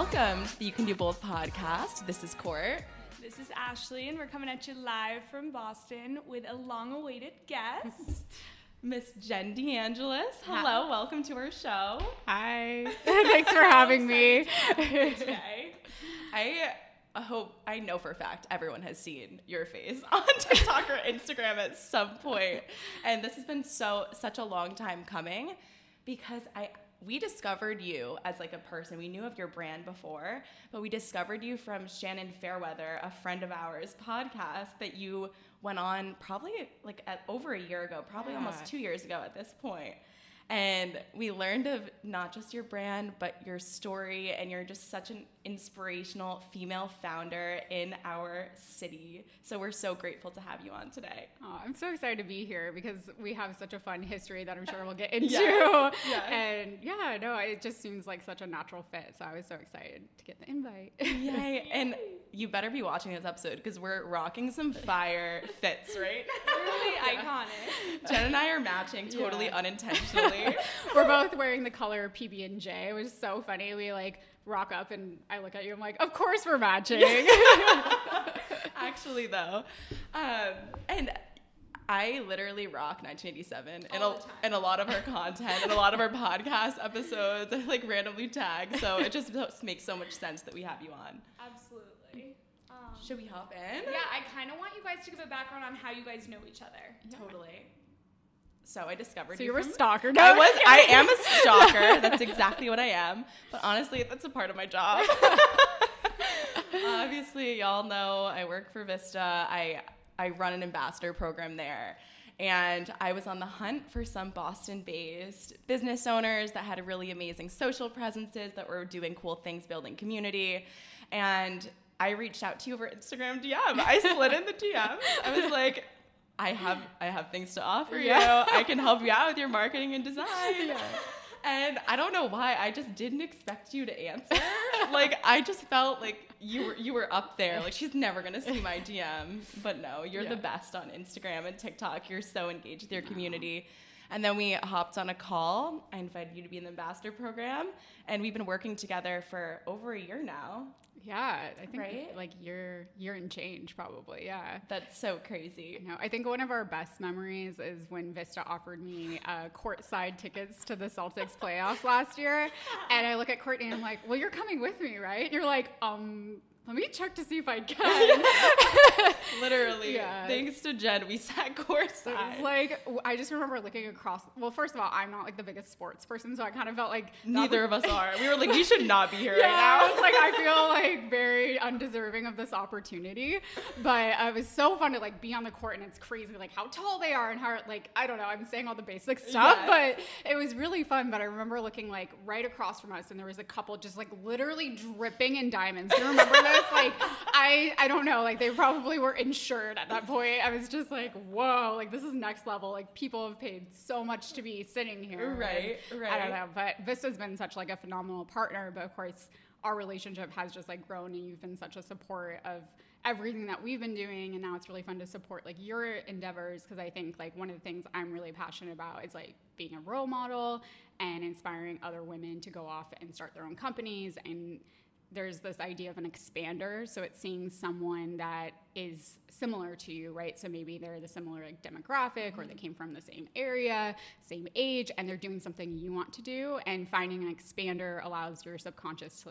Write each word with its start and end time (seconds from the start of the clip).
welcome 0.00 0.46
to 0.46 0.58
the 0.58 0.64
You 0.64 0.72
Can 0.72 0.86
Do 0.86 0.94
Both 0.94 1.20
podcast. 1.20 2.06
This 2.06 2.24
is 2.24 2.32
Court. 2.32 2.82
This 3.20 3.38
is 3.38 3.48
Ashley, 3.54 4.08
and 4.08 4.16
we're 4.16 4.26
coming 4.26 4.48
at 4.48 4.66
you 4.66 4.72
live 4.72 5.20
from 5.30 5.52
Boston 5.52 6.20
with 6.26 6.44
a 6.48 6.54
long 6.54 6.92
awaited 6.92 7.34
guest. 7.46 8.24
Miss 8.82 9.12
Jen 9.20 9.54
DeAngelis. 9.54 10.40
Hello, 10.46 10.88
welcome 10.88 11.22
to 11.24 11.34
our 11.34 11.50
show. 11.50 12.00
Hi. 12.26 12.86
Thanks 13.04 13.52
for 13.52 13.60
having 13.60 14.06
me. 14.06 14.46
Today, 14.74 15.74
I 16.32 16.72
hope, 17.14 17.60
I 17.66 17.80
know 17.80 17.98
for 17.98 18.10
a 18.10 18.14
fact 18.14 18.46
everyone 18.50 18.80
has 18.80 18.98
seen 18.98 19.42
your 19.46 19.66
face 19.66 20.00
on 20.10 20.22
TikTok 20.38 20.88
or 20.88 20.96
Instagram 21.06 21.58
at 21.58 21.76
some 21.76 22.16
point. 22.22 22.62
And 23.04 23.22
this 23.22 23.34
has 23.34 23.44
been 23.44 23.64
so, 23.64 24.06
such 24.18 24.38
a 24.38 24.44
long 24.44 24.74
time 24.74 25.04
coming 25.04 25.50
because 26.06 26.44
I, 26.56 26.70
we 27.04 27.18
discovered 27.18 27.80
you 27.80 28.18
as 28.24 28.38
like 28.38 28.52
a 28.52 28.58
person. 28.58 28.98
We 28.98 29.08
knew 29.08 29.24
of 29.24 29.38
your 29.38 29.46
brand 29.48 29.84
before, 29.84 30.42
but 30.70 30.82
we 30.82 30.88
discovered 30.88 31.42
you 31.42 31.56
from 31.56 31.86
Shannon 31.88 32.32
Fairweather, 32.40 33.00
a 33.02 33.10
friend 33.10 33.42
of 33.42 33.50
ours 33.50 33.94
podcast 34.06 34.68
that 34.80 34.94
you 34.94 35.30
went 35.62 35.78
on 35.78 36.16
probably 36.20 36.52
like 36.84 37.02
at 37.06 37.20
over 37.28 37.54
a 37.54 37.60
year 37.60 37.84
ago, 37.84 38.04
probably 38.08 38.32
Yeah. 38.32 38.38
almost 38.38 38.66
two 38.66 38.78
years 38.78 39.04
ago 39.04 39.20
at 39.24 39.34
this 39.34 39.54
point. 39.62 39.94
And 40.50 40.98
we 41.14 41.30
learned 41.30 41.68
of 41.68 41.88
not 42.02 42.34
just 42.34 42.52
your 42.52 42.64
brand, 42.64 43.12
but 43.20 43.36
your 43.46 43.60
story, 43.60 44.32
and 44.32 44.50
you're 44.50 44.64
just 44.64 44.90
such 44.90 45.10
an 45.10 45.24
inspirational 45.44 46.42
female 46.52 46.90
founder 47.00 47.60
in 47.70 47.94
our 48.04 48.48
city. 48.56 49.24
So 49.42 49.60
we're 49.60 49.70
so 49.70 49.94
grateful 49.94 50.32
to 50.32 50.40
have 50.40 50.64
you 50.64 50.72
on 50.72 50.90
today. 50.90 51.28
Oh, 51.40 51.60
I'm 51.64 51.72
so 51.74 51.92
excited 51.92 52.18
to 52.18 52.24
be 52.24 52.44
here 52.44 52.72
because 52.74 52.98
we 53.22 53.32
have 53.34 53.54
such 53.56 53.74
a 53.74 53.78
fun 53.78 54.02
history 54.02 54.42
that 54.42 54.56
I'm 54.56 54.66
sure 54.66 54.84
we'll 54.84 54.94
get 54.94 55.12
into. 55.14 55.30
Yes, 55.30 55.94
yes. 56.08 56.22
And 56.28 56.78
yeah, 56.82 57.16
no, 57.22 57.36
it 57.36 57.62
just 57.62 57.80
seems 57.80 58.08
like 58.08 58.24
such 58.24 58.42
a 58.42 58.46
natural 58.46 58.84
fit. 58.90 59.14
So 59.18 59.24
I 59.24 59.34
was 59.34 59.46
so 59.46 59.54
excited 59.54 60.02
to 60.18 60.24
get 60.24 60.40
the 60.40 60.50
invite. 60.50 60.92
Yay! 61.00 61.68
And 61.72 61.94
you 62.32 62.48
better 62.48 62.70
be 62.70 62.82
watching 62.82 63.12
this 63.12 63.24
episode 63.24 63.56
because 63.56 63.78
we're 63.78 64.04
rocking 64.04 64.50
some 64.50 64.72
fire 64.72 65.42
fits, 65.60 65.96
right? 65.98 66.24
Really 66.60 66.96
iconic. 67.16 68.08
Jen 68.08 68.26
and 68.26 68.36
I 68.36 68.50
are 68.50 68.60
matching 68.60 69.08
totally 69.08 69.46
Yeah. 69.46 69.56
unintentionally. 69.56 70.54
We're 70.94 71.06
both 71.06 71.34
wearing 71.36 71.64
the 71.64 71.70
color 71.70 72.10
PB 72.14 72.44
and 72.44 72.60
J. 72.60 72.88
It 72.90 72.92
was 72.92 73.12
so 73.12 73.40
funny. 73.40 73.74
We 73.74 73.92
like 73.94 74.20
rock 74.44 74.70
up 74.72 74.90
and 74.90 75.18
I 75.30 75.38
look 75.38 75.54
at 75.54 75.64
you. 75.64 75.72
I'm 75.72 75.80
like, 75.80 75.96
of 76.02 76.12
course 76.12 76.44
we're 76.44 76.58
matching. 76.58 77.02
Actually, 78.76 79.26
though, 79.26 79.62
um, 80.14 80.54
and 80.88 81.10
I 81.88 82.20
literally 82.28 82.66
rock 82.66 83.02
1987 83.02 83.86
in 83.94 84.02
a, 84.02 84.56
a 84.56 84.58
lot 84.58 84.80
of 84.80 84.88
our 84.90 85.00
content 85.02 85.62
and 85.62 85.72
a 85.72 85.74
lot 85.76 85.92
of 85.94 86.00
our 86.00 86.08
podcast 86.08 86.74
episodes. 86.82 87.52
I 87.52 87.58
like 87.66 87.86
randomly 87.88 88.28
tag, 88.28 88.76
so 88.78 88.98
it 88.98 89.12
just 89.12 89.32
makes 89.62 89.84
so 89.84 89.96
much 89.96 90.12
sense 90.12 90.42
that 90.42 90.54
we 90.54 90.62
have 90.62 90.80
you 90.82 90.90
on. 90.92 91.20
Absolutely. 91.44 91.89
Should 93.02 93.16
we 93.18 93.26
hop 93.26 93.52
in? 93.52 93.82
yeah, 93.90 93.98
I 94.12 94.20
kind 94.34 94.50
of 94.50 94.58
want 94.58 94.72
you 94.76 94.82
guys 94.84 95.04
to 95.04 95.10
give 95.10 95.20
a 95.20 95.26
background 95.28 95.64
on 95.64 95.74
how 95.74 95.90
you 95.90 96.04
guys 96.04 96.28
know 96.28 96.38
each 96.46 96.62
other. 96.62 97.16
totally. 97.18 97.66
So 98.64 98.82
I 98.86 98.94
discovered 98.94 99.36
so 99.38 99.42
you 99.42 99.48
you 99.48 99.52
were 99.52 99.60
a 99.60 99.64
stalker. 99.64 100.12
No, 100.12 100.22
I 100.22 100.30
I'm 100.30 100.36
was. 100.36 100.60
I 100.66 100.78
am 100.90 101.08
a 101.08 101.16
stalker. 101.40 102.00
That's 102.08 102.20
exactly 102.20 102.70
what 102.70 102.78
I 102.78 102.86
am. 102.86 103.24
But 103.50 103.62
honestly, 103.64 104.04
that's 104.08 104.24
a 104.24 104.28
part 104.28 104.48
of 104.48 104.54
my 104.54 104.64
job. 104.66 105.04
Obviously, 106.86 107.58
y'all 107.58 107.82
know 107.82 108.24
I 108.26 108.44
work 108.44 108.72
for 108.72 108.84
Vista. 108.84 109.18
I 109.18 109.82
I 110.18 110.28
run 110.30 110.52
an 110.52 110.62
ambassador 110.62 111.12
program 111.12 111.56
there. 111.56 111.96
And 112.38 112.92
I 113.00 113.12
was 113.12 113.26
on 113.26 113.38
the 113.38 113.46
hunt 113.46 113.90
for 113.90 114.02
some 114.04 114.30
Boston-based 114.30 115.54
business 115.66 116.06
owners 116.06 116.52
that 116.52 116.64
had 116.64 116.86
really 116.86 117.10
amazing 117.10 117.50
social 117.50 117.90
presences 117.90 118.52
that 118.54 118.66
were 118.66 118.84
doing 118.86 119.14
cool 119.14 119.34
things, 119.34 119.66
building 119.66 119.94
community. 119.94 120.64
And 121.12 121.68
I 122.00 122.10
reached 122.10 122.42
out 122.42 122.58
to 122.60 122.70
you 122.70 122.74
over 122.74 122.88
Instagram 122.88 123.44
DM. 123.44 123.78
I 123.78 124.00
slid 124.00 124.32
in 124.32 124.46
the 124.46 124.54
DMs. 124.54 124.98
I 125.24 125.38
was 125.38 125.52
like, 125.52 125.84
I 126.38 126.50
have 126.52 126.78
I 127.00 127.06
have 127.06 127.30
things 127.30 127.54
to 127.54 127.62
offer 127.62 127.98
you. 127.98 128.10
I 128.14 128.64
can 128.66 128.78
help 128.78 129.02
you 129.02 129.10
out 129.10 129.28
with 129.28 129.36
your 129.38 129.48
marketing 129.48 129.94
and 129.94 130.02
design. 130.02 130.26
And 131.42 131.78
I 131.88 131.96
don't 131.96 132.12
know 132.12 132.26
why 132.26 132.54
I 132.60 132.70
just 132.70 132.94
didn't 132.94 133.22
expect 133.22 133.72
you 133.72 133.86
to 133.86 133.98
answer. 133.98 134.36
like 134.92 135.14
I 135.24 135.40
just 135.40 135.62
felt 135.62 136.02
like 136.02 136.28
you 136.38 136.66
were 136.66 136.76
you 136.76 136.92
were 136.92 137.10
up 137.10 137.38
there. 137.38 137.60
Like 137.60 137.72
she's 137.72 137.94
never 137.94 138.20
gonna 138.20 138.42
see 138.42 138.60
my 138.60 138.76
DM. 138.80 139.38
But 139.62 139.80
no, 139.80 140.02
you're 140.02 140.26
the 140.26 140.36
best 140.36 140.74
on 140.74 140.90
Instagram 140.90 141.46
and 141.46 141.56
TikTok. 141.56 142.10
You're 142.10 142.20
so 142.20 142.50
engaged 142.50 142.82
with 142.82 142.92
your 142.92 143.00
community. 143.00 143.66
And 144.10 144.24
then 144.24 144.36
we 144.36 144.52
hopped 144.52 144.98
on 144.98 145.08
a 145.10 145.14
call. 145.14 145.88
I 145.92 145.98
invited 145.98 146.36
you 146.36 146.42
to 146.42 146.48
be 146.48 146.58
in 146.58 146.64
the 146.64 146.70
ambassador 146.70 147.12
program, 147.12 147.68
and 148.08 148.20
we've 148.22 148.32
been 148.34 148.46
working 148.46 148.74
together 148.76 149.24
for 149.30 149.60
over 149.66 149.92
a 149.94 150.00
year 150.00 150.22
now. 150.22 150.66
Yeah, 151.02 151.38
I 151.62 151.64
think 151.64 151.82
Right? 151.82 152.14
like 152.14 152.30
year 152.42 152.86
year 152.98 153.14
and 153.14 153.30
change 153.30 153.74
probably. 153.74 154.26
Yeah. 154.26 154.58
That's 154.68 154.98
so 154.98 155.18
crazy. 155.26 155.82
No, 155.86 155.94
I 155.98 156.08
think 156.08 156.26
one 156.26 156.42
of 156.42 156.50
our 156.50 156.62
best 156.62 157.00
memories 157.00 157.58
is 157.58 157.86
when 157.88 158.12
Vista 158.12 158.44
offered 158.46 158.84
me 158.84 159.18
uh, 159.24 159.48
courtside 159.56 160.18
tickets 160.18 160.62
to 160.66 160.76
the 160.76 160.86
Celtics 160.90 161.38
playoffs 161.40 161.84
last 161.84 162.18
year, 162.18 162.50
and 162.90 163.06
I 163.06 163.14
look 163.14 163.30
at 163.30 163.40
Courtney 163.40 163.64
and 163.66 163.74
I'm 163.74 163.80
like, 163.80 164.00
"Well, 164.06 164.18
you're 164.18 164.28
coming 164.28 164.60
with 164.60 164.78
me, 164.78 164.98
right?" 164.98 165.24
And 165.24 165.32
you're 165.32 165.46
like, 165.46 165.70
"Um, 165.80 166.42
let 166.66 166.76
me 166.76 166.86
check 166.88 167.14
to 167.16 167.24
see 167.24 167.38
if 167.38 167.48
I 167.48 167.60
can." 167.74 168.22
Literally, 169.40 169.94
Yeah. 169.94 170.26
thanks 170.26 170.60
to 170.62 170.72
Jen, 170.74 171.06
we 171.08 171.16
sat 171.16 171.54
courtside. 171.56 172.40
like 172.42 172.80
I 173.04 173.16
just 173.16 173.30
remember 173.32 173.60
looking 173.60 173.86
across. 173.88 174.22
Well, 174.38 174.50
first 174.50 174.74
of 174.74 174.80
all, 174.80 174.90
I'm 174.92 175.10
not 175.10 175.24
like 175.24 175.36
the 175.36 175.42
biggest 175.42 175.70
sports 175.72 176.04
person, 176.04 176.36
so 176.36 176.42
I 176.42 176.50
kind 176.50 176.68
of 176.68 176.76
felt 176.76 176.90
like 176.90 177.12
Neither 177.24 177.58
the- 177.60 177.64
of 177.64 177.72
us 177.72 177.84
are. 177.88 178.10
We 178.20 178.28
were 178.28 178.36
like, 178.36 178.50
we 178.50 178.64
should 178.64 178.86
not 178.86 179.10
be 179.10 179.16
here 179.18 179.36
Yeah, 179.36 179.44
right 179.46 179.50
now. 179.56 179.86
I 179.86 179.90
was 179.90 180.00
like, 180.00 180.14
I 180.14 180.32
feel 180.36 180.68
like 181.00 181.10
very 181.10 181.58
undeserving 181.58 182.26
of 182.26 182.36
this 182.36 182.52
opportunity, 182.52 183.38
but 183.82 184.14
uh, 184.20 184.26
it 184.28 184.34
was 184.34 184.48
so 184.48 184.76
fun 184.76 184.92
to 184.92 184.98
like 184.98 185.20
be 185.20 185.32
on 185.34 185.44
the 185.44 185.50
court, 185.50 185.74
and 185.76 185.84
it's 185.84 185.98
crazy 185.98 186.34
like 186.38 186.52
how 186.54 186.66
tall 186.66 186.98
they 186.98 187.12
are 187.12 187.30
and 187.30 187.40
how 187.40 187.58
like 187.68 187.88
I 187.96 188.06
don't 188.06 188.18
know. 188.18 188.24
I'm 188.24 188.44
saying 188.44 188.68
all 188.68 188.74
the 188.74 188.82
basic 188.82 189.18
stuff, 189.18 189.58
Yes. 189.66 189.96
but 190.24 190.30
it 190.30 190.34
was 190.36 190.54
really 190.54 190.84
fun. 190.84 191.10
But 191.10 191.20
I 191.20 191.24
remember 191.24 191.60
looking 191.60 191.88
like 191.88 192.10
right 192.24 192.44
across 192.44 192.80
from 192.80 192.92
us, 192.92 193.10
and 193.10 193.18
there 193.18 193.26
was 193.26 193.38
a 193.38 193.44
couple 193.44 193.76
just 193.76 193.96
like 193.96 194.08
literally 194.24 194.70
dripping 194.76 195.36
in 195.36 195.50
diamonds. 195.50 195.94
Do 195.94 196.02
you 196.02 196.08
remember 196.08 196.34
this? 196.52 196.64
Like 196.72 196.92
I 197.32 197.74
I 197.78 197.88
don't 197.88 198.04
know, 198.04 198.22
like 198.22 198.38
they 198.38 198.50
probably 198.50 198.98
were 198.98 199.12
insured 199.12 199.78
at 199.78 199.88
that 199.88 200.06
point. 200.06 200.44
I 200.44 200.50
was 200.50 200.68
just 200.68 200.90
like, 200.90 201.12
whoa, 201.30 201.74
like 201.76 201.90
this 201.90 202.02
is 202.02 202.12
next 202.12 202.46
level. 202.46 202.70
Like 202.70 202.94
people 202.94 203.26
have 203.28 203.38
paid 203.38 203.66
so 203.74 204.04
much 204.04 204.32
to 204.34 204.42
be 204.42 204.64
sitting 204.64 205.02
here. 205.02 205.34
Right, 205.34 205.78
And 205.90 206.00
right. 206.00 206.12
I 206.12 206.18
don't 206.18 206.30
know, 206.30 206.46
but 206.54 206.84
Vista's 206.84 207.16
been 207.16 207.36
such 207.36 207.56
like 207.56 207.70
a 207.70 207.76
phenomenal 207.76 208.24
partner. 208.24 208.70
But 208.74 208.84
of 208.84 208.94
course, 208.94 209.28
our 209.64 209.76
relationship 209.76 210.32
has 210.32 210.52
just 210.52 210.68
like 210.68 210.86
grown, 210.86 211.14
and 211.14 211.28
you've 211.28 211.40
been 211.40 211.56
such 211.56 211.76
a 211.76 211.82
support 211.82 212.40
of 212.44 212.62
everything 213.04 213.46
that 213.46 213.62
we've 213.62 213.80
been 213.80 213.94
doing. 213.94 214.34
And 214.34 214.42
now 214.42 214.54
it's 214.56 214.68
really 214.68 214.82
fun 214.82 214.98
to 214.98 215.06
support 215.06 215.46
like 215.46 215.56
your 215.58 215.86
endeavors 215.86 216.62
because 216.62 216.78
I 216.78 216.90
think 216.90 217.18
like 217.18 217.36
one 217.36 217.48
of 217.48 217.56
the 217.56 217.60
things 217.62 217.86
I'm 217.94 218.12
really 218.12 218.32
passionate 218.32 218.72
about 218.72 219.04
is 219.04 219.14
like 219.14 219.34
being 219.56 219.74
a 219.74 219.80
role 219.80 220.06
model 220.06 220.62
and 220.98 221.24
inspiring 221.24 221.78
other 221.82 222.02
women 222.02 222.40
to 222.40 222.50
go 222.50 222.66
off 222.66 222.86
and 223.00 223.14
start 223.14 223.32
their 223.34 223.44
own 223.44 223.56
companies 223.56 224.16
and 224.24 224.60
there's 225.12 225.38
this 225.38 225.60
idea 225.60 225.90
of 225.90 225.98
an 225.98 226.08
expander. 226.08 226.88
So 226.88 227.02
it's 227.02 227.20
seeing 227.20 227.50
someone 227.50 228.16
that 228.18 228.50
is 228.74 229.16
similar 229.28 229.74
to 229.74 229.92
you 229.92 230.12
right? 230.12 230.38
So 230.38 230.48
maybe 230.48 230.78
they're 230.78 231.00
the 231.00 231.08
similar 231.08 231.44
like 231.44 231.62
demographic 231.62 232.38
or 232.38 232.46
they 232.46 232.54
came 232.54 232.74
from 232.74 232.92
the 232.92 233.00
same 233.00 233.28
area 233.34 233.96
same 234.26 234.46
age 234.54 234.90
and 234.96 235.08
they're 235.08 235.16
doing 235.16 235.40
something 235.40 235.76
you 235.76 235.92
want 235.92 236.12
to 236.14 236.22
do. 236.22 236.58
And 236.66 236.88
finding 236.88 237.22
an 237.22 237.34
expander 237.34 238.04
allows 238.04 238.44
your 238.44 238.58
subconscious 238.58 239.22
to 239.22 239.30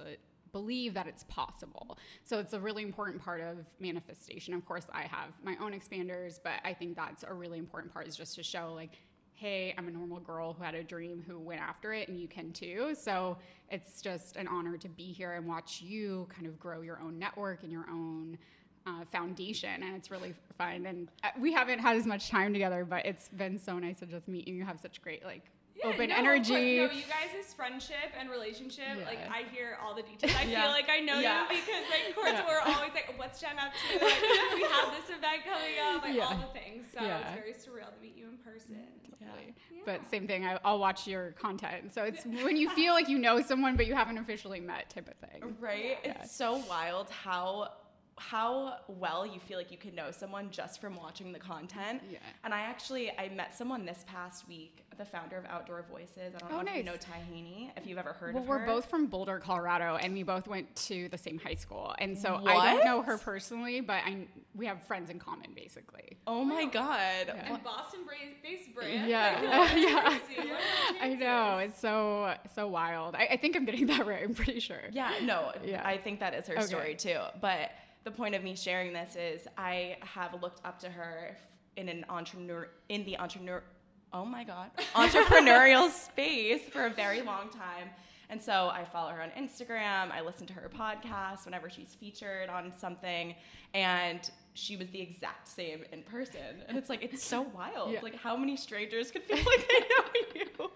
believe 0.52 0.96
that 0.96 1.06
it's 1.06 1.24
possible. 1.26 1.98
So 2.26 2.40
it's 2.40 2.54
a 2.54 2.60
really 2.60 2.82
important 2.82 3.24
part 3.24 3.40
of 3.40 3.58
manifestation. 3.80 4.54
Of 4.54 4.66
course 4.66 4.88
i 4.94 5.04
have 5.04 5.30
my 5.44 5.56
own 5.62 5.74
expanders 5.74 6.40
but 6.44 6.54
i 6.64 6.74
think 6.74 6.96
that's 6.96 7.24
a 7.24 7.34
really 7.34 7.58
important 7.58 7.94
part 7.94 8.08
is 8.08 8.16
just 8.16 8.36
to 8.36 8.44
show 8.44 8.74
like 8.74 9.00
hey, 9.40 9.74
I'm 9.78 9.88
a 9.88 9.92
normal 9.92 10.20
girl 10.20 10.54
who 10.54 10.64
had 10.64 10.76
a 10.76 10.84
dream 10.84 11.24
who 11.26 11.40
went 11.40 11.62
after 11.62 11.94
it, 11.94 12.10
and 12.10 12.20
you 12.20 12.28
can 12.28 12.52
too. 12.52 12.94
So 12.94 13.38
it's 13.72 14.02
just 14.02 14.36
an 14.36 14.50
honor 14.50 14.78
to 14.78 14.90
be 14.90 15.14
here 15.14 15.34
and 15.34 15.48
watch 15.48 15.82
you 15.82 16.28
kind 16.34 16.46
of 16.46 16.60
grow 16.60 16.82
your 16.82 17.00
own 17.00 17.18
network 17.18 17.64
and 17.64 17.72
your 17.72 17.86
own 17.90 18.38
uh, 18.86 19.06
foundation. 19.06 19.82
And 19.82 19.96
it's 19.96 20.12
really 20.12 20.34
fun. 20.58 20.86
And 20.86 21.08
uh, 21.24 21.30
we 21.40 21.54
haven't 21.54 21.80
had 21.80 21.96
as 21.96 22.06
much 22.06 22.30
time 22.30 22.52
together, 22.52 22.84
but 22.84 23.06
it's 23.06 23.30
been 23.30 23.58
so 23.58 23.80
nice 23.80 24.00
to 24.00 24.06
just 24.06 24.28
meet 24.28 24.46
you. 24.46 24.56
You 24.56 24.66
have 24.66 24.80
such 24.80 25.02
great, 25.02 25.24
like, 25.24 25.46
Yeah, 25.80 25.88
open 25.90 26.10
no, 26.10 26.16
energy. 26.16 26.78
course. 26.80 26.92
No, 26.92 26.98
you 27.00 27.04
guys' 27.08 27.54
friendship 27.54 28.12
and 28.20 28.30
relationship, 28.30 29.06
like 29.06 29.20
I 29.32 29.44
hear 29.52 29.78
all 29.84 29.96
the 29.96 30.02
details. 30.04 30.34
I 30.38 30.44
Yeah. 30.50 30.64
feel 30.64 30.72
like 30.72 30.90
I 30.90 31.00
know 31.00 31.20
Yeah. 31.20 31.44
you 31.44 31.60
because 31.60 31.84
like 31.90 32.16
course 32.16 32.32
Yeah. 32.34 32.46
we're 32.48 32.60
always 32.74 32.92
like, 32.94 33.14
what's 33.18 33.40
Jen 33.40 33.58
up 33.60 33.72
to? 33.74 34.06
Like 34.06 34.22
we 34.56 34.62
have 34.64 34.92
this 34.92 35.08
event 35.16 35.44
coming 35.46 35.80
up, 35.82 36.04
like 36.04 36.20
all 36.22 36.38
the 36.38 36.60
things. 36.60 36.86
So 36.94 37.02
Yeah. 37.04 37.20
it's 37.20 37.36
very 37.40 37.54
surreal 37.54 37.94
to 37.94 38.02
meet 38.02 38.16
you 38.18 38.28
in 38.28 38.38
person. 38.38 38.78
Totally. 39.20 39.54
But 39.86 40.10
same 40.10 40.28
thing, 40.28 40.46
I, 40.46 40.60
I'll 40.64 40.80
watch 40.80 41.08
your 41.08 41.32
content. 41.32 41.94
So 41.94 42.04
it's 42.04 42.26
when 42.26 42.56
you 42.56 42.70
feel 42.72 42.94
like 42.94 43.10
you 43.10 43.18
know 43.18 43.42
someone, 43.46 43.76
but 43.76 43.86
you 43.88 43.96
haven't 43.96 44.18
officially 44.18 44.60
met 44.60 44.90
type 44.90 45.10
of 45.10 45.30
thing. 45.30 45.56
Right? 45.60 45.98
Yeah. 46.04 46.22
It's 46.22 46.36
so 46.36 46.58
wild 46.70 47.10
how 47.10 47.70
how 48.20 48.76
well 48.88 49.26
you 49.26 49.40
feel 49.40 49.58
like 49.58 49.72
you 49.72 49.78
can 49.78 49.96
know 49.96 50.12
someone 50.12 50.50
just 50.52 50.82
from 50.82 50.96
watching 50.98 51.32
the 51.32 51.40
content. 51.40 52.02
Yeah. 52.12 52.18
And 52.44 52.54
I 52.54 52.60
actually 52.62 53.12
I 53.18 53.30
met 53.30 53.56
someone 53.58 53.86
this 53.86 54.04
past 54.08 54.46
week, 54.48 54.84
the 54.98 55.06
founder 55.06 55.38
of 55.38 55.46
Outdoor 55.46 55.86
Voices. 55.90 56.36
I 56.36 56.40
don't 56.40 56.52
Oh, 56.52 56.62
know 56.62 56.72
if 56.72 56.78
you 56.78 56.84
know 56.84 56.98
Ty 56.98 57.16
Haney, 57.32 57.72
if 57.78 57.88
you've 57.88 57.98
ever 57.98 58.12
heard 58.12 58.34
Well, 58.34 58.44
of 58.44 58.50
we're 58.50 58.66
both 58.66 58.90
from 58.90 59.06
Boulder, 59.08 59.40
Colorado, 59.40 59.96
and 59.96 60.14
we 60.14 60.24
both 60.24 60.48
went 60.50 60.76
to 60.88 61.08
the 61.08 61.18
same 61.18 61.40
high 61.40 61.54
school. 61.56 61.96
And 62.00 62.18
so 62.18 62.36
I 62.46 62.56
What? 62.56 62.64
don't 62.76 62.86
know 62.86 63.02
her 63.04 63.18
personally, 63.18 63.80
but 63.80 64.02
I 64.06 64.28
we 64.54 64.66
have 64.66 64.84
friends 64.84 65.10
in 65.10 65.18
common, 65.20 65.54
basically. 65.56 66.18
Oh 66.28 66.44
my 66.44 66.66
god. 66.66 67.28
Yeah. 67.28 67.54
And 67.54 67.64
Boston 67.64 68.02
bra- 68.06 68.16
based 68.44 68.76
brand. 68.76 69.10
Yeah. 69.10 69.40
Like, 69.42 69.78
Yeah. 69.78 70.20
crazy. 70.20 70.50
What 70.50 70.60
are 70.60 70.94
the 71.00 71.04
I 71.06 71.14
know 71.16 71.58
it's 71.60 71.80
so 71.80 72.34
so 72.54 72.68
wild. 72.68 73.16
I, 73.16 73.30
I 73.32 73.38
think 73.38 73.56
I'm 73.56 73.64
getting 73.64 73.86
that 73.94 74.06
right. 74.06 74.24
I'm 74.24 74.34
pretty 74.34 74.60
sure. 74.60 74.82
Yeah, 74.92 75.14
no, 75.24 75.54
Yeah. 75.64 75.82
I 75.88 75.98
think 75.98 76.20
that 76.20 76.34
is 76.34 76.48
her 76.48 76.56
Okay. 76.56 76.66
story 76.66 76.96
too. 76.96 77.20
But 77.40 77.72
the 78.10 78.16
point 78.16 78.34
of 78.34 78.44
me 78.44 78.56
sharing 78.56 78.92
this 78.92 79.16
is 79.16 79.48
I 79.56 79.98
have 80.02 80.42
looked 80.42 80.66
up 80.66 80.80
to 80.80 80.90
her 80.90 81.38
in 81.78 81.88
an 81.90 82.06
entrepreneur 82.10 82.68
in 82.90 83.06
the 83.06 83.20
entrepreneur 83.20 83.62
oh 84.14 84.26
my 84.26 84.44
god 84.44 84.72
entrepreneurial 84.96 85.92
space 85.92 86.62
for 86.72 86.88
a 86.88 86.90
very 86.90 87.22
long 87.22 87.50
time. 87.50 87.90
And 88.32 88.42
so 88.42 88.70
I 88.70 88.86
follow 88.86 89.12
her 89.12 89.22
on 89.22 89.30
Instagram. 89.32 90.12
I 90.12 90.22
listen 90.22 90.46
to 90.48 90.54
her 90.54 90.70
podcast 90.70 91.46
whenever 91.46 91.68
she's 91.68 91.96
featured 91.96 92.48
on 92.50 92.72
something, 92.78 93.34
and 93.74 94.30
she 94.54 94.76
was 94.76 94.88
the 94.90 95.02
exact 95.02 95.48
same 95.48 95.84
in 95.92 96.04
person. 96.04 96.64
And 96.68 96.78
it's 96.78 96.90
like 96.90 97.04
it's 97.04 97.24
so 97.24 97.42
wild. 97.42 97.92
Yeah. 97.92 98.02
Like 98.04 98.16
how 98.16 98.38
many 98.38 98.56
strangers 98.56 99.10
could 99.10 99.24
feel 99.24 99.38
like 99.38 99.68
they 99.68 99.80
know 99.80 100.06
you? 100.36 100.72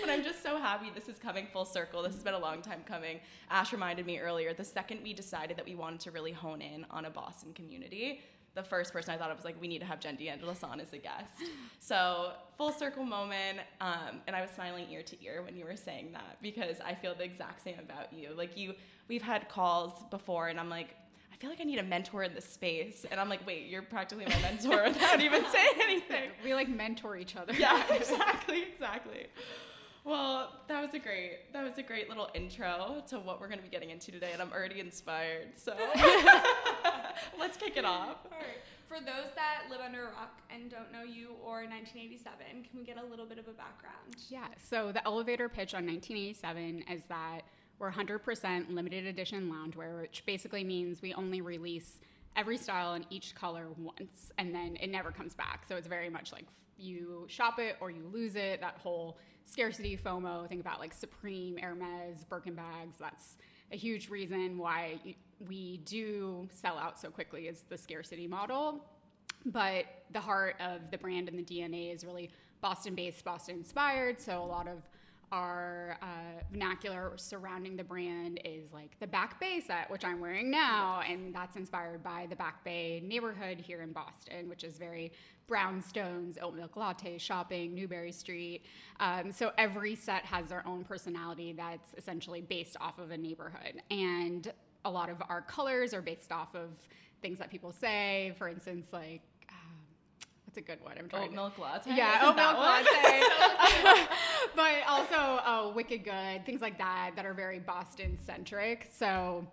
But 0.00 0.10
I'm 0.10 0.22
just 0.24 0.42
so 0.42 0.58
happy 0.58 0.90
this 0.94 1.08
is 1.08 1.18
coming 1.18 1.46
full 1.52 1.64
circle. 1.64 2.02
This 2.02 2.14
has 2.14 2.22
been 2.22 2.34
a 2.34 2.38
long 2.38 2.62
time 2.62 2.82
coming. 2.86 3.20
Ash 3.50 3.72
reminded 3.72 4.06
me 4.06 4.18
earlier, 4.18 4.54
the 4.54 4.64
second 4.64 5.00
we 5.02 5.12
decided 5.12 5.56
that 5.56 5.66
we 5.66 5.74
wanted 5.74 6.00
to 6.00 6.10
really 6.10 6.32
hone 6.32 6.60
in 6.62 6.86
on 6.90 7.04
a 7.04 7.10
Boston 7.10 7.52
community, 7.52 8.22
the 8.54 8.62
first 8.62 8.92
person 8.92 9.14
I 9.14 9.16
thought 9.16 9.30
of 9.30 9.36
was 9.36 9.44
like, 9.44 9.60
we 9.60 9.68
need 9.68 9.78
to 9.80 9.86
have 9.86 10.00
Jen 10.00 10.16
DeAngelis 10.16 10.64
on 10.64 10.80
as 10.80 10.92
a 10.92 10.98
guest. 10.98 11.32
So 11.78 12.32
full 12.56 12.72
circle 12.72 13.04
moment. 13.04 13.60
Um, 13.80 14.20
and 14.26 14.34
I 14.34 14.40
was 14.42 14.50
smiling 14.50 14.86
ear 14.90 15.02
to 15.02 15.24
ear 15.24 15.42
when 15.42 15.56
you 15.56 15.64
were 15.64 15.76
saying 15.76 16.10
that 16.12 16.38
because 16.42 16.78
I 16.84 16.94
feel 16.94 17.14
the 17.14 17.24
exact 17.24 17.62
same 17.62 17.78
about 17.78 18.12
you. 18.12 18.30
Like 18.36 18.56
you, 18.56 18.74
we've 19.06 19.22
had 19.22 19.48
calls 19.48 19.92
before 20.10 20.48
and 20.48 20.58
I'm 20.58 20.68
like, 20.68 20.96
feel 21.38 21.50
like 21.50 21.60
I 21.60 21.64
need 21.64 21.78
a 21.78 21.84
mentor 21.84 22.24
in 22.24 22.34
this 22.34 22.44
space. 22.44 23.06
And 23.10 23.20
I'm 23.20 23.28
like, 23.28 23.46
wait, 23.46 23.66
you're 23.68 23.82
practically 23.82 24.26
my 24.26 24.40
mentor 24.40 24.84
without 24.88 25.20
even 25.20 25.44
saying 25.50 25.74
anything. 25.80 26.30
We 26.44 26.54
like 26.54 26.68
mentor 26.68 27.16
each 27.16 27.36
other. 27.36 27.52
Yeah, 27.54 27.82
exactly, 27.92 28.62
exactly. 28.62 29.26
Well, 30.04 30.52
that 30.68 30.80
was 30.80 30.94
a 30.94 30.98
great 30.98 31.52
that 31.52 31.62
was 31.62 31.76
a 31.76 31.82
great 31.82 32.08
little 32.08 32.30
intro 32.34 33.02
to 33.08 33.18
what 33.18 33.40
we're 33.40 33.48
going 33.48 33.58
to 33.58 33.64
be 33.64 33.70
getting 33.70 33.90
into 33.90 34.10
today, 34.10 34.30
and 34.32 34.40
I'm 34.40 34.50
already 34.52 34.80
inspired. 34.80 35.48
So 35.56 35.74
let's 37.38 37.58
kick 37.58 37.76
it 37.76 37.84
off. 37.84 38.16
All 38.24 38.38
right. 38.38 38.58
For 38.88 39.00
those 39.00 39.28
that 39.34 39.64
live 39.68 39.80
under 39.84 40.04
a 40.04 40.12
rock 40.12 40.40
and 40.50 40.70
don't 40.70 40.90
know 40.90 41.02
you 41.02 41.32
or 41.44 41.64
1987, 41.64 42.38
can 42.70 42.78
we 42.78 42.84
get 42.84 42.96
a 42.96 43.04
little 43.04 43.26
bit 43.26 43.38
of 43.38 43.46
a 43.46 43.52
background? 43.52 44.16
Yeah. 44.30 44.46
So 44.62 44.92
the 44.92 45.04
elevator 45.06 45.50
pitch 45.50 45.74
on 45.74 45.84
1987 45.86 46.84
is 46.90 47.02
that 47.10 47.42
we're 47.78 47.92
100% 47.92 48.74
limited 48.74 49.06
edition 49.06 49.52
loungewear, 49.52 50.00
which 50.00 50.24
basically 50.26 50.64
means 50.64 51.00
we 51.00 51.14
only 51.14 51.40
release 51.40 52.00
every 52.36 52.56
style 52.56 52.94
in 52.94 53.04
each 53.10 53.34
color 53.34 53.68
once, 53.78 54.32
and 54.38 54.54
then 54.54 54.76
it 54.80 54.90
never 54.90 55.10
comes 55.10 55.34
back. 55.34 55.64
So 55.68 55.76
it's 55.76 55.86
very 55.86 56.10
much 56.10 56.32
like 56.32 56.46
you 56.76 57.26
shop 57.28 57.58
it 57.58 57.76
or 57.80 57.90
you 57.90 58.08
lose 58.12 58.36
it. 58.36 58.60
That 58.60 58.78
whole 58.78 59.18
scarcity 59.44 59.96
FOMO. 59.96 60.48
Think 60.48 60.60
about 60.60 60.80
like 60.80 60.92
Supreme, 60.92 61.56
Hermes, 61.56 62.24
Birkin 62.28 62.54
bags. 62.54 62.96
That's 62.98 63.36
a 63.72 63.76
huge 63.76 64.08
reason 64.08 64.58
why 64.58 64.98
we 65.48 65.78
do 65.78 66.48
sell 66.52 66.78
out 66.78 66.98
so 66.98 67.10
quickly 67.10 67.48
is 67.48 67.62
the 67.68 67.76
scarcity 67.76 68.26
model. 68.26 68.84
But 69.46 69.86
the 70.10 70.20
heart 70.20 70.56
of 70.60 70.90
the 70.90 70.98
brand 70.98 71.28
and 71.28 71.38
the 71.38 71.44
DNA 71.44 71.94
is 71.94 72.04
really 72.04 72.30
Boston 72.60 72.94
based, 72.94 73.24
Boston 73.24 73.56
inspired. 73.56 74.20
So 74.20 74.42
a 74.42 74.44
lot 74.44 74.68
of 74.68 74.82
our 75.32 75.98
uh, 76.02 76.42
vernacular 76.50 77.12
surrounding 77.16 77.76
the 77.76 77.84
brand 77.84 78.40
is 78.44 78.72
like 78.72 78.98
the 79.00 79.06
Back 79.06 79.38
Bay 79.40 79.60
set, 79.60 79.90
which 79.90 80.04
I'm 80.04 80.20
wearing 80.20 80.50
now, 80.50 81.02
and 81.08 81.34
that's 81.34 81.56
inspired 81.56 82.02
by 82.02 82.26
the 82.30 82.36
Back 82.36 82.64
Bay 82.64 83.02
neighborhood 83.04 83.60
here 83.60 83.82
in 83.82 83.92
Boston, 83.92 84.48
which 84.48 84.64
is 84.64 84.78
very 84.78 85.12
brownstones, 85.50 86.36
oat 86.42 86.54
milk 86.54 86.76
latte 86.76 87.18
shopping, 87.18 87.74
Newbury 87.74 88.12
Street. 88.12 88.62
Um, 89.00 89.32
so 89.32 89.52
every 89.58 89.94
set 89.94 90.24
has 90.24 90.46
their 90.48 90.66
own 90.66 90.84
personality 90.84 91.52
that's 91.52 91.94
essentially 91.96 92.40
based 92.40 92.76
off 92.80 92.98
of 92.98 93.10
a 93.10 93.16
neighborhood, 93.18 93.82
and 93.90 94.52
a 94.84 94.90
lot 94.90 95.08
of 95.10 95.22
our 95.28 95.42
colors 95.42 95.92
are 95.92 96.02
based 96.02 96.32
off 96.32 96.54
of 96.54 96.70
things 97.22 97.38
that 97.38 97.50
people 97.50 97.72
say. 97.72 98.34
For 98.38 98.48
instance, 98.48 98.88
like. 98.92 99.22
A 100.58 100.60
good 100.60 100.82
one? 100.82 100.96
I'm 100.98 101.08
trying 101.08 101.28
Oat 101.30 101.34
milk 101.34 101.58
latte. 101.58 101.94
yeah, 101.94 102.20
oat 102.22 102.36
milk 102.36 102.56
one? 102.56 102.84
latte. 102.84 103.22
but 104.56 104.74
also 104.86 105.14
uh, 105.14 105.72
Wicked 105.74 106.04
Good, 106.04 106.44
things 106.44 106.60
like 106.60 106.76
that 106.78 107.12
that 107.16 107.24
are 107.24 107.32
very 107.32 107.58
Boston 107.58 108.18
centric. 108.26 108.88
So 108.92 109.46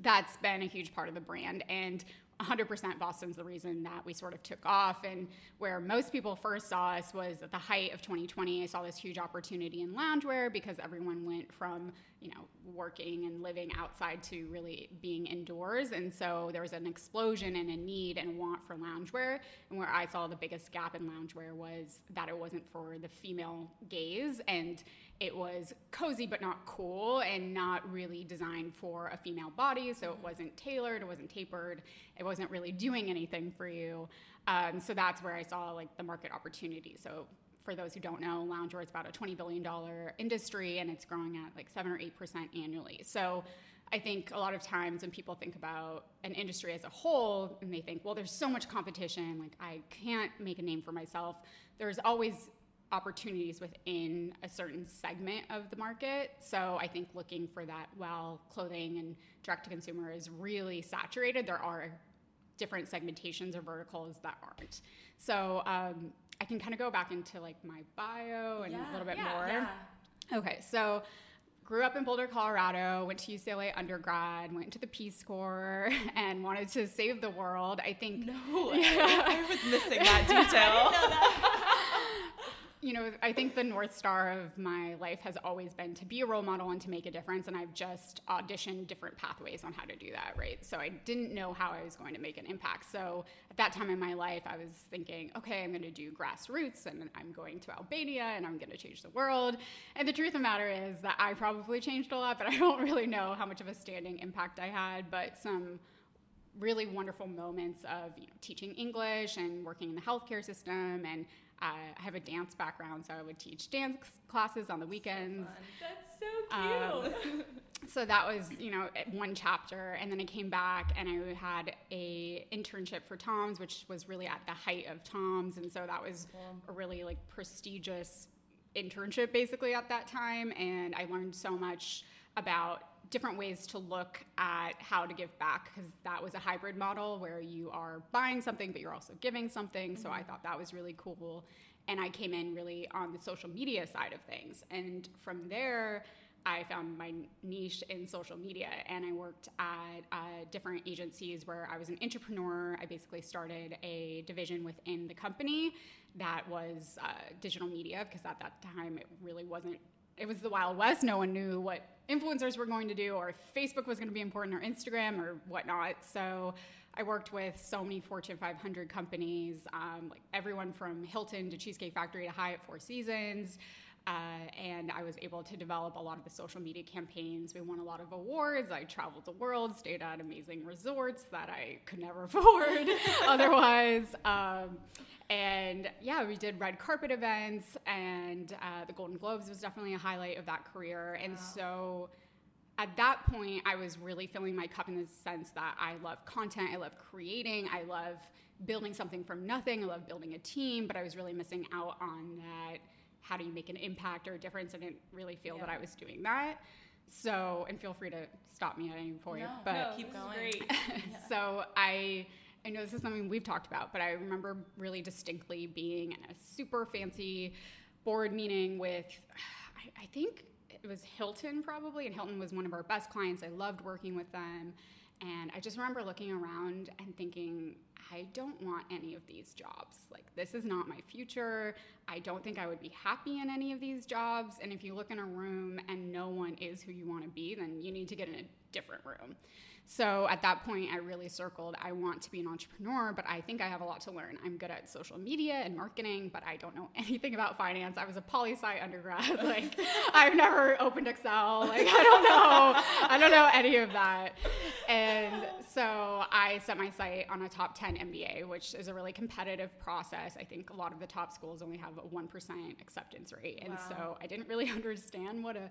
that's 0.00 0.36
been 0.38 0.62
a 0.62 0.66
huge 0.66 0.94
part 0.94 1.08
of 1.08 1.14
the 1.14 1.20
brand. 1.20 1.64
And 1.68 2.04
100% 2.40 2.98
Boston's 2.98 3.36
the 3.36 3.44
reason 3.44 3.82
that 3.82 4.04
we 4.06 4.14
sort 4.14 4.32
of 4.32 4.42
took 4.42 4.64
off. 4.64 5.04
And 5.04 5.28
where 5.58 5.78
most 5.80 6.12
people 6.12 6.34
first 6.34 6.68
saw 6.68 6.92
us 6.92 7.12
was 7.12 7.42
at 7.42 7.52
the 7.52 7.58
height 7.58 7.92
of 7.92 8.00
2020. 8.00 8.62
I 8.62 8.66
saw 8.66 8.82
this 8.82 8.96
huge 8.96 9.18
opportunity 9.18 9.82
in 9.82 9.94
loungewear 9.94 10.52
because 10.52 10.78
everyone 10.82 11.26
went 11.26 11.52
from, 11.52 11.92
you 12.20 12.28
know, 12.28 12.44
working 12.74 13.24
and 13.24 13.42
living 13.42 13.70
outside 13.78 14.22
to 14.22 14.46
really 14.50 14.90
being 15.00 15.26
indoors. 15.26 15.92
And 15.92 16.12
so 16.12 16.50
there 16.52 16.62
was 16.62 16.72
an 16.72 16.86
explosion 16.86 17.56
and 17.56 17.70
a 17.70 17.76
need 17.76 18.18
and 18.18 18.38
want 18.38 18.66
for 18.66 18.76
loungewear. 18.76 19.38
And 19.70 19.78
where 19.78 19.88
I 19.88 20.06
saw 20.06 20.26
the 20.26 20.36
biggest 20.36 20.70
gap 20.70 20.94
in 20.94 21.02
loungewear 21.08 21.52
was 21.52 22.00
that 22.14 22.28
it 22.28 22.36
wasn't 22.36 22.68
for 22.70 22.98
the 23.00 23.08
female 23.08 23.70
gaze 23.88 24.40
and 24.48 24.82
it 25.18 25.34
was 25.36 25.74
cozy 25.90 26.26
but 26.26 26.40
not 26.40 26.64
cool 26.66 27.20
and 27.20 27.52
not 27.52 27.90
really 27.90 28.24
designed 28.24 28.74
for 28.74 29.08
a 29.08 29.16
female 29.16 29.50
body. 29.50 29.92
So 29.92 30.10
it 30.10 30.18
wasn't 30.22 30.56
tailored, 30.56 31.02
it 31.02 31.08
wasn't 31.08 31.30
tapered, 31.30 31.82
it 32.18 32.24
wasn't 32.24 32.50
really 32.50 32.72
doing 32.72 33.08
anything 33.08 33.50
for 33.50 33.68
you. 33.68 34.08
Um, 34.46 34.80
so 34.80 34.94
that's 34.94 35.22
where 35.22 35.34
I 35.34 35.42
saw 35.42 35.72
like 35.72 35.94
the 35.96 36.02
market 36.02 36.32
opportunity. 36.32 36.96
So 37.02 37.26
for 37.70 37.76
those 37.76 37.94
who 37.94 38.00
don't 38.00 38.20
know, 38.20 38.44
loungewear 38.50 38.82
is 38.82 38.90
about 38.90 39.08
a 39.08 39.12
$20 39.12 39.36
billion 39.36 39.64
industry 40.18 40.78
and 40.78 40.90
it's 40.90 41.04
growing 41.04 41.36
at 41.36 41.54
like 41.54 41.68
7 41.72 41.90
or 41.90 41.98
8% 41.98 42.10
annually. 42.60 43.00
So 43.04 43.44
I 43.92 43.98
think 44.00 44.32
a 44.34 44.38
lot 44.38 44.54
of 44.54 44.60
times 44.60 45.02
when 45.02 45.12
people 45.12 45.36
think 45.36 45.54
about 45.54 46.06
an 46.24 46.32
industry 46.32 46.72
as 46.72 46.82
a 46.82 46.88
whole 46.88 47.58
and 47.62 47.72
they 47.72 47.80
think, 47.80 48.04
well, 48.04 48.16
there's 48.16 48.32
so 48.32 48.48
much 48.48 48.68
competition, 48.68 49.38
like 49.38 49.52
I 49.60 49.82
can't 49.88 50.32
make 50.40 50.58
a 50.58 50.62
name 50.62 50.82
for 50.82 50.90
myself, 50.90 51.36
there's 51.78 52.00
always 52.04 52.50
opportunities 52.90 53.60
within 53.60 54.32
a 54.42 54.48
certain 54.48 54.84
segment 54.84 55.42
of 55.48 55.70
the 55.70 55.76
market. 55.76 56.32
So 56.40 56.76
I 56.80 56.88
think 56.88 57.10
looking 57.14 57.46
for 57.46 57.64
that 57.66 57.86
while 57.96 58.40
clothing 58.52 58.98
and 58.98 59.14
direct 59.44 59.62
to 59.64 59.70
consumer 59.70 60.10
is 60.10 60.28
really 60.28 60.82
saturated, 60.82 61.46
there 61.46 61.62
are 61.62 61.92
different 62.58 62.90
segmentations 62.90 63.56
or 63.56 63.60
verticals 63.60 64.16
that 64.24 64.38
aren't. 64.42 64.80
So 65.18 65.62
um, 65.66 66.12
I 66.40 66.44
can 66.44 66.58
kind 66.58 66.72
of 66.72 66.78
go 66.78 66.90
back 66.90 67.12
into 67.12 67.40
like 67.40 67.56
my 67.64 67.82
bio 67.96 68.62
and 68.62 68.74
a 68.74 68.78
little 68.92 69.06
bit 69.06 69.16
yeah, 69.16 69.34
more. 69.34 69.46
yeah. 69.46 70.38
Okay, 70.38 70.58
so 70.60 71.02
grew 71.64 71.84
up 71.84 71.94
in 71.96 72.04
Boulder, 72.04 72.26
Colorado, 72.26 73.04
went 73.04 73.18
to 73.20 73.32
UCLA 73.32 73.72
undergrad, 73.76 74.52
went 74.52 74.72
to 74.72 74.78
the 74.78 74.86
Peace 74.88 75.22
Corps, 75.22 75.90
and 76.16 76.42
wanted 76.42 76.68
to 76.68 76.86
save 76.88 77.20
the 77.20 77.30
world. 77.30 77.80
I 77.84 77.92
think 77.92 78.26
No, 78.26 78.34
I, 78.72 79.22
I 79.26 79.48
was 79.48 79.58
missing 79.70 80.02
that 80.02 80.26
detail. 80.26 80.92
you 82.82 82.94
know, 82.94 83.10
I 83.22 83.34
think 83.34 83.54
the 83.54 83.62
North 83.62 83.94
Star 83.94 84.32
of 84.32 84.56
my 84.56 84.94
life 84.94 85.20
has 85.20 85.36
always 85.44 85.74
been 85.74 85.92
to 85.96 86.06
be 86.06 86.22
a 86.22 86.26
role 86.26 86.40
model 86.40 86.70
and 86.70 86.80
to 86.80 86.88
make 86.88 87.04
a 87.04 87.10
difference. 87.10 87.46
And 87.46 87.54
I've 87.54 87.74
just 87.74 88.22
auditioned 88.26 88.86
different 88.86 89.18
pathways 89.18 89.64
on 89.64 89.74
how 89.74 89.84
to 89.84 89.94
do 89.96 90.10
that, 90.12 90.32
right? 90.38 90.64
So 90.64 90.78
I 90.78 90.88
didn't 90.88 91.34
know 91.34 91.52
how 91.52 91.72
I 91.72 91.84
was 91.84 91.94
going 91.94 92.14
to 92.14 92.20
make 92.20 92.38
an 92.38 92.46
impact. 92.46 92.90
So 92.90 93.26
at 93.50 93.58
that 93.58 93.72
time 93.74 93.90
in 93.90 93.98
my 93.98 94.14
life, 94.14 94.42
I 94.46 94.56
was 94.56 94.72
thinking, 94.90 95.30
okay, 95.36 95.62
I'm 95.62 95.72
going 95.72 95.82
to 95.82 95.90
do 95.90 96.10
grassroots 96.10 96.86
and 96.86 97.10
I'm 97.14 97.32
going 97.32 97.60
to 97.60 97.72
Albania 97.72 98.32
and 98.34 98.46
I'm 98.46 98.56
going 98.56 98.70
to 98.70 98.78
change 98.78 99.02
the 99.02 99.10
world. 99.10 99.58
And 99.94 100.08
the 100.08 100.12
truth 100.12 100.28
of 100.28 100.34
the 100.34 100.38
matter 100.38 100.68
is 100.70 101.00
that 101.02 101.16
I 101.18 101.34
probably 101.34 101.80
changed 101.80 102.12
a 102.12 102.16
lot, 102.16 102.38
but 102.38 102.46
I 102.46 102.56
don't 102.56 102.80
really 102.82 103.06
know 103.06 103.34
how 103.36 103.44
much 103.44 103.60
of 103.60 103.68
a 103.68 103.74
standing 103.74 104.20
impact 104.20 104.58
I 104.58 104.68
had. 104.68 105.10
But 105.10 105.36
some 105.36 105.78
really 106.58 106.86
wonderful 106.86 107.26
moments 107.26 107.84
of 107.84 108.12
you 108.16 108.26
know, 108.26 108.32
teaching 108.40 108.74
English 108.74 109.36
and 109.36 109.64
working 109.64 109.90
in 109.90 109.94
the 109.94 110.00
healthcare 110.00 110.44
system. 110.44 111.04
And 111.04 111.26
I 111.62 111.76
have 111.96 112.14
a 112.14 112.20
dance 112.20 112.54
background, 112.54 113.04
so 113.06 113.14
I 113.14 113.22
would 113.22 113.38
teach 113.38 113.70
dance 113.70 113.98
classes 114.28 114.70
on 114.70 114.80
the 114.80 114.86
weekends. 114.86 115.48
That's 115.80 116.20
so 116.20 117.02
cute. 117.02 117.34
Um, 117.34 117.44
so 117.88 118.04
that 118.04 118.26
was 118.26 118.50
you 118.58 118.70
know 118.70 118.88
one 119.10 119.34
chapter 119.34 119.96
and 120.00 120.12
then 120.12 120.20
i 120.20 120.24
came 120.24 120.50
back 120.50 120.92
and 120.98 121.08
i 121.08 121.34
had 121.34 121.74
a 121.90 122.46
internship 122.52 123.02
for 123.06 123.16
toms 123.16 123.58
which 123.58 123.84
was 123.88 124.08
really 124.08 124.26
at 124.26 124.40
the 124.46 124.52
height 124.52 124.86
of 124.90 125.02
toms 125.02 125.56
and 125.56 125.72
so 125.72 125.84
that 125.86 126.02
was 126.02 126.26
a 126.68 126.72
really 126.72 127.04
like 127.04 127.16
prestigious 127.28 128.28
internship 128.76 129.32
basically 129.32 129.74
at 129.74 129.88
that 129.88 130.06
time 130.06 130.52
and 130.58 130.94
i 130.94 131.06
learned 131.10 131.34
so 131.34 131.50
much 131.50 132.04
about 132.36 132.82
different 133.10 133.36
ways 133.36 133.66
to 133.66 133.78
look 133.78 134.24
at 134.38 134.72
how 134.78 135.04
to 135.04 135.12
give 135.12 135.36
back 135.38 135.70
because 135.74 135.90
that 136.04 136.22
was 136.22 136.34
a 136.34 136.38
hybrid 136.38 136.76
model 136.76 137.18
where 137.18 137.40
you 137.40 137.70
are 137.70 138.02
buying 138.12 138.40
something 138.40 138.72
but 138.72 138.80
you're 138.80 138.94
also 138.94 139.12
giving 139.20 139.48
something. 139.48 139.96
So 139.96 140.10
I 140.10 140.22
thought 140.22 140.42
that 140.44 140.58
was 140.58 140.72
really 140.72 140.94
cool. 140.96 141.44
And 141.88 142.00
I 142.00 142.08
came 142.08 142.32
in 142.32 142.54
really 142.54 142.88
on 142.92 143.12
the 143.12 143.18
social 143.18 143.50
media 143.50 143.86
side 143.86 144.12
of 144.12 144.20
things. 144.22 144.64
And 144.70 145.08
from 145.22 145.48
there, 145.48 146.04
I 146.46 146.64
found 146.64 146.96
my 146.96 147.12
niche 147.42 147.82
in 147.88 148.06
social 148.06 148.36
media 148.36 148.68
and 148.86 149.04
I 149.04 149.12
worked 149.12 149.48
at 149.58 150.04
uh, 150.12 150.16
different 150.50 150.82
agencies 150.86 151.46
where 151.46 151.68
I 151.70 151.76
was 151.76 151.88
an 151.88 151.98
entrepreneur. 152.02 152.78
I 152.80 152.86
basically 152.86 153.20
started 153.20 153.76
a 153.82 154.22
division 154.26 154.64
within 154.64 155.06
the 155.06 155.14
company 155.14 155.74
that 156.16 156.48
was 156.48 156.98
uh, 157.02 157.08
digital 157.40 157.68
media 157.68 158.06
because 158.08 158.24
at 158.24 158.38
that 158.40 158.62
time 158.62 158.98
it 158.98 159.06
really 159.22 159.44
wasn't, 159.44 159.78
it 160.16 160.26
was 160.26 160.38
the 160.38 160.50
Wild 160.50 160.78
West. 160.78 161.02
No 161.02 161.18
one 161.18 161.32
knew 161.32 161.60
what 161.60 161.82
influencers 162.10 162.58
were 162.58 162.66
going 162.66 162.88
to 162.88 162.94
do 162.94 163.14
or 163.14 163.30
if 163.30 163.36
Facebook 163.56 163.86
was 163.86 163.98
going 163.98 164.08
to 164.08 164.14
be 164.14 164.20
important 164.20 164.54
or 164.54 164.60
Instagram 164.60 165.18
or 165.18 165.36
whatnot. 165.48 165.96
So 166.02 166.54
I 166.94 167.02
worked 167.02 167.32
with 167.32 167.60
so 167.62 167.82
many 167.82 168.00
Fortune 168.00 168.36
500 168.36 168.88
companies, 168.88 169.66
um, 169.72 170.08
like 170.10 170.22
everyone 170.34 170.72
from 170.72 171.04
Hilton 171.04 171.48
to 171.50 171.56
Cheesecake 171.56 171.94
Factory 171.94 172.24
to 172.26 172.30
Hyatt 172.30 172.60
Four 172.66 172.78
Seasons. 172.78 173.58
Uh, 174.06 174.10
and 174.58 174.90
I 174.90 175.02
was 175.02 175.14
able 175.20 175.42
to 175.42 175.56
develop 175.56 175.94
a 175.96 176.00
lot 176.00 176.16
of 176.18 176.24
the 176.24 176.30
social 176.30 176.60
media 176.60 176.82
campaigns. 176.82 177.54
We 177.54 177.60
won 177.60 177.78
a 177.78 177.84
lot 177.84 178.00
of 178.00 178.12
awards. 178.12 178.70
I 178.70 178.84
traveled 178.84 179.24
the 179.24 179.32
world, 179.32 179.78
stayed 179.78 180.02
at 180.02 180.20
amazing 180.20 180.64
resorts 180.64 181.24
that 181.30 181.50
I 181.50 181.78
could 181.84 182.00
never 182.00 182.24
afford 182.24 182.88
otherwise. 183.26 184.06
Um, 184.24 184.78
and 185.30 185.88
yeah, 186.02 186.26
we 186.26 186.36
did 186.36 186.58
red 186.60 186.78
carpet 186.78 187.10
events, 187.12 187.76
and 187.86 188.52
uh, 188.60 188.84
the 188.86 188.92
Golden 188.92 189.16
Globes 189.16 189.48
was 189.48 189.60
definitely 189.60 189.94
a 189.94 189.98
highlight 189.98 190.36
of 190.38 190.44
that 190.46 190.64
career. 190.70 191.14
And 191.22 191.34
Wow. 191.34 191.40
so 191.54 192.10
at 192.78 192.96
that 192.96 193.20
point, 193.30 193.62
I 193.64 193.76
was 193.76 193.96
really 193.96 194.26
filling 194.26 194.56
my 194.56 194.66
cup 194.66 194.88
in 194.88 194.96
the 194.98 195.06
sense 195.06 195.50
that 195.52 195.76
I 195.78 195.94
love 196.02 196.24
content, 196.24 196.70
I 196.72 196.76
love 196.76 196.92
creating, 196.98 197.68
I 197.72 197.82
love 197.82 198.16
building 198.66 198.92
something 198.92 199.22
from 199.22 199.46
nothing, 199.46 199.84
I 199.84 199.86
love 199.86 200.08
building 200.08 200.34
a 200.34 200.38
team, 200.38 200.86
but 200.86 200.96
I 200.96 201.02
was 201.02 201.16
really 201.16 201.32
missing 201.32 201.64
out 201.72 201.96
on 202.00 202.36
that. 202.38 202.78
How 203.20 203.36
do 203.36 203.44
you 203.44 203.52
make 203.52 203.68
an 203.68 203.76
impact 203.76 204.26
or 204.26 204.34
a 204.34 204.38
difference? 204.38 204.74
I 204.74 204.78
didn't 204.78 204.96
really 205.12 205.36
feel 205.36 205.56
that 205.58 205.68
I 205.68 205.78
was 205.78 205.94
doing 205.94 206.22
that. 206.24 206.56
So, 207.06 207.66
and 207.68 207.80
feel 207.80 207.92
free 207.92 208.10
to 208.10 208.26
stop 208.52 208.78
me 208.78 208.90
at 208.90 208.96
any 208.96 209.12
point. 209.12 209.42
No, 209.44 209.50
but 209.64 209.72
no, 209.74 209.96
keep 209.96 210.12
going. 210.12 210.32
great. 210.32 210.72
so 211.28 211.64
I 211.76 212.26
I 212.64 212.70
know 212.70 212.82
this 212.82 212.92
is 212.92 213.02
something 213.02 213.28
we've 213.28 213.44
talked 213.44 213.66
about, 213.66 213.92
but 213.92 214.00
I 214.00 214.10
remember 214.12 214.56
really 214.76 215.02
distinctly 215.02 215.66
being 215.66 216.12
in 216.12 216.18
a 216.30 216.34
super 216.54 216.86
fancy 216.86 217.54
board 218.04 218.32
meeting 218.32 218.78
with 218.78 219.06
I, 219.76 220.02
I 220.02 220.06
think 220.12 220.44
it 220.70 220.86
was 220.86 221.02
Hilton 221.02 221.62
probably, 221.62 222.06
and 222.06 222.14
Hilton 222.14 222.38
was 222.38 222.52
one 222.52 222.66
of 222.66 222.72
our 222.72 222.82
best 222.82 223.10
clients. 223.10 223.42
I 223.42 223.48
loved 223.48 223.80
working 223.82 224.14
with 224.14 224.30
them. 224.32 224.72
And 225.22 225.50
I 225.54 225.60
just 225.60 225.76
remember 225.76 226.02
looking 226.02 226.32
around 226.32 226.88
and 226.98 227.14
thinking, 227.16 227.76
I 228.10 228.26
don't 228.32 228.60
want 228.62 228.84
any 228.90 229.14
of 229.14 229.26
these 229.26 229.52
jobs. 229.52 229.96
Like, 230.10 230.24
this 230.34 230.54
is 230.54 230.64
not 230.64 230.88
my 230.88 230.98
future. 231.08 231.76
I 232.08 232.20
don't 232.20 232.42
think 232.42 232.58
I 232.58 232.66
would 232.66 232.80
be 232.80 232.90
happy 233.04 233.38
in 233.40 233.50
any 233.50 233.72
of 233.72 233.80
these 233.80 234.06
jobs. 234.06 234.56
And 234.62 234.72
if 234.72 234.82
you 234.82 234.94
look 234.94 235.10
in 235.10 235.18
a 235.18 235.24
room 235.24 235.78
and 235.88 236.10
no 236.10 236.28
one 236.28 236.54
is 236.54 236.82
who 236.82 236.92
you 236.92 237.06
want 237.06 237.22
to 237.24 237.28
be, 237.28 237.54
then 237.54 237.82
you 237.82 237.92
need 237.92 238.08
to 238.08 238.16
get 238.16 238.28
in 238.28 238.34
a 238.34 238.44
different 238.72 239.02
room. 239.04 239.36
So 239.92 240.28
at 240.30 240.40
that 240.42 240.64
point, 240.64 240.88
I 240.92 240.98
really 240.98 241.28
circled, 241.28 241.74
I 241.82 241.90
want 241.90 242.22
to 242.22 242.30
be 242.30 242.38
an 242.38 242.46
entrepreneur, 242.46 243.12
but 243.12 243.24
I 243.28 243.40
think 243.40 243.60
I 243.60 243.66
have 243.66 243.80
a 243.80 243.84
lot 243.84 244.00
to 244.02 244.12
learn. 244.12 244.38
I'm 244.44 244.56
good 244.56 244.70
at 244.70 244.88
social 244.88 245.18
media 245.18 245.54
and 245.64 245.76
marketing, 245.76 246.30
but 246.32 246.44
I 246.46 246.54
don't 246.58 246.76
know 246.76 246.90
anything 246.96 247.34
about 247.34 247.58
finance. 247.58 247.98
I 247.98 248.04
was 248.04 248.16
a 248.16 248.20
poli 248.20 248.52
sci 248.52 248.78
undergrad. 248.80 249.40
Like, 249.50 249.80
I've 250.14 250.36
never 250.36 250.80
opened 250.80 251.08
Excel. 251.08 251.66
Like, 251.70 251.88
I 251.88 252.02
don't 252.04 252.22
know. 252.22 252.82
I 253.08 253.18
don't 253.18 253.32
know 253.32 253.50
any 253.52 253.78
of 253.78 253.92
that. 253.92 254.34
And 254.88 255.44
so 255.74 255.82
I 255.82 256.60
set 256.64 256.78
my 256.78 256.90
sight 256.90 257.26
on 257.28 257.42
a 257.42 257.48
top 257.48 257.76
10 257.76 257.96
MBA, 257.96 258.46
which 258.46 258.74
is 258.74 258.86
a 258.86 258.94
really 258.94 259.12
competitive 259.12 259.76
process. 259.80 260.36
I 260.38 260.44
think 260.44 260.70
a 260.70 260.76
lot 260.76 260.92
of 260.92 261.00
the 261.00 261.06
top 261.08 261.32
schools 261.32 261.62
only 261.62 261.78
have 261.78 261.98
a 261.98 262.02
1% 262.02 262.80
acceptance 262.80 263.32
rate. 263.32 263.58
And 263.62 263.70
Wow. 263.74 263.80
so 263.88 264.18
I 264.22 264.28
didn't 264.28 264.46
really 264.46 264.70
understand 264.70 265.42
what 265.42 265.56
a 265.56 265.68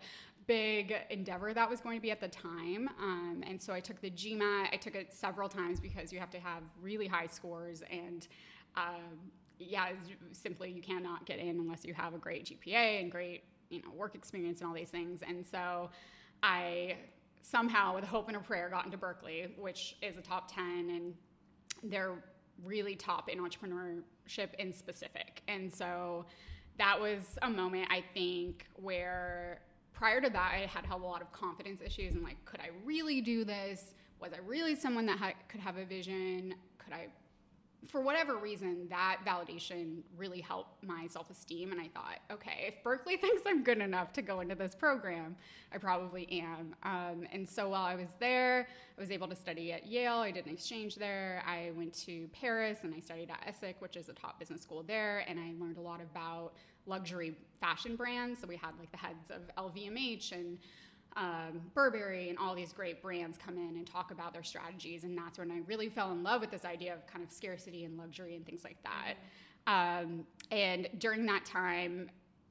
big 0.49 0.95
endeavor 1.11 1.53
that 1.53 1.69
was 1.69 1.79
going 1.79 1.95
to 1.95 2.01
be 2.01 2.09
at 2.09 2.19
the 2.19 2.27
time. 2.27 2.89
Um, 2.99 3.43
and 3.45 3.61
so 3.61 3.71
I 3.71 3.79
took 3.79 4.01
the 4.01 4.09
GMAT. 4.09 4.73
I 4.73 4.77
took 4.77 4.95
it 4.95 5.13
several 5.13 5.47
times 5.47 5.79
because 5.79 6.11
you 6.11 6.19
have 6.19 6.31
to 6.31 6.39
have 6.39 6.63
really 6.81 7.05
high 7.05 7.27
scores. 7.27 7.83
And 7.91 8.27
um, 8.75 9.19
yeah, 9.59 9.89
simply 10.31 10.71
you 10.71 10.81
cannot 10.81 11.27
get 11.27 11.37
in 11.37 11.59
unless 11.59 11.85
you 11.85 11.93
have 11.93 12.15
a 12.15 12.17
great 12.17 12.45
GPA 12.45 12.99
and 12.99 13.11
great 13.11 13.43
you 13.69 13.79
know 13.83 13.91
work 13.95 14.15
experience 14.15 14.61
and 14.61 14.67
all 14.67 14.73
these 14.73 14.89
things. 14.89 15.21
And 15.21 15.45
so 15.45 15.91
I 16.41 16.97
somehow, 17.43 17.93
with 17.93 18.03
hope 18.03 18.27
and 18.27 18.35
a 18.35 18.39
prayer, 18.39 18.69
got 18.69 18.85
into 18.85 18.97
Berkeley, 18.97 19.53
which 19.55 19.97
is 20.01 20.17
a 20.17 20.21
top 20.21 20.51
10. 20.51 20.89
And 20.89 21.13
they're 21.83 22.23
really 22.63 22.95
top 22.95 23.29
in 23.29 23.37
entrepreneurship 23.37 24.55
in 24.57 24.73
specific. 24.73 25.43
And 25.47 25.71
so 25.71 26.25
that 26.79 26.99
was 26.99 27.37
a 27.43 27.49
moment 27.51 27.87
I 27.91 28.03
think 28.15 28.65
where 28.77 29.61
prior 29.93 30.21
to 30.21 30.29
that 30.29 30.51
I 30.53 30.59
had 30.59 30.85
had 30.85 30.95
a 30.95 30.97
lot 30.97 31.21
of 31.21 31.31
confidence 31.31 31.81
issues 31.85 32.15
and 32.15 32.23
like 32.23 32.43
could 32.45 32.59
I 32.59 32.69
really 32.85 33.21
do 33.21 33.43
this? 33.43 33.93
Was 34.21 34.33
I 34.33 34.39
really 34.45 34.75
someone 34.75 35.05
that 35.05 35.17
ha- 35.17 35.33
could 35.47 35.61
have 35.61 35.77
a 35.77 35.85
vision? 35.85 36.55
Could 36.77 36.93
I 36.93 37.07
for 37.87 38.01
whatever 38.01 38.35
reason, 38.37 38.87
that 38.89 39.19
validation 39.25 40.01
really 40.17 40.41
helped 40.41 40.83
my 40.83 41.07
self 41.07 41.29
esteem. 41.29 41.71
And 41.71 41.79
I 41.79 41.87
thought, 41.87 42.19
okay, 42.31 42.65
if 42.67 42.83
Berkeley 42.83 43.17
thinks 43.21 43.43
I'm 43.45 43.63
good 43.63 43.79
enough 43.79 44.11
to 44.13 44.21
go 44.21 44.41
into 44.41 44.55
this 44.55 44.75
program, 44.75 45.35
I 45.73 45.77
probably 45.77 46.27
am. 46.41 46.75
Um, 46.83 47.25
and 47.31 47.47
so 47.47 47.69
while 47.69 47.85
I 47.85 47.95
was 47.95 48.09
there, 48.19 48.67
I 48.97 49.01
was 49.01 49.11
able 49.11 49.27
to 49.27 49.35
study 49.35 49.71
at 49.71 49.87
Yale. 49.87 50.17
I 50.17 50.31
did 50.31 50.45
an 50.45 50.53
exchange 50.53 50.95
there. 50.95 51.41
I 51.47 51.71
went 51.75 51.93
to 52.05 52.27
Paris 52.33 52.79
and 52.83 52.93
I 52.93 52.99
studied 52.99 53.29
at 53.31 53.47
ESSEC, 53.47 53.75
which 53.79 53.95
is 53.95 54.09
a 54.09 54.13
top 54.13 54.39
business 54.39 54.61
school 54.61 54.83
there. 54.83 55.23
And 55.27 55.39
I 55.39 55.53
learned 55.59 55.77
a 55.77 55.81
lot 55.81 56.01
about 56.01 56.53
luxury 56.89 57.35
fashion 57.61 57.95
brands. 57.95 58.41
So 58.41 58.47
we 58.47 58.57
had 58.57 58.71
like 58.79 58.91
the 58.91 58.97
heads 58.97 59.29
of 59.29 59.41
LVMH 59.55 60.31
and 60.31 60.57
um, 61.15 61.61
Burberry 61.73 62.29
and 62.29 62.37
all 62.37 62.55
these 62.55 62.71
great 62.71 63.01
brands 63.01 63.37
come 63.37 63.57
in 63.57 63.75
and 63.75 63.85
talk 63.85 64.11
about 64.11 64.33
their 64.33 64.43
strategies. 64.43 65.03
And 65.03 65.17
that's 65.17 65.37
when 65.37 65.51
I 65.51 65.61
really 65.67 65.89
fell 65.89 66.11
in 66.11 66.23
love 66.23 66.41
with 66.41 66.51
this 66.51 66.65
idea 66.65 66.93
of 66.93 67.05
kind 67.07 67.23
of 67.23 67.31
scarcity 67.31 67.83
and 67.83 67.97
luxury 67.97 68.35
and 68.35 68.45
things 68.45 68.63
like 68.63 68.77
that. 68.83 69.15
Um, 69.67 70.25
and 70.51 70.87
during 70.97 71.25
that 71.27 71.45
time, 71.45 72.09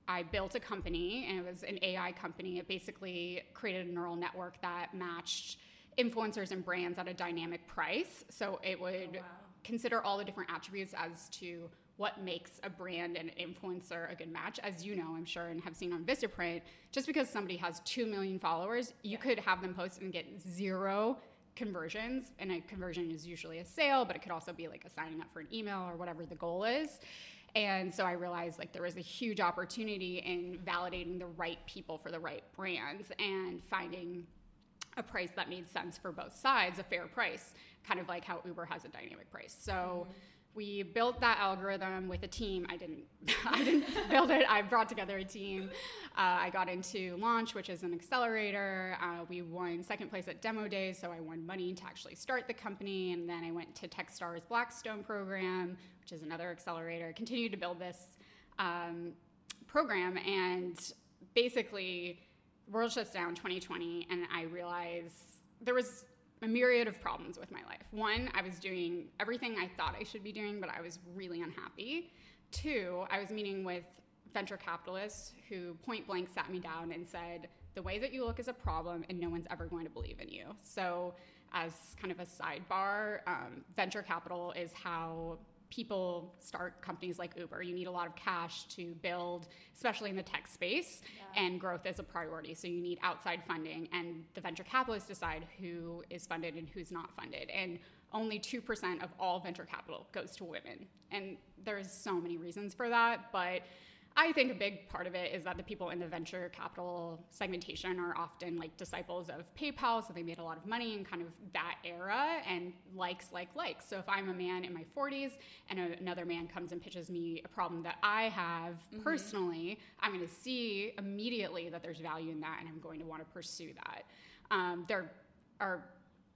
I 0.09 0.23
built 0.23 0.55
a 0.55 0.61
company, 0.61 1.27
and 1.29 1.39
it 1.39 1.45
was 1.45 1.63
an 1.65 1.79
AI 1.83 2.13
company. 2.13 2.59
It 2.59 2.67
basically 2.67 3.43
created 3.53 3.89
a 3.89 3.93
neural 3.93 4.17
network 4.17 4.61
that 4.63 4.95
matched 4.95 5.59
influencers 5.99 6.51
and 6.51 6.65
brands 6.65 6.99
at 6.99 7.09
a 7.09 7.15
dynamic 7.15 7.67
price. 7.67 8.25
So 8.31 8.59
it 8.63 8.81
would 8.81 9.17
wow. 9.17 9.23
consider 9.65 10.01
all 10.01 10.17
the 10.17 10.25
different 10.25 10.51
attributes 10.51 10.95
as 10.97 11.29
to 11.41 11.69
what 11.99 12.23
makes 12.23 12.61
a 12.63 12.71
brand 12.71 13.17
and 13.17 13.31
an 13.37 13.55
influencer 13.55 14.11
a 14.11 14.15
good 14.15 14.33
match. 14.33 14.59
As 14.63 14.85
you 14.85 14.97
know, 14.97 15.15
I'm 15.17 15.25
sure, 15.25 15.49
and 15.49 15.61
have 15.63 15.77
seen 15.77 15.93
on 15.93 16.05
Vistaprint, 16.05 16.63
just 16.93 17.07
because 17.07 17.29
somebody 17.29 17.57
has 17.57 17.81
2 17.81 18.07
million 18.07 18.39
followers, 18.39 18.95
you 19.03 19.13
Yeah. 19.13 19.19
could 19.19 19.39
have 19.41 19.61
them 19.61 19.75
post 19.75 20.01
and 20.01 20.13
get 20.13 20.27
zero 20.41 21.19
conversions. 21.57 22.31
And 22.39 22.53
a 22.53 22.61
conversion 22.61 23.11
is 23.11 23.27
usually 23.27 23.59
a 23.59 23.65
sale, 23.65 24.05
but 24.05 24.15
it 24.15 24.23
could 24.23 24.31
also 24.31 24.53
be 24.53 24.69
like 24.69 24.85
a 24.85 24.91
signing 24.91 25.21
up 25.21 25.33
for 25.33 25.41
an 25.41 25.49
email 25.53 25.81
or 25.83 25.97
whatever 25.97 26.25
the 26.25 26.37
goal 26.37 26.63
is. 26.65 27.01
And 27.57 27.93
so 27.93 28.05
I 28.05 28.13
realized 28.13 28.61
like 28.61 28.73
there 28.73 28.83
was 28.83 28.97
a 28.97 29.01
huge 29.01 29.41
opportunity 29.41 30.19
in 30.19 30.61
validating 30.65 31.19
the 31.19 31.27
right 31.27 31.59
people 31.67 31.99
for 31.99 32.13
the 32.13 32.21
right 32.21 32.45
brands 32.57 33.11
and 33.19 33.61
finding 33.65 34.25
a 34.97 35.03
price 35.03 35.31
that 35.35 35.49
made 35.49 35.69
sense 35.69 35.99
for 35.99 36.13
both 36.13 36.37
sides, 36.37 36.79
a 36.79 36.85
fair 36.85 37.07
price, 37.07 37.55
kind 37.87 37.99
of 37.99 38.07
like 38.07 38.25
how 38.25 38.41
Uber 38.45 38.67
has 38.67 38.85
a 38.85 38.89
dynamic 38.89 39.31
price. 39.31 39.57
So 39.59 39.73
mm-hmm. 39.73 40.11
We 40.55 40.83
built 40.83 41.21
that 41.21 41.39
algorithm 41.39 42.09
with 42.09 42.23
a 42.25 42.27
team. 42.27 42.67
I 42.69 42.77
didn't, 42.77 43.05
I 43.47 43.63
didn't 43.63 43.87
build 44.11 44.31
it. 44.31 44.45
I 44.49 44.63
brought 44.63 44.89
together 44.89 45.19
a 45.19 45.25
team. 45.25 45.71
Uh, 46.17 46.39
I 46.41 46.51
got 46.51 46.69
into 46.69 47.17
Launch, 47.19 47.55
which 47.55 47.69
is 47.69 47.85
an 47.85 47.95
accelerator. 47.95 48.97
Uh, 49.01 49.25
we 49.29 49.43
won 49.43 49.83
second 49.85 50.09
place 50.09 50.27
at 50.27 50.43
Demo 50.43 50.67
Days, 50.67 50.99
so 50.99 51.13
I 51.13 51.21
won 51.21 51.47
money 51.47 51.75
to 51.75 51.85
actually 51.85 52.17
start 52.17 52.49
the 52.49 52.55
company. 52.55 53.13
And 53.13 53.29
then 53.29 53.45
I 53.45 53.53
went 53.53 53.75
to 53.77 53.89
TechStars 53.89 54.41
Blackstone 54.49 55.05
program, 55.05 55.77
which 56.01 56.13
is 56.13 56.23
another 56.23 56.51
accelerator. 56.51 57.13
Continued 57.15 57.53
to 57.53 57.59
build 57.59 57.79
this 57.79 58.17
um, 58.59 59.13
program, 59.67 60.17
and 60.19 60.93
basically 61.35 62.21
world 62.71 62.93
shuts 62.93 63.13
down 63.13 63.35
2020 63.35 64.07
and 64.11 64.27
i 64.35 64.43
realized 64.43 65.39
there 65.61 65.75
was 65.75 66.05
a 66.43 66.47
myriad 66.49 66.89
of 66.89 67.01
problems 67.01 67.39
with 67.39 67.51
my 67.51 67.63
life. 67.65 67.83
One 67.91 68.31
i 68.35 68.43
was 68.43 68.59
doing 68.59 69.09
everything 69.21 69.57
i 69.59 69.69
thought 69.77 69.95
i 69.99 70.05
should 70.05 70.23
be 70.23 70.33
doing 70.33 70.61
but 70.61 70.71
i 70.71 70.81
was 70.81 70.99
really 71.15 71.43
unhappy. 71.43 72.13
Two 72.51 73.05
i 73.11 73.19
was 73.19 73.31
meeting 73.31 73.65
with 73.65 73.85
venture 74.33 74.57
capitalists 74.57 75.33
who 75.49 75.75
point 75.87 76.07
blank 76.07 76.29
sat 76.33 76.51
me 76.51 76.59
down 76.59 76.93
and 76.93 77.07
said 77.07 77.49
the 77.75 77.83
way 77.83 77.99
that 77.99 78.13
you 78.13 78.25
look 78.25 78.41
is 78.41 78.49
a 78.49 78.53
problem 78.53 79.05
and 79.09 79.19
no 79.19 79.29
one's 79.29 79.47
ever 79.51 79.67
going 79.67 79.85
to 79.85 79.91
believe 79.91 80.21
in 80.21 80.29
you. 80.29 80.47
So 80.63 81.15
as 81.53 81.73
kind 82.01 82.13
of 82.13 82.21
a 82.21 82.27
sidebar 82.27 83.21
um, 83.27 83.65
venture 83.77 84.03
capital 84.03 84.53
is 84.53 84.73
how 84.73 85.39
people 85.71 86.35
start 86.41 86.81
companies 86.81 87.19
like 87.19 87.33
Uber. 87.37 87.63
You 87.63 87.75
need 87.75 87.87
a 87.87 87.91
lot 87.91 88.07
of 88.07 88.17
cash 88.17 88.65
to 88.69 88.95
build, 89.03 89.49
especially 89.75 90.11
in 90.11 90.17
the 90.17 90.23
tech 90.23 90.47
space, 90.49 91.03
yeah. 91.17 91.43
and 91.43 91.61
growth 91.61 91.87
is 91.87 91.99
a 91.99 92.03
priority. 92.03 92.55
So 92.55 92.69
you 92.69 92.81
need 92.81 92.99
outside 93.03 93.43
funding, 93.47 93.89
and 93.93 94.25
the 94.35 94.41
venture 94.41 94.65
capitalists 94.65 95.09
decide 95.09 95.47
who 95.61 96.03
is 96.11 96.27
funded 96.27 96.55
and 96.55 96.69
who's 96.69 96.91
not 96.91 97.15
funded. 97.17 97.51
And 97.51 97.79
only 98.13 98.39
2% 98.39 99.03
of 99.03 99.11
all 99.21 99.41
venture 99.41 99.67
capital 99.67 100.07
goes 100.13 100.35
to 100.37 100.45
women. 100.45 100.87
And 101.11 101.37
there's 101.65 101.91
so 101.93 102.15
many 102.15 102.37
reasons 102.37 102.75
for 102.75 102.89
that, 102.89 103.27
but 103.33 103.63
I 104.21 104.33
think 104.33 104.51
a 104.51 104.55
big 104.55 104.89
part 104.89 105.07
of 105.07 105.15
it 105.15 105.33
is 105.33 105.45
that 105.45 105.57
the 105.57 105.63
people 105.63 105.91
in 105.91 106.01
the 106.01 106.07
venture 106.09 106.51
capital 106.53 107.25
segmentation 107.31 108.01
are 108.01 108.17
often 108.19 108.59
like 108.59 108.77
disciples 108.77 109.29
of 109.29 109.45
PayPal, 109.55 110.05
so 110.05 110.13
they 110.13 110.25
made 110.25 110.41
a 110.41 110.43
lot 110.43 110.57
of 110.57 110.67
money 110.67 110.95
in 110.95 111.05
kind 111.05 111.23
of 111.23 111.29
that 111.53 111.77
era 111.85 112.39
and 112.51 112.73
likes, 112.97 113.27
like, 113.33 113.55
likes. 113.55 113.89
So 113.89 113.97
if 113.97 114.09
I'm 114.09 114.29
a 114.29 114.35
man 114.35 114.65
in 114.65 114.75
my 114.75 114.85
40s 114.97 115.35
and 115.71 115.79
a, 115.79 115.99
another 116.01 116.25
man 116.25 116.49
comes 116.49 116.73
and 116.73 116.83
pitches 116.83 117.09
me 117.09 117.43
a 117.45 117.49
problem 117.49 117.85
that 117.85 117.99
I 118.03 118.25
have 118.25 118.73
mm-hmm. 118.93 119.05
personally, 119.05 119.79
I'm 120.01 120.13
going 120.13 120.27
to 120.27 120.35
see 120.35 120.95
immediately 120.99 121.69
that 121.69 121.85
there's 121.85 122.01
value 122.01 122.33
in 122.33 122.41
that 122.41 122.57
and 122.59 122.69
I'm 122.69 122.81
going 122.81 122.99
to 122.99 123.07
want 123.07 123.23
to 123.23 123.33
pursue 123.33 123.73
that. 123.85 124.03
Um, 124.51 124.85
there 124.89 125.13
are 125.61 125.85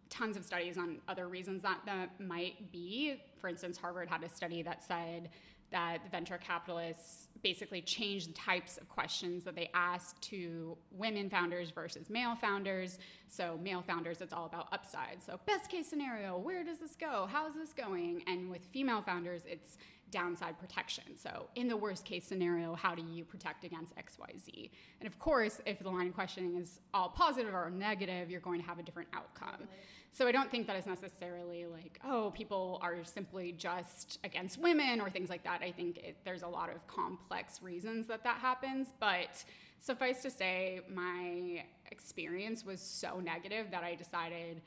tons 0.08 0.36
of 0.36 0.44
studies 0.44 0.78
on 0.78 0.98
other 1.08 1.26
reasons 1.26 1.62
that 1.62 1.80
that 1.86 2.20
might 2.20 2.70
be. 2.70 3.20
For 3.40 3.48
instance, 3.48 3.76
Harvard 3.76 4.08
had 4.08 4.22
a 4.22 4.28
study 4.28 4.62
that 4.62 4.84
said 4.84 5.30
that 5.73 5.99
the 6.05 6.11
venture 6.11 6.38
capitalists 6.38 7.29
basically 7.43 7.83
changed 7.83 8.29
the 8.29 8.35
types 8.35 8.79
of 8.79 8.88
questions 8.88 9.45
that 9.45 9.57
they 9.57 9.69
asked 9.75 10.21
to 10.23 10.76
women 10.93 11.29
founders 11.29 11.71
versus 11.71 12.09
male 12.09 12.35
founders. 12.37 12.99
So, 13.29 13.59
male 13.62 13.83
founders, 13.83 14.21
it's 14.21 14.33
all 14.33 14.47
about 14.47 14.69
upside. 14.73 15.23
So, 15.25 15.41
best 15.47 15.71
case 15.71 15.88
scenario, 15.88 16.38
where 16.38 16.62
does 16.62 16.79
this 16.79 16.95
go? 16.95 17.26
How 17.31 17.49
is 17.49 17.55
this 17.55 17.73
going? 17.73 18.23
And 18.26 18.50
with 18.50 18.64
female 18.67 19.02
founders, 19.02 19.43
it's 19.47 19.76
downside 20.11 20.59
protection. 20.59 21.05
So, 21.17 21.49
in 21.57 21.67
the 21.67 21.76
worst 21.76 22.05
case 22.05 22.25
scenario, 22.25 22.75
how 22.75 22.95
do 22.95 23.02
you 23.02 23.25
protect 23.25 23.64
against 23.64 23.95
XYZ? 23.97 24.71
And 25.00 25.07
of 25.09 25.19
course, 25.19 25.61
if 25.67 25.81
the 25.81 25.91
line 25.91 26.09
of 26.09 26.14
questioning 26.14 26.57
is 26.57 26.79
all 26.95 27.09
positive 27.09 27.55
or 27.55 27.71
negative, 27.71 28.31
you're 28.31 28.41
going 28.41 28.61
to 28.61 28.67
have 28.67 28.79
a 28.79 28.83
different 28.83 29.09
outcome. 29.12 29.67
So 30.14 30.28
I 30.28 30.33
don't 30.33 30.50
think 30.50 30.66
that 30.66 30.76
is 30.76 30.85
necessarily 30.85 31.64
like, 31.64 31.99
oh, 32.04 32.33
people 32.37 32.78
are 32.83 33.02
simply 33.02 33.52
just 33.52 34.19
against 34.25 34.59
women 34.59 35.00
or 35.00 35.09
things 35.09 35.31
like 35.31 35.42
that. 35.45 35.62
I 35.62 35.73
think 35.73 35.97
it, 35.97 36.16
there's 36.23 36.42
a 36.42 36.49
lot 36.49 36.69
of 36.69 36.87
complex 36.87 37.62
reasons 37.62 38.09
that 38.09 38.23
that 38.25 38.37
happens. 38.37 38.88
But 39.00 39.42
suffice 39.78 40.21
to 40.23 40.31
say, 40.31 40.81
my 40.92 41.64
experience 41.90 42.62
was 42.62 42.81
so 42.81 43.21
negative 43.21 43.71
that 43.71 43.85
I 43.85 43.95
decided 43.95 44.61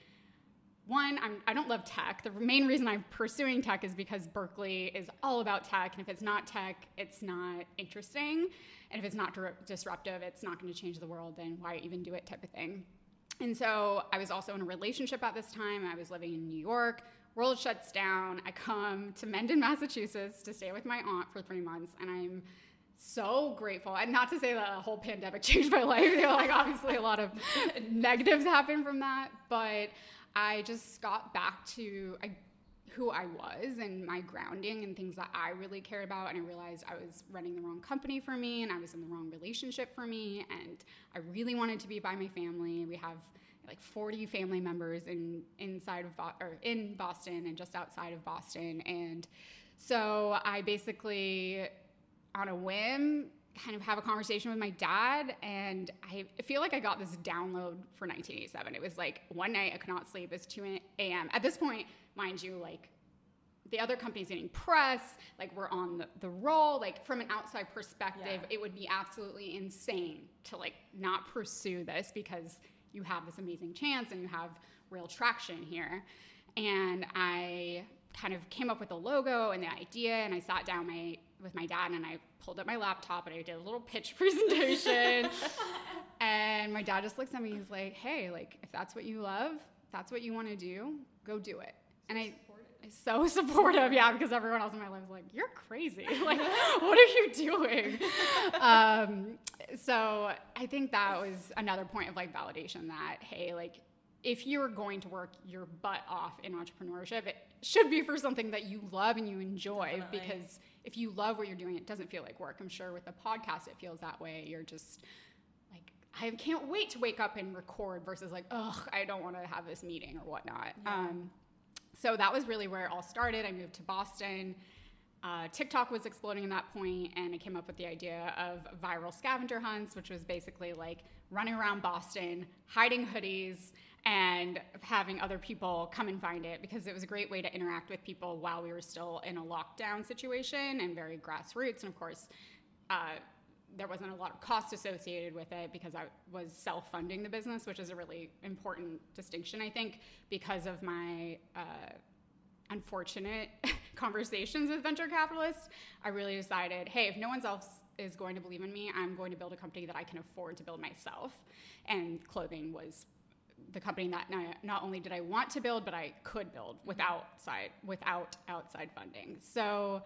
one, 0.87 1.19
I'm, 1.21 1.37
I 1.47 1.53
do 1.53 1.61
not 1.61 1.67
love 1.67 1.83
tech. 1.83 2.23
The 2.23 2.31
main 2.31 2.67
reason 2.67 2.87
I'm 2.87 3.05
pursuing 3.09 3.61
tech 3.61 3.83
is 3.83 3.95
because 3.95 4.27
Berkeley 4.27 4.85
is 4.95 5.07
all 5.23 5.41
about 5.41 5.63
tech. 5.63 5.93
And 5.93 6.01
if 6.01 6.09
it's 6.09 6.21
not 6.21 6.45
tech, 6.45 6.87
it's 6.97 7.21
not 7.23 7.65
interesting. 7.77 8.49
And 8.91 8.99
if 8.99 9.05
it's 9.05 9.15
not 9.15 9.35
disruptive, 9.65 10.21
it's 10.21 10.43
not 10.43 10.61
going 10.61 10.71
to 10.71 10.79
change 10.79 10.99
the 10.99 11.07
world, 11.07 11.35
then 11.37 11.57
why 11.59 11.79
even 11.83 12.03
do 12.03 12.13
it 12.13 12.25
type 12.25 12.43
of 12.43 12.49
thing. 12.51 12.83
And 13.39 13.55
so 13.55 14.03
I 14.13 14.17
was 14.17 14.31
also 14.31 14.55
in 14.55 14.61
a 14.61 14.65
relationship 14.65 15.23
at 15.23 15.33
this 15.33 15.51
time. 15.51 15.85
I 15.85 15.95
was 15.95 16.09
living 16.09 16.33
in 16.33 16.47
New 16.47 16.57
York. 16.57 17.03
World 17.35 17.59
shuts 17.59 17.91
down. 17.91 18.41
I 18.45 18.51
come 18.51 19.13
to 19.19 19.25
Mendon, 19.25 19.59
Massachusetts 19.67 20.41
to 20.43 20.53
stay 20.53 20.71
with 20.71 20.85
my 20.85 20.97
aunt 20.97 21.31
for 21.33 21.41
three 21.41 21.61
months. 21.61 21.93
And 21.99 22.09
I'm 22.09 22.43
so 22.97 23.55
grateful. 23.57 23.95
And 23.95 24.11
not 24.11 24.29
to 24.29 24.39
say 24.39 24.53
that 24.53 24.69
a 24.77 24.81
whole 24.81 24.97
pandemic 24.97 25.41
changed 25.41 25.71
my 25.71 25.83
life. 25.83 26.11
You 26.11 26.21
know, 26.21 26.33
like 26.33 26.51
obviously 26.51 26.95
a 26.95 27.01
lot 27.01 27.19
of 27.19 27.31
negatives 27.91 28.45
happened 28.45 28.85
from 28.85 28.99
that. 28.99 29.29
But 29.49 29.89
I 30.35 30.61
just 30.63 31.01
got 31.01 31.33
back 31.33 31.65
to 31.75 32.17
I 32.23 32.31
who 32.95 33.11
I 33.11 33.25
was 33.25 33.77
and 33.79 34.05
my 34.05 34.21
grounding 34.21 34.83
and 34.83 34.95
things 34.95 35.15
that 35.17 35.29
I 35.33 35.49
really 35.49 35.81
cared 35.81 36.05
about. 36.05 36.29
And 36.29 36.37
I 36.37 36.41
realized 36.41 36.85
I 36.89 36.95
was 36.95 37.23
running 37.31 37.55
the 37.55 37.61
wrong 37.61 37.81
company 37.81 38.19
for 38.19 38.31
me 38.31 38.63
and 38.63 38.71
I 38.71 38.79
was 38.79 38.93
in 38.93 39.01
the 39.01 39.07
wrong 39.07 39.29
relationship 39.29 39.93
for 39.93 40.07
me. 40.07 40.45
And 40.49 40.77
I 41.15 41.19
really 41.33 41.55
wanted 41.55 41.79
to 41.81 41.87
be 41.87 41.99
by 41.99 42.15
my 42.15 42.27
family. 42.27 42.85
We 42.85 42.95
have 42.97 43.17
like 43.67 43.81
40 43.81 44.25
family 44.27 44.59
members 44.59 45.07
in 45.07 45.41
inside 45.59 46.05
of 46.05 46.15
Bo- 46.15 46.33
or 46.39 46.57
in 46.61 46.93
Boston 46.93 47.45
and 47.47 47.57
just 47.57 47.75
outside 47.75 48.13
of 48.13 48.23
Boston. 48.23 48.81
And 48.81 49.27
so 49.77 50.37
I 50.45 50.61
basically, 50.61 51.67
on 52.33 52.47
a 52.47 52.55
whim, 52.55 53.25
kind 53.61 53.75
of 53.75 53.81
have 53.81 53.97
a 53.97 54.01
conversation 54.01 54.51
with 54.51 54.59
my 54.59 54.69
dad 54.71 55.35
and 55.41 55.91
I 56.03 56.25
feel 56.43 56.61
like 56.61 56.73
I 56.73 56.79
got 56.79 56.99
this 56.99 57.15
download 57.23 57.77
for 57.95 58.05
1987. 58.07 58.75
It 58.75 58.81
was 58.81 58.97
like 58.97 59.21
one 59.29 59.53
night 59.53 59.71
I 59.73 59.77
could 59.77 59.89
not 59.89 60.07
sleep. 60.09 60.33
It's 60.33 60.45
2 60.45 60.79
a.m. 60.99 61.29
At 61.31 61.41
this 61.41 61.57
point, 61.57 61.87
mind 62.15 62.43
you, 62.43 62.57
like 62.61 62.89
the 63.71 63.79
other 63.79 63.95
company's 63.95 64.27
getting 64.27 64.49
press, 64.49 65.01
like 65.39 65.55
we're 65.55 65.69
on 65.69 65.97
the, 65.97 66.07
the 66.19 66.29
roll. 66.29 66.79
Like 66.79 67.05
from 67.05 67.21
an 67.21 67.27
outside 67.31 67.67
perspective, 67.73 68.41
yeah. 68.41 68.47
it 68.49 68.61
would 68.61 68.75
be 68.75 68.87
absolutely 68.87 69.57
insane 69.57 70.23
to 70.45 70.57
like 70.57 70.73
not 70.97 71.27
pursue 71.27 71.83
this 71.83 72.11
because 72.13 72.59
you 72.93 73.03
have 73.03 73.25
this 73.25 73.37
amazing 73.39 73.73
chance 73.73 74.11
and 74.11 74.21
you 74.21 74.27
have 74.27 74.51
real 74.89 75.07
traction 75.07 75.63
here. 75.63 76.03
And 76.57 77.05
I 77.15 77.83
kind 78.15 78.33
of 78.33 78.49
came 78.49 78.69
up 78.69 78.79
with 78.79 78.89
the 78.89 78.97
logo 78.97 79.51
and 79.51 79.63
the 79.63 79.71
idea 79.71 80.13
and 80.13 80.33
I 80.33 80.39
sat 80.39 80.65
down 80.65 80.87
my 80.87 81.17
with 81.41 81.53
my 81.53 81.65
dad 81.65 81.91
and 81.91 82.05
I 82.05 82.17
pulled 82.43 82.59
up 82.59 82.65
my 82.65 82.77
laptop 82.77 83.27
and 83.27 83.35
I 83.35 83.41
did 83.41 83.55
a 83.55 83.59
little 83.59 83.81
pitch 83.81 84.15
presentation. 84.17 85.29
and 86.21 86.71
my 86.71 86.81
dad 86.81 87.03
just 87.03 87.17
looks 87.17 87.33
at 87.33 87.41
me, 87.41 87.51
he's 87.51 87.69
like, 87.69 87.93
Hey, 87.93 88.29
like 88.29 88.57
if 88.63 88.71
that's 88.71 88.95
what 88.95 89.05
you 89.05 89.21
love, 89.21 89.53
that's 89.91 90.11
what 90.11 90.21
you 90.21 90.33
want 90.33 90.47
to 90.47 90.55
do, 90.55 90.99
go 91.25 91.39
do 91.39 91.59
it 91.59 91.73
and 92.09 92.17
I 92.17 92.33
so 92.89 93.27
supportive, 93.27 93.93
yeah, 93.93 94.11
because 94.11 94.31
everyone 94.31 94.61
else 94.61 94.73
in 94.73 94.79
my 94.79 94.87
life 94.87 95.03
is 95.03 95.09
like, 95.09 95.25
"You're 95.33 95.51
crazy! 95.67 96.07
Like, 96.23 96.39
what 96.39 96.97
are 96.97 97.13
you 97.13 97.31
doing?" 97.33 97.99
Um, 98.59 99.39
so 99.81 100.31
I 100.55 100.65
think 100.65 100.91
that 100.91 101.21
was 101.21 101.51
another 101.57 101.85
point 101.85 102.09
of 102.09 102.15
like 102.15 102.33
validation 102.33 102.87
that 102.87 103.17
hey, 103.21 103.53
like, 103.53 103.75
if 104.23 104.47
you're 104.47 104.67
going 104.67 105.01
to 105.01 105.07
work 105.07 105.33
your 105.45 105.67
butt 105.81 106.01
off 106.09 106.33
in 106.43 106.53
entrepreneurship, 106.53 107.27
it 107.27 107.37
should 107.61 107.89
be 107.89 108.01
for 108.01 108.17
something 108.17 108.51
that 108.51 108.65
you 108.65 108.81
love 108.91 109.17
and 109.17 109.29
you 109.29 109.39
enjoy. 109.39 109.97
Definitely. 109.97 110.19
Because 110.19 110.59
if 110.83 110.97
you 110.97 111.11
love 111.11 111.37
what 111.37 111.47
you're 111.47 111.57
doing, 111.57 111.75
it 111.75 111.87
doesn't 111.87 112.09
feel 112.09 112.23
like 112.23 112.39
work. 112.39 112.57
I'm 112.59 112.69
sure 112.69 112.91
with 112.93 113.05
the 113.05 113.13
podcast, 113.25 113.67
it 113.67 113.75
feels 113.79 113.99
that 113.99 114.19
way. 114.21 114.45
You're 114.47 114.63
just 114.63 115.01
like, 115.71 115.91
I 116.19 116.29
can't 116.35 116.67
wait 116.67 116.91
to 116.91 116.99
wake 116.99 117.19
up 117.19 117.37
and 117.37 117.55
record 117.55 118.03
versus 118.05 118.31
like, 118.31 118.45
oh, 118.51 118.83
I 118.93 119.05
don't 119.05 119.23
want 119.23 119.35
to 119.39 119.47
have 119.47 119.67
this 119.67 119.83
meeting 119.83 120.17
or 120.17 120.29
whatnot. 120.29 120.73
Yeah. 120.83 120.95
Um, 120.95 121.29
so 122.01 122.15
that 122.17 122.31
was 122.31 122.47
really 122.47 122.67
where 122.67 122.85
it 122.85 122.91
all 122.91 123.01
started. 123.01 123.45
I 123.45 123.51
moved 123.51 123.73
to 123.73 123.81
Boston. 123.81 124.55
Uh, 125.23 125.47
TikTok 125.51 125.89
was 125.89 126.05
exploding 126.05 126.43
at 126.43 126.49
that 126.51 126.71
point, 126.73 127.11
and 127.15 127.33
I 127.33 127.37
came 127.37 127.55
up 127.55 127.65
with 127.65 127.77
the 127.77 127.87
idea 127.87 128.33
of 128.37 128.67
viral 128.79 129.13
scavenger 129.13 129.59
hunts, 129.59 129.95
which 129.95 130.09
was 130.09 130.23
basically 130.23 130.73
like 130.73 130.99
running 131.31 131.55
around 131.55 131.81
Boston, 131.81 132.45
hiding 132.67 133.07
hoodies, 133.07 133.71
and 134.05 134.59
having 134.81 135.19
other 135.19 135.39
people 135.39 135.91
come 135.91 136.07
and 136.07 136.21
find 136.21 136.45
it 136.45 136.61
because 136.61 136.85
it 136.85 136.93
was 136.93 137.01
a 137.01 137.07
great 137.07 137.31
way 137.31 137.41
to 137.41 137.51
interact 137.55 137.89
with 137.89 138.03
people 138.03 138.37
while 138.37 138.61
we 138.61 138.71
were 138.71 138.81
still 138.81 139.19
in 139.25 139.37
a 139.37 139.41
lockdown 139.41 140.05
situation 140.05 140.79
and 140.79 140.93
very 140.93 141.17
grassroots. 141.17 141.81
And 141.81 141.89
of 141.89 141.95
course, 141.97 142.27
uh, 142.91 143.15
there 143.77 143.87
wasn't 143.87 144.11
a 144.11 144.15
lot 144.15 144.31
of 144.31 144.41
cost 144.41 144.73
associated 144.73 145.33
with 145.33 145.51
it 145.51 145.71
because 145.73 145.95
I 145.95 146.05
was 146.31 146.51
self 146.51 146.91
funding 146.91 147.23
the 147.23 147.29
business, 147.29 147.65
which 147.65 147.79
is 147.79 147.89
a 147.89 147.95
really 147.95 148.29
important 148.43 149.01
distinction, 149.15 149.61
I 149.61 149.69
think, 149.69 149.99
because 150.29 150.65
of 150.65 150.81
my 150.81 151.37
uh, 151.55 151.59
unfortunate 152.69 153.49
conversations 153.95 154.69
with 154.69 154.81
venture 154.81 155.07
capitalists. 155.07 155.69
I 156.03 156.09
really 156.09 156.35
decided 156.35 156.89
hey, 156.89 157.07
if 157.07 157.17
no 157.17 157.27
one 157.27 157.45
else 157.45 157.67
is 157.97 158.15
going 158.15 158.35
to 158.35 158.41
believe 158.41 158.61
in 158.61 158.73
me, 158.73 158.91
I'm 158.95 159.15
going 159.15 159.31
to 159.31 159.37
build 159.37 159.53
a 159.53 159.57
company 159.57 159.85
that 159.85 159.95
I 159.95 160.03
can 160.03 160.19
afford 160.19 160.57
to 160.57 160.63
build 160.63 160.81
myself. 160.81 161.31
And 161.87 162.25
clothing 162.27 162.73
was 162.73 163.05
the 163.73 163.79
company 163.79 164.09
that 164.09 164.27
not 164.63 164.83
only 164.83 164.99
did 164.99 165.11
I 165.11 165.21
want 165.21 165.49
to 165.51 165.61
build, 165.61 165.85
but 165.85 165.93
I 165.93 166.13
could 166.23 166.51
build 166.53 166.77
without 166.85 167.25
side 167.41 167.71
without 167.85 168.35
outside 168.47 168.89
funding. 168.95 169.37
So 169.41 170.01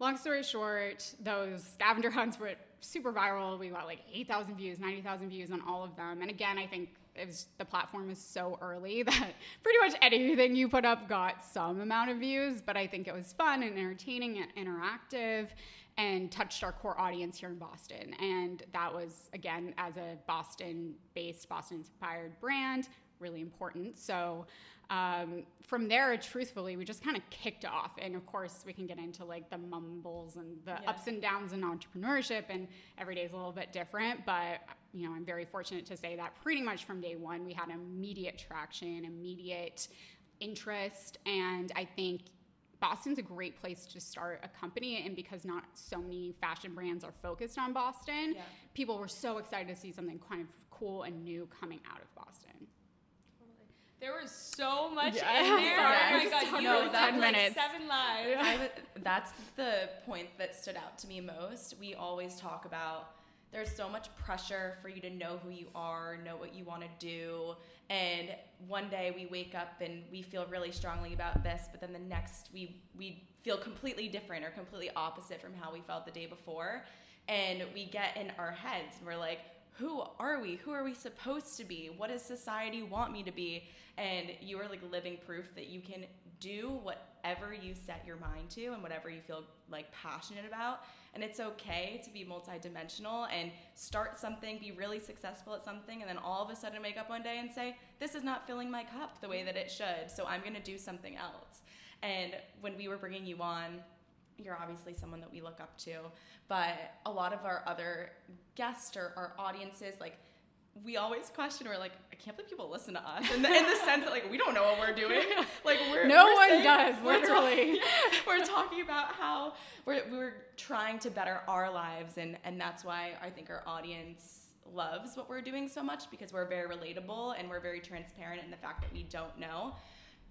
long 0.00 0.16
story 0.16 0.42
short, 0.42 1.14
those 1.20 1.64
scavenger 1.64 2.10
hunts 2.10 2.38
were 2.38 2.54
super 2.84 3.12
viral. 3.12 3.58
We 3.58 3.68
got 3.68 3.86
like 3.86 4.00
8,000 4.12 4.56
views, 4.56 4.78
90,000 4.78 5.28
views 5.28 5.50
on 5.50 5.60
all 5.66 5.84
of 5.84 5.96
them. 5.96 6.20
And 6.20 6.30
again, 6.30 6.58
I 6.58 6.66
think 6.66 6.90
it 7.14 7.26
was 7.26 7.46
the 7.58 7.64
platform 7.64 8.10
is 8.10 8.18
so 8.18 8.58
early 8.60 9.02
that 9.04 9.34
pretty 9.62 9.78
much 9.80 9.94
anything 10.02 10.56
you 10.56 10.68
put 10.68 10.84
up 10.84 11.08
got 11.08 11.44
some 11.44 11.80
amount 11.80 12.10
of 12.10 12.18
views. 12.18 12.60
But 12.60 12.76
I 12.76 12.86
think 12.86 13.08
it 13.08 13.14
was 13.14 13.32
fun 13.32 13.62
and 13.62 13.76
entertaining 13.76 14.38
and 14.38 14.68
interactive 14.68 15.48
and 15.96 16.30
touched 16.30 16.64
our 16.64 16.72
core 16.72 17.00
audience 17.00 17.38
here 17.38 17.48
in 17.48 17.56
Boston. 17.56 18.14
And 18.20 18.62
that 18.72 18.92
was, 18.92 19.30
again, 19.32 19.74
as 19.78 19.96
a 19.96 20.16
Boston 20.26 20.94
based, 21.14 21.48
Boston 21.48 21.78
inspired 21.78 22.38
brand, 22.40 22.88
really 23.24 23.40
important. 23.40 23.96
So 23.96 24.46
um, 24.90 25.44
from 25.62 25.88
there, 25.88 26.16
truthfully, 26.18 26.76
we 26.76 26.84
just 26.84 27.02
kind 27.02 27.16
of 27.16 27.22
kicked 27.30 27.64
off. 27.64 27.92
And 28.04 28.14
of 28.14 28.24
course, 28.26 28.56
we 28.66 28.72
can 28.78 28.86
get 28.86 28.98
into 28.98 29.24
like 29.24 29.48
the 29.48 29.58
mumbles 29.58 30.36
and 30.36 30.58
the 30.64 30.76
yeah. 30.82 30.90
ups 30.90 31.06
and 31.06 31.22
downs 31.22 31.52
in 31.54 31.62
entrepreneurship, 31.62 32.44
and 32.50 32.68
every 32.98 33.14
day 33.14 33.24
is 33.28 33.32
a 33.32 33.36
little 33.36 33.58
bit 33.62 33.72
different. 33.72 34.26
But, 34.26 34.56
you 34.92 35.08
know, 35.08 35.14
I'm 35.16 35.24
very 35.24 35.46
fortunate 35.46 35.86
to 35.86 35.96
say 35.96 36.16
that 36.16 36.30
pretty 36.42 36.62
much 36.62 36.84
from 36.84 37.00
day 37.00 37.16
one, 37.16 37.46
we 37.46 37.54
had 37.54 37.70
immediate 37.70 38.36
traction, 38.46 39.06
immediate 39.06 39.88
interest. 40.40 41.18
And 41.24 41.72
I 41.74 41.84
think 41.96 42.20
Boston's 42.80 43.18
a 43.18 43.22
great 43.22 43.58
place 43.62 43.86
to 43.86 44.00
start 44.00 44.40
a 44.42 44.48
company. 44.60 45.02
And 45.06 45.16
because 45.16 45.46
not 45.46 45.64
so 45.72 45.98
many 45.98 46.34
fashion 46.42 46.74
brands 46.74 47.02
are 47.04 47.14
focused 47.22 47.58
on 47.58 47.72
Boston, 47.72 48.34
Yeah. 48.34 48.42
people 48.74 48.98
were 48.98 49.08
so 49.24 49.38
excited 49.38 49.68
to 49.74 49.80
see 49.80 49.92
something 49.92 50.20
kind 50.28 50.42
of 50.42 50.48
cool 50.70 51.04
and 51.04 51.24
new 51.24 51.48
coming 51.58 51.80
out 51.90 52.02
of 52.02 52.14
Boston. 52.14 52.43
There 54.04 54.20
was 54.20 54.30
so 54.30 54.90
much 54.90 55.14
Yeah. 55.14 55.40
in 55.40 55.56
there. 55.62 55.76
Sorry, 55.78 55.96
oh 56.12 56.24
my 56.24 56.30
god, 56.50 56.56
you 56.60 56.68
know 56.68 56.82
were 56.84 56.92
that 56.92 57.12
like 57.18 57.32
minutes. 57.32 57.54
seven 57.54 57.88
lives. 57.88 58.60
Would, 58.60 59.02
that's 59.02 59.32
the 59.56 59.88
point 60.04 60.28
that 60.36 60.54
stood 60.54 60.76
out 60.76 60.98
to 60.98 61.06
me 61.06 61.22
most. 61.22 61.76
We 61.80 61.94
always 61.94 62.38
talk 62.38 62.66
about 62.66 63.12
there's 63.50 63.74
so 63.74 63.88
much 63.88 64.14
pressure 64.16 64.76
for 64.82 64.90
you 64.90 65.00
to 65.00 65.08
know 65.08 65.40
who 65.42 65.48
you 65.48 65.68
are, 65.74 66.18
know 66.22 66.36
what 66.36 66.54
you 66.54 66.64
want 66.64 66.82
to 66.82 66.88
do, 66.98 67.54
and 67.88 68.28
one 68.68 68.90
day 68.90 69.10
we 69.16 69.24
wake 69.24 69.54
up 69.54 69.80
and 69.80 70.02
we 70.12 70.20
feel 70.20 70.44
really 70.50 70.70
strongly 70.70 71.14
about 71.14 71.42
this, 71.42 71.62
but 71.72 71.80
then 71.80 71.94
the 71.94 71.98
next 71.98 72.50
we 72.52 72.82
we 72.98 73.26
feel 73.42 73.56
completely 73.56 74.08
different 74.08 74.44
or 74.44 74.50
completely 74.50 74.90
opposite 74.96 75.40
from 75.40 75.54
how 75.54 75.72
we 75.72 75.80
felt 75.80 76.04
the 76.04 76.12
day 76.12 76.26
before, 76.26 76.84
and 77.26 77.62
we 77.72 77.86
get 77.86 78.18
in 78.18 78.30
our 78.38 78.50
heads 78.50 78.96
and 78.98 79.06
we're 79.06 79.16
like, 79.16 79.38
who 79.74 80.02
are 80.18 80.40
we? 80.40 80.56
Who 80.56 80.70
are 80.70 80.84
we 80.84 80.94
supposed 80.94 81.56
to 81.56 81.64
be? 81.64 81.90
What 81.96 82.10
does 82.10 82.22
society 82.22 82.82
want 82.82 83.12
me 83.12 83.22
to 83.24 83.32
be? 83.32 83.64
And 83.98 84.30
you 84.40 84.58
are 84.60 84.68
like 84.68 84.80
living 84.90 85.18
proof 85.26 85.54
that 85.56 85.66
you 85.66 85.80
can 85.80 86.04
do 86.40 86.78
whatever 86.82 87.54
you 87.54 87.74
set 87.74 88.04
your 88.06 88.16
mind 88.16 88.50
to 88.50 88.66
and 88.66 88.82
whatever 88.82 89.08
you 89.10 89.20
feel 89.20 89.44
like 89.70 89.86
passionate 89.92 90.44
about. 90.46 90.80
And 91.14 91.22
it's 91.24 91.40
okay 91.40 92.00
to 92.04 92.10
be 92.10 92.24
multidimensional 92.24 93.28
and 93.32 93.50
start 93.74 94.18
something, 94.18 94.58
be 94.58 94.72
really 94.72 95.00
successful 95.00 95.54
at 95.54 95.64
something, 95.64 96.02
and 96.02 96.08
then 96.08 96.18
all 96.18 96.44
of 96.44 96.50
a 96.50 96.56
sudden 96.56 96.82
wake 96.82 96.98
up 96.98 97.08
one 97.08 97.22
day 97.22 97.38
and 97.38 97.50
say, 97.50 97.76
This 97.98 98.14
is 98.14 98.22
not 98.22 98.46
filling 98.46 98.70
my 98.70 98.84
cup 98.84 99.20
the 99.20 99.28
way 99.28 99.44
that 99.44 99.56
it 99.56 99.70
should. 99.70 100.10
So 100.14 100.26
I'm 100.26 100.40
going 100.40 100.54
to 100.54 100.62
do 100.62 100.76
something 100.76 101.16
else. 101.16 101.62
And 102.02 102.32
when 102.60 102.76
we 102.76 102.88
were 102.88 102.98
bringing 102.98 103.24
you 103.24 103.40
on, 103.40 103.80
you're 104.38 104.56
obviously 104.60 104.94
someone 104.94 105.20
that 105.20 105.30
we 105.32 105.40
look 105.40 105.60
up 105.60 105.76
to, 105.78 105.92
but 106.48 106.74
a 107.06 107.10
lot 107.10 107.32
of 107.32 107.44
our 107.44 107.62
other 107.66 108.10
guests 108.54 108.96
or 108.96 109.12
our 109.16 109.32
audiences, 109.38 109.94
like, 110.00 110.16
we 110.82 110.96
always 110.96 111.28
question, 111.28 111.68
we're 111.68 111.78
like, 111.78 111.92
I 112.12 112.16
can't 112.16 112.36
believe 112.36 112.50
people 112.50 112.68
listen 112.68 112.94
to 112.94 113.00
us. 113.08 113.24
In 113.32 113.42
the, 113.42 113.48
in 113.48 113.64
the 113.64 113.76
sense 113.76 114.04
that, 114.04 114.10
like, 114.10 114.28
we 114.28 114.36
don't 114.36 114.54
know 114.54 114.64
what 114.64 114.78
we're 114.80 114.94
doing. 114.94 115.22
Like, 115.64 115.78
we're. 115.90 116.06
No 116.06 116.24
we're 116.24 116.34
one 116.34 116.48
saying- 116.50 116.64
does, 116.64 116.94
we're 117.02 117.12
literally. 117.20 117.80
we're 118.26 118.44
talking 118.44 118.82
about 118.82 119.06
how 119.14 119.54
we're, 119.86 120.02
we're 120.10 120.34
trying 120.56 120.98
to 121.00 121.10
better 121.10 121.40
our 121.48 121.72
lives, 121.72 122.18
and, 122.18 122.36
and 122.44 122.60
that's 122.60 122.84
why 122.84 123.12
I 123.22 123.30
think 123.30 123.48
our 123.50 123.62
audience 123.66 124.48
loves 124.72 125.16
what 125.16 125.28
we're 125.30 125.40
doing 125.40 125.68
so 125.68 125.82
much 125.82 126.10
because 126.10 126.32
we're 126.32 126.46
very 126.48 126.68
relatable 126.68 127.34
and 127.38 127.48
we're 127.48 127.60
very 127.60 127.80
transparent 127.80 128.42
in 128.44 128.50
the 128.50 128.56
fact 128.56 128.82
that 128.82 128.92
we 128.92 129.04
don't 129.04 129.38
know. 129.38 129.74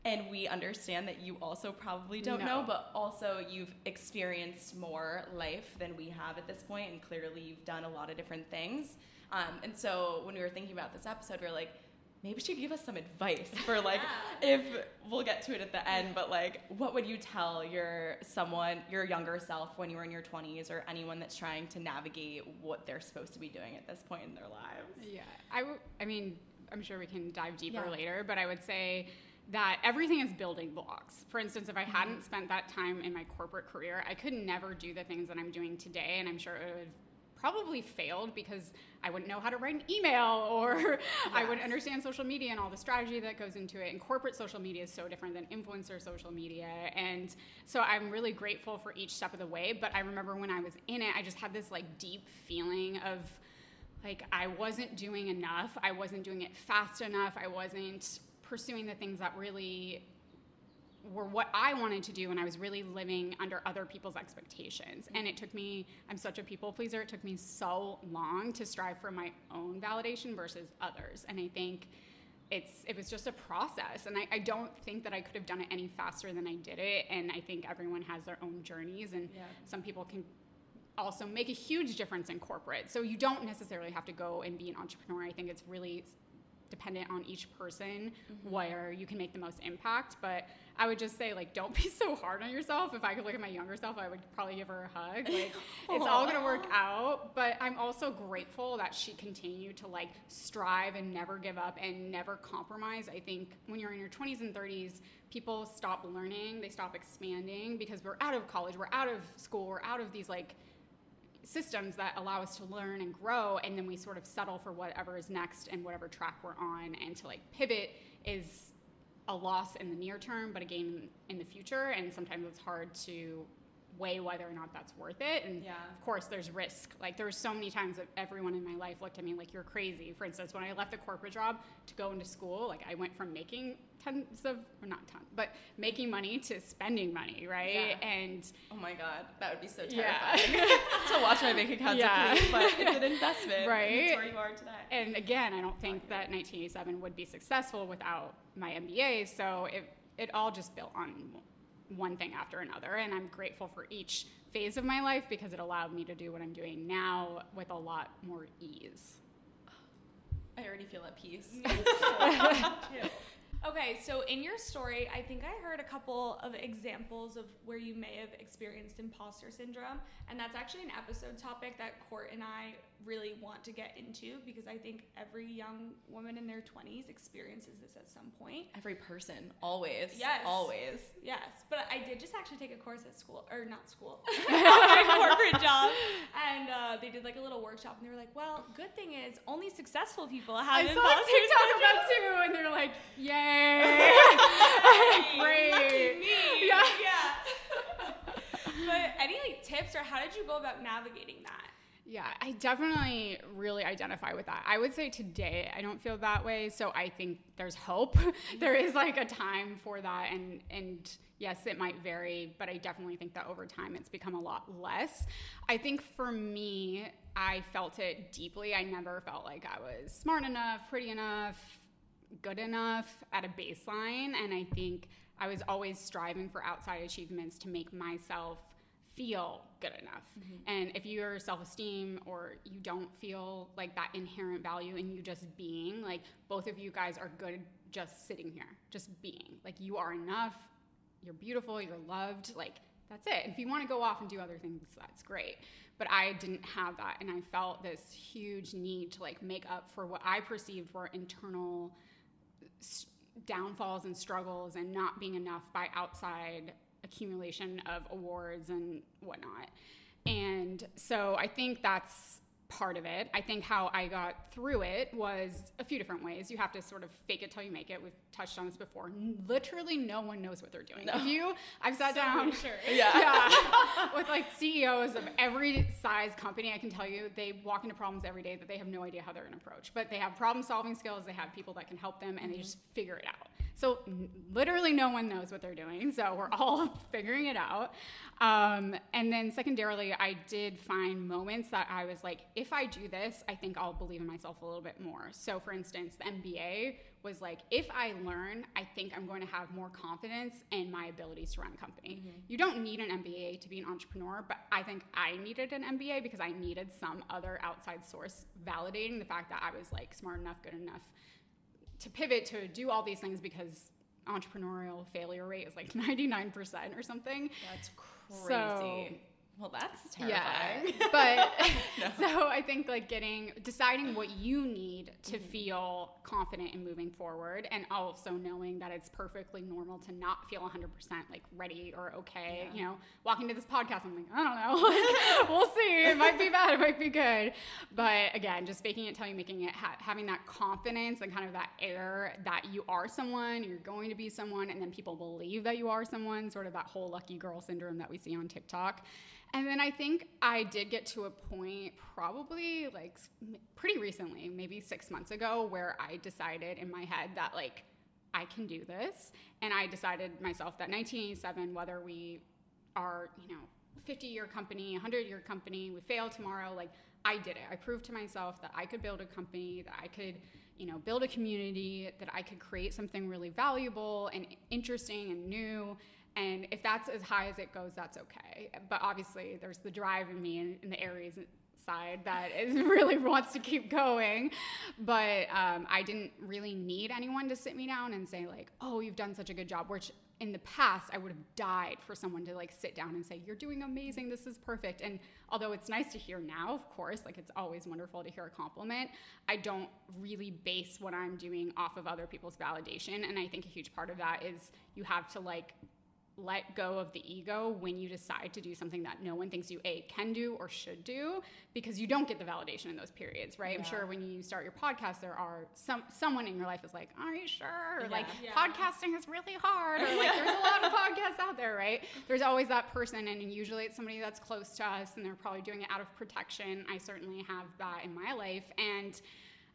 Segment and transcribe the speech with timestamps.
[0.06, 2.46] And we understand that you also probably don't No.
[2.46, 7.39] know, but also you've experienced more life than we have at this point, and clearly
[7.42, 8.98] you've done a lot of different things.
[9.32, 11.70] Um, and so when we were thinking about this episode, we are like,
[12.22, 14.02] maybe she'd give us some advice for like
[14.42, 14.62] if
[15.10, 18.80] we'll get to it at the end, but like what would you tell your someone,
[18.92, 22.44] your younger self when you were in your 20s or anyone that's trying to navigate
[22.62, 25.00] what they're supposed to be doing at this point in their lives?
[25.02, 26.38] Yeah, I, w- I mean,
[26.72, 27.92] I'm sure we can dive deeper Yeah.
[27.92, 29.08] later, but I would say
[29.51, 31.25] that everything is building blocks.
[31.29, 31.91] For instance, if I mm-hmm.
[31.91, 35.38] hadn't spent that time in my corporate career, I could never do the things that
[35.38, 36.88] I'm doing today, and I'm sure it would have
[37.43, 38.71] probably failed because
[39.03, 40.97] I wouldn't know how to write an email or
[41.34, 43.91] I wouldn't understand social media and all the strategy that goes into it.
[43.91, 46.69] And corporate social media is so different than influencer social media.
[46.95, 49.77] And so I'm really grateful for each step of the way.
[49.79, 52.99] But I remember when I was in it, I just had this like deep feeling
[52.99, 53.19] of
[54.06, 55.77] like I wasn't doing enough.
[55.84, 57.36] I wasn't doing it fast enough.
[57.36, 58.19] I wasn't
[58.54, 60.06] pursuing the things that really
[61.12, 65.08] were what I wanted to do and I was really living under other people's expectations.
[65.16, 68.63] And it took me, I'm such a people pleaser, it took me so long to
[68.63, 71.26] strive for my own validation versus others.
[71.28, 71.88] And I think
[72.52, 74.06] it's it was just a process.
[74.06, 76.54] And I, I don't think that I could have done it any faster than I
[76.58, 77.08] did it.
[77.10, 79.42] And I think everyone has their own journeys and Yeah.
[79.66, 80.24] some people can
[80.96, 82.92] also make a huge difference in corporate.
[82.92, 85.24] So you don't necessarily have to go and be an entrepreneur.
[85.24, 86.04] I think it's really
[86.69, 88.49] dependent on each person mm-hmm.
[88.49, 90.17] where you can make the most impact.
[90.21, 90.47] But
[90.78, 92.93] I would just say, like, don't be so hard on yourself.
[92.93, 95.30] If I could look at my younger self, I would probably give her a hug.
[95.30, 95.54] Like,
[95.89, 97.36] it's all gonna work out.
[97.36, 102.12] But I'm also grateful that she continued to like strive and never give up and
[102.12, 103.10] never compromise.
[103.13, 107.78] I think when you're in your 20s and 30s, people stop learning, they stop expanding
[107.78, 110.56] because we're out of college, we're out of school, we're out of these like
[111.43, 114.71] systems that allow us to learn and grow and then we sort of settle for
[114.71, 116.95] whatever is next and whatever track we're on.
[117.06, 117.91] And to like pivot
[118.25, 118.71] is
[119.27, 121.93] a loss in the near term but a gain in the future.
[121.95, 123.45] And sometimes it's hard to
[123.99, 125.71] weigh whether or not that's worth it and Yeah.
[125.97, 129.01] of course there's risk like there were so many times that everyone in my life
[129.01, 131.93] looked at me like you're crazy for instance when i left the corporate job to
[131.95, 136.10] go into school like i went from making tons of or not tons but making
[136.10, 138.08] money to spending money right Yeah.
[138.08, 140.17] and Oh my god, that would be so Yeah.
[140.36, 140.67] terrifying
[141.15, 142.34] to watch my bank account Yeah.
[142.34, 143.60] deplete, but it's an investment.
[143.60, 143.91] and Right.
[143.91, 144.71] It's where you are today.
[144.91, 149.25] and again, I don't think that 1987 would be successful without my MBA.
[149.27, 149.84] So it
[150.17, 151.32] it all just built on
[151.97, 155.60] one thing after another, and I'm grateful for each phase of my life because it
[155.60, 159.17] allowed me to do what I'm doing now with a lot more ease.
[160.58, 161.49] I already feel at peace.
[163.65, 167.77] Okay, so in your story, I think I heard a couple of examples of where
[167.77, 172.43] you may have experienced imposter syndrome, and that's actually an episode topic that Court and
[172.43, 172.75] I
[173.06, 177.74] really want to get into because I think every young woman in their 20s experiences
[177.82, 178.68] this at some point.
[178.78, 180.12] Every person, always.
[180.18, 180.42] Yes.
[180.46, 181.00] Always.
[181.22, 185.04] Yes, but I did just actually take a course at school, or not school, my
[185.08, 185.92] corporate job,
[186.36, 189.13] and uh, they did like a little workshop, and they were like, "Well, good thing
[189.13, 194.12] is only successful people have I saw a TikTok about too, and they're like, "Yay,
[195.39, 196.68] great!" Lucky me.
[196.68, 196.84] Yeah.
[197.02, 198.13] Yeah.
[198.86, 201.70] but any like tips or how did you go about navigating that?
[202.06, 204.63] Yeah, I definitely really identify with that.
[204.68, 208.18] I would say today I don't feel that way, so I think there's hope.
[208.60, 212.78] there is like a time for that and and yes, it might vary, but I
[212.78, 215.26] definitely think that over time it's become a lot less.
[215.70, 218.76] I think for me, I felt it deeply.
[218.76, 221.58] I never felt like I was smart enough, pretty enough,
[222.42, 225.08] good enough at a baseline, and I think
[225.39, 228.60] I was always striving for outside achievements to make myself
[229.15, 230.23] feel good enough.
[230.39, 230.56] Mm-hmm.
[230.67, 235.21] And if your self esteem or you don't feel like that inherent value in you
[235.21, 239.56] just being, like both of you guys are good just sitting here, just being.
[239.63, 240.56] Like you are enough,
[241.23, 242.76] you're beautiful, you're loved, like
[243.10, 243.49] that's it.
[243.49, 245.58] If you want to go off and do other things, that's great.
[245.99, 247.17] But I didn't have that.
[247.21, 251.10] And I felt this huge need to like make up for what I perceived were
[251.13, 251.91] internal
[253.45, 256.73] downfalls and struggles and not being enough by outside
[257.04, 259.70] accumulation of awards and whatnot.
[260.26, 262.39] And so I think that's
[262.78, 263.30] part of it.
[263.34, 266.50] I think how I got through it was a few different ways.
[266.50, 268.02] You have to sort of fake it till you make it.
[268.02, 269.12] We've touched on this before.
[269.48, 271.06] Literally, no one knows what they're doing.
[271.06, 271.13] No.
[271.16, 272.72] If you, I've sat so down, sure.
[272.92, 276.74] yeah, yeah, with like CEOs of every size company.
[276.74, 279.22] I can tell you, they walk into problems every day that they have no idea
[279.22, 279.92] how they're going to approach.
[279.94, 281.26] But they have problem-solving skills.
[281.26, 282.52] They have people that can help them, and mm-hmm.
[282.52, 283.50] they just figure it out.
[283.76, 284.00] So
[284.54, 286.12] literally no one knows what they're doing.
[286.12, 287.94] So we're all figuring it out.
[288.42, 293.08] Um, and then secondarily, I did find moments that I was like, if I do
[293.08, 295.30] this, I think I'll believe in myself a little bit more.
[295.32, 299.48] So for instance, the MBA was like, if I learn, I think I'm going to
[299.48, 302.20] have more confidence in my abilities to run a company.
[302.20, 302.40] Mm-hmm.
[302.50, 305.84] You don't need an MBA to be an entrepreneur, but I think I needed an
[305.98, 310.14] MBA because I needed some other outside source validating the fact that I was like
[310.14, 311.02] smart enough, good enough
[312.04, 313.89] to pivot to do all these things because
[314.28, 317.50] entrepreneurial failure rate is like 99% or something.
[317.74, 318.48] That's crazy.
[318.48, 319.06] So,
[319.60, 320.94] well, that's terrifying.
[321.00, 321.08] Yeah.
[321.12, 321.52] But
[322.00, 322.28] no.
[322.28, 325.48] so I think like getting deciding what you need to mm-hmm.
[325.50, 330.62] feel confident in moving forward and also knowing that it's perfectly normal to not feel
[330.62, 330.88] 100%
[331.30, 332.70] like ready or okay.
[332.72, 332.78] Yeah.
[332.78, 334.89] You know, walking to this podcast I'm like, I don't know.
[334.94, 336.06] Like, we'll see.
[336.06, 337.54] It might be bad, it might be good.
[337.96, 341.46] But again, just faking it till you making it ha- having that confidence and kind
[341.46, 345.16] of that air that you are someone, you're going to be someone and then people
[345.16, 348.36] believe that you are someone, sort of that whole lucky girl syndrome that we see
[348.36, 349.06] on TikTok.
[349.54, 353.18] And then I think I did get to a point probably like
[353.76, 357.84] pretty recently, maybe six months ago, where I decided in my head that like
[358.34, 359.32] I can do this.
[359.62, 362.42] And I decided myself that 1987, whether we
[362.96, 363.62] are, you know,
[364.06, 366.92] 50 year company, 100 year company, we fail tomorrow, like
[367.24, 367.63] I did it.
[367.72, 370.36] I proved to myself that I could build a company, that I could,
[370.78, 375.48] you know, build a community, that I could create something really valuable and interesting and
[375.48, 375.96] new
[376.36, 378.69] and if that's as high as it goes, that's okay.
[378.89, 381.38] But obviously, there's the drive in me in, in the Aries
[381.86, 384.52] side that is really wants to keep going.
[385.00, 389.00] But um, I didn't really need anyone to sit me down and say like, "Oh,
[389.00, 392.15] you've done such a good job." Which in the past I would have died for
[392.15, 394.30] someone to like sit down and say, "You're doing amazing.
[394.30, 395.19] This is perfect." And
[395.50, 398.50] although it's nice to hear now, of course, like it's always wonderful to hear a
[398.50, 399.10] compliment,
[399.48, 403.28] I don't really base what I'm doing off of other people's validation.
[403.28, 405.74] And I think a huge part of that is you have to like
[406.38, 409.69] let go of the ego when you decide to do something that no one thinks
[409.69, 411.41] you a can do or should do
[411.74, 413.80] because you don't get the validation in those periods right yeah.
[413.80, 416.93] i'm sure when you start your podcast there are some someone in your life is
[416.93, 417.67] like are you sure
[418.02, 418.08] yeah.
[418.10, 418.52] like yeah.
[418.52, 422.41] podcasting is really hard or like there's a lot of podcasts out there right there's
[422.41, 425.82] always that person and usually it's somebody that's close to us and they're probably doing
[425.82, 429.22] it out of protection i certainly have that in my life and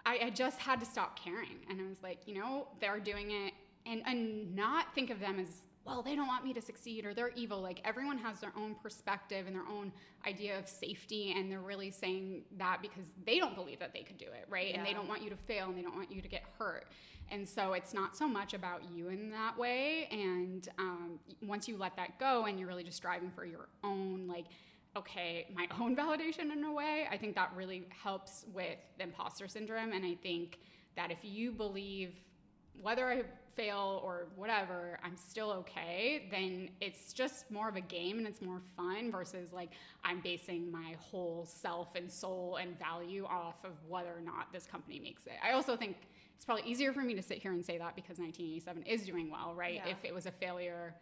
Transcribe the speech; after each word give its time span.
I, 0.06 0.18
I 0.24 0.30
just 0.30 0.58
had 0.58 0.80
to 0.80 0.86
stop 0.86 1.18
caring 1.18 1.58
and 1.70 1.80
i 1.80 1.88
was 1.88 2.02
like 2.02 2.26
you 2.26 2.34
know 2.34 2.66
they're 2.80 3.00
doing 3.00 3.30
it 3.30 3.52
and, 3.86 4.02
and 4.06 4.54
not 4.54 4.94
think 4.94 5.10
of 5.10 5.20
them 5.20 5.38
as 5.38 5.67
well, 5.88 6.02
they 6.02 6.14
don't 6.14 6.26
want 6.26 6.44
me 6.44 6.52
to 6.52 6.60
succeed 6.60 7.06
or 7.06 7.14
they're 7.14 7.32
evil. 7.34 7.60
Like 7.60 7.80
everyone 7.84 8.18
has 8.18 8.40
their 8.40 8.52
own 8.56 8.74
perspective 8.82 9.46
and 9.46 9.56
their 9.56 9.66
own 9.66 9.90
idea 10.26 10.58
of 10.58 10.68
safety, 10.68 11.34
and 11.36 11.50
they're 11.50 11.60
really 11.60 11.90
saying 11.90 12.42
that 12.58 12.80
because 12.82 13.06
they 13.24 13.38
don't 13.38 13.54
believe 13.54 13.78
that 13.78 13.94
they 13.94 14.02
could 14.02 14.18
do 14.18 14.26
it, 14.26 14.44
right? 14.50 14.68
Yeah. 14.68 14.76
And 14.76 14.86
they 14.86 14.92
don't 14.92 15.08
want 15.08 15.22
you 15.22 15.30
to 15.30 15.36
fail 15.36 15.66
and 15.68 15.78
they 15.78 15.82
don't 15.82 15.96
want 15.96 16.12
you 16.12 16.20
to 16.20 16.28
get 16.28 16.44
hurt. 16.58 16.86
And 17.30 17.46
so 17.48 17.72
it's 17.72 17.92
not 17.92 18.16
so 18.16 18.28
much 18.28 18.54
about 18.54 18.82
you 18.94 19.08
in 19.08 19.30
that 19.30 19.58
way. 19.58 20.08
And 20.10 20.68
um, 20.78 21.18
once 21.42 21.68
you 21.68 21.76
let 21.76 21.96
that 21.96 22.18
go 22.18 22.44
and 22.44 22.58
you're 22.58 22.68
really 22.68 22.84
just 22.84 22.96
striving 22.96 23.30
for 23.30 23.44
your 23.44 23.68
own, 23.82 24.26
like, 24.26 24.46
okay, 24.96 25.46
my 25.54 25.66
own 25.80 25.96
validation 25.96 26.52
in 26.52 26.64
a 26.64 26.72
way, 26.72 27.06
I 27.10 27.16
think 27.16 27.34
that 27.34 27.52
really 27.56 27.86
helps 28.02 28.44
with 28.52 28.78
imposter 28.98 29.48
syndrome. 29.48 29.92
And 29.92 30.04
I 30.04 30.14
think 30.22 30.58
that 30.96 31.10
if 31.10 31.18
you 31.22 31.52
believe, 31.52 32.14
whether 32.80 33.08
I 33.08 33.22
fail 33.58 34.00
or 34.04 34.28
whatever, 34.36 35.00
I'm 35.02 35.16
still 35.16 35.50
okay, 35.50 36.28
then 36.30 36.70
it's 36.80 37.12
just 37.12 37.50
more 37.50 37.68
of 37.68 37.74
a 37.74 37.80
game 37.80 38.18
and 38.18 38.26
it's 38.26 38.40
more 38.40 38.62
fun 38.76 39.10
versus 39.10 39.52
like 39.52 39.70
I'm 40.04 40.20
basing 40.20 40.70
my 40.70 40.94
whole 41.00 41.44
self 41.44 41.96
and 41.96 42.10
soul 42.10 42.58
and 42.62 42.78
value 42.78 43.26
off 43.26 43.64
of 43.64 43.72
whether 43.88 44.10
or 44.10 44.20
not 44.20 44.52
this 44.52 44.64
company 44.64 45.00
makes 45.00 45.26
it. 45.26 45.32
I 45.44 45.52
also 45.52 45.76
think 45.76 45.96
it's 46.36 46.44
probably 46.44 46.70
easier 46.70 46.92
for 46.92 47.00
me 47.00 47.14
to 47.14 47.22
sit 47.22 47.38
here 47.38 47.52
and 47.52 47.64
say 47.64 47.78
that 47.78 47.96
because 47.96 48.18
1987 48.18 48.84
is 48.84 49.04
doing 49.04 49.28
well, 49.28 49.54
right? 49.56 49.82
Yeah. 49.84 49.90
If 49.90 50.04
it 50.04 50.14
was 50.14 50.26
a 50.26 50.30
failure, 50.30 50.94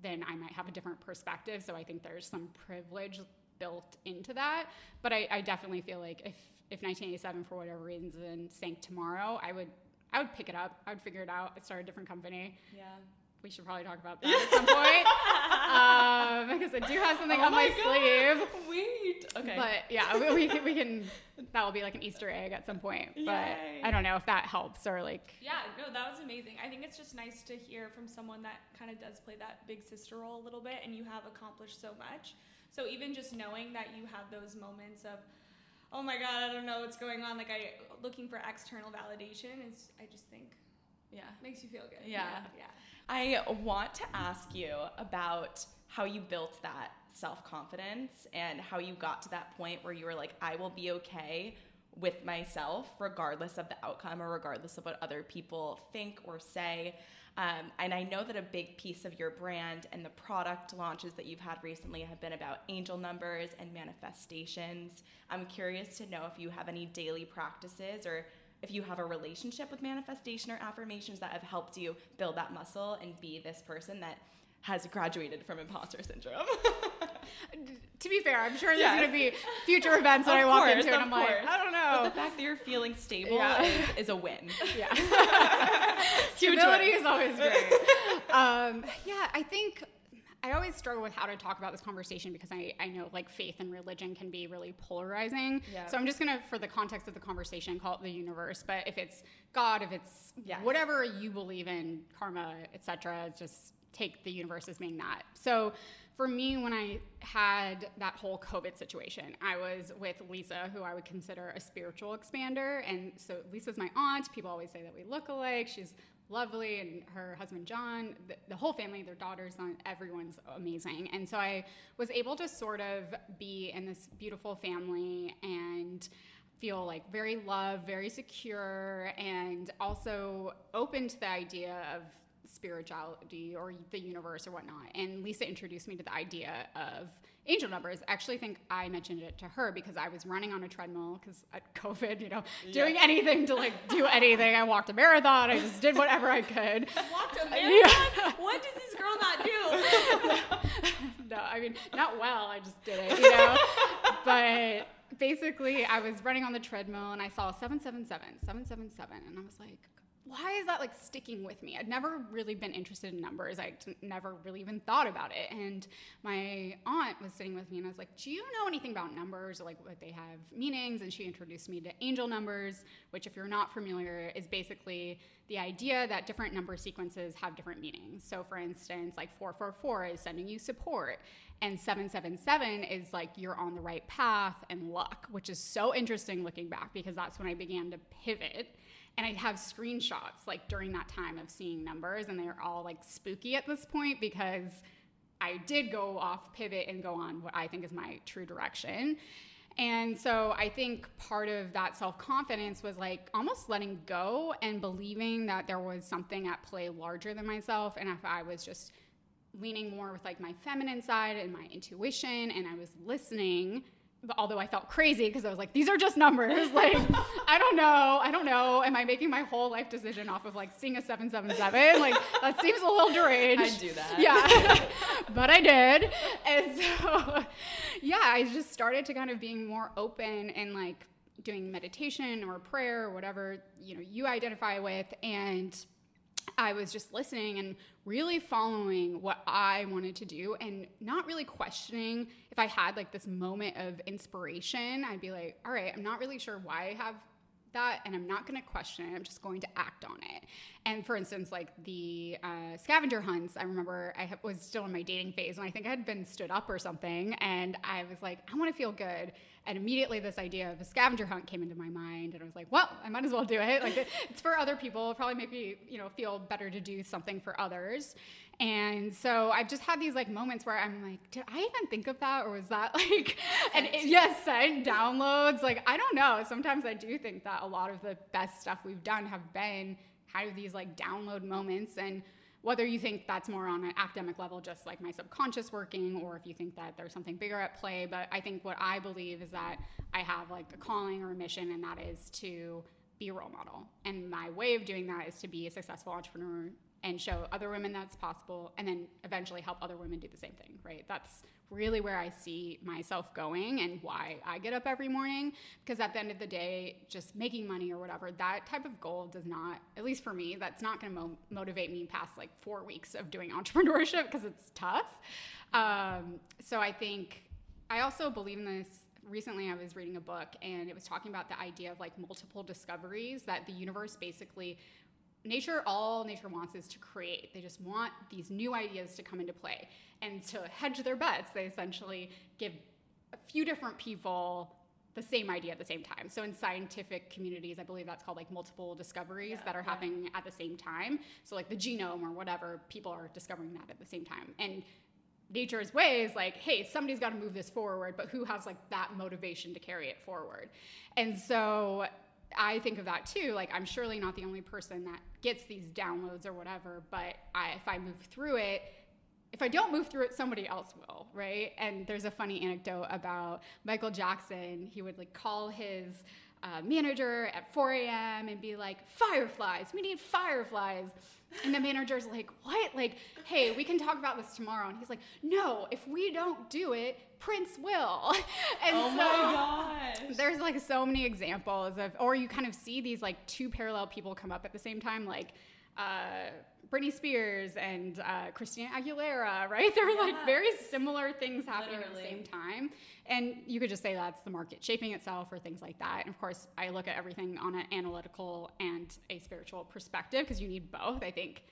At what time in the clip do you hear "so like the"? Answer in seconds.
341.44-341.76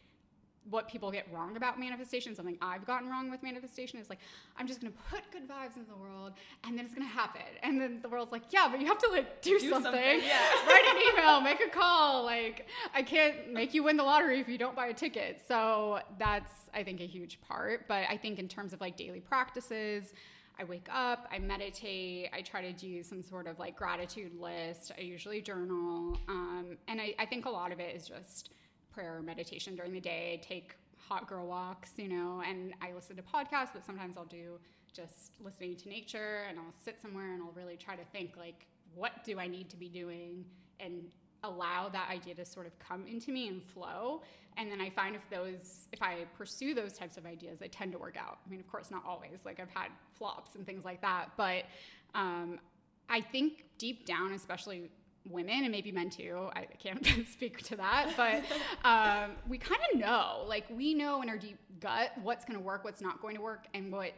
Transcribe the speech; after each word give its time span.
what 0.70 0.88
people 0.88 1.10
get 1.10 1.26
wrong 1.32 1.56
about 1.56 1.78
manifestation, 1.78 2.34
something 2.34 2.56
I've 2.62 2.86
gotten 2.86 3.08
wrong 3.08 3.30
with 3.30 3.42
manifestation 3.42 3.98
is 3.98 4.08
like, 4.08 4.20
I'm 4.56 4.66
just 4.66 4.80
gonna 4.80 4.92
put 5.10 5.20
good 5.32 5.48
vibes 5.48 5.76
into 5.76 5.90
the 5.90 5.96
world 5.96 6.32
and 6.64 6.78
then 6.78 6.84
it's 6.84 6.94
gonna 6.94 7.06
happen. 7.06 7.42
And 7.62 7.80
then 7.80 7.98
the 8.00 8.08
world's 8.08 8.32
like, 8.32 8.44
yeah, 8.50 8.68
but 8.70 8.80
you 8.80 8.86
have 8.86 8.98
to 8.98 9.10
like 9.10 9.42
do, 9.42 9.58
Do 9.58 9.70
something. 9.70 9.92
something, 9.92 10.20
yeah. 10.24 10.38
Write 10.66 10.84
an 10.94 11.18
email, 11.18 11.40
make 11.40 11.60
a 11.60 11.68
call. 11.70 12.24
Like, 12.24 12.68
I 12.94 13.02
can't 13.02 13.52
make 13.52 13.74
you 13.74 13.82
win 13.82 13.96
the 13.96 14.04
lottery 14.04 14.40
if 14.40 14.48
you 14.48 14.58
don't 14.58 14.76
buy 14.76 14.86
a 14.86 14.94
ticket. 14.94 15.42
So 15.46 16.00
that's, 16.18 16.52
I 16.72 16.82
think, 16.82 17.00
a 17.00 17.06
huge 17.06 17.40
part. 17.40 17.88
But 17.88 18.04
I 18.08 18.16
think 18.16 18.38
in 18.38 18.48
terms 18.48 18.72
of 18.72 18.80
like 18.80 18.96
daily 18.96 19.20
practices, 19.20 20.12
I 20.58 20.64
wake 20.64 20.88
up, 20.92 21.28
I 21.32 21.38
meditate, 21.38 22.28
I 22.32 22.42
try 22.42 22.60
to 22.62 22.72
do 22.72 23.02
some 23.02 23.22
sort 23.22 23.46
of 23.46 23.58
like 23.58 23.74
gratitude 23.76 24.32
list. 24.38 24.92
I 24.96 25.00
usually 25.00 25.40
journal. 25.40 26.20
Um, 26.28 26.76
and 26.88 27.00
I, 27.00 27.14
I 27.18 27.26
think 27.26 27.46
a 27.46 27.50
lot 27.50 27.72
of 27.72 27.80
it 27.80 27.96
is 27.96 28.06
just 28.06 28.50
prayer 28.92 29.16
or 29.16 29.22
meditation 29.22 29.74
during 29.74 29.92
the 29.92 30.00
day. 30.00 30.40
Take 30.46 30.76
hot 30.96 31.28
girl 31.28 31.46
walks, 31.46 31.92
you 31.96 32.08
know, 32.08 32.42
and 32.46 32.74
I 32.80 32.92
listen 32.92 33.16
to 33.16 33.22
podcasts, 33.22 33.70
but 33.72 33.84
sometimes 33.84 34.16
I'll 34.16 34.24
do 34.24 34.58
just 34.92 35.32
listening 35.42 35.76
to 35.76 35.88
nature 35.88 36.44
and 36.48 36.58
I'll 36.58 36.74
sit 36.84 37.00
somewhere 37.00 37.32
and 37.32 37.42
I'll 37.42 37.52
really 37.52 37.76
try 37.76 37.96
to 37.96 38.04
think 38.12 38.36
like, 38.36 38.66
what 38.94 39.24
do 39.24 39.38
I 39.38 39.48
need 39.48 39.70
to 39.70 39.76
be 39.76 39.88
doing? 39.88 40.44
And 40.80 41.04
allow 41.44 41.88
that 41.88 42.08
idea 42.10 42.34
to 42.34 42.44
sort 42.44 42.66
of 42.66 42.78
come 42.78 43.06
into 43.06 43.32
me 43.32 43.48
and 43.48 43.62
flow. 43.62 44.22
And 44.56 44.70
then 44.70 44.80
I 44.80 44.90
find 44.90 45.16
if 45.16 45.22
those, 45.30 45.88
if 45.92 46.02
I 46.02 46.18
pursue 46.36 46.74
those 46.74 46.92
types 46.92 47.16
of 47.16 47.26
ideas, 47.26 47.58
they 47.58 47.68
tend 47.68 47.92
to 47.92 47.98
work 47.98 48.16
out. 48.16 48.38
I 48.46 48.50
mean, 48.50 48.60
of 48.60 48.70
course, 48.70 48.90
not 48.90 49.02
always. 49.06 49.40
Like 49.44 49.58
I've 49.58 49.70
had 49.70 49.88
flops 50.12 50.54
and 50.54 50.66
things 50.66 50.84
like 50.84 51.00
that, 51.00 51.30
but 51.36 51.64
um, 52.14 52.60
I 53.08 53.20
think 53.20 53.64
deep 53.78 54.06
down, 54.06 54.32
especially 54.32 54.90
women 55.28 55.62
and 55.62 55.70
maybe 55.70 55.92
men 55.92 56.10
too, 56.10 56.50
I 56.54 56.64
can't 56.78 57.06
speak 57.32 57.62
to 57.64 57.76
that, 57.76 58.12
but 58.16 58.42
um, 58.88 59.32
we 59.48 59.58
kind 59.58 59.80
of 59.92 60.00
know, 60.00 60.44
like 60.48 60.64
we 60.70 60.94
know 60.94 61.22
in 61.22 61.28
our 61.28 61.38
deep 61.38 61.58
gut 61.80 62.12
what's 62.22 62.44
going 62.44 62.58
to 62.58 62.64
work, 62.64 62.84
what's 62.84 63.00
not 63.00 63.20
going 63.22 63.36
to 63.36 63.42
work, 63.42 63.66
and 63.74 63.92
what 63.92 64.12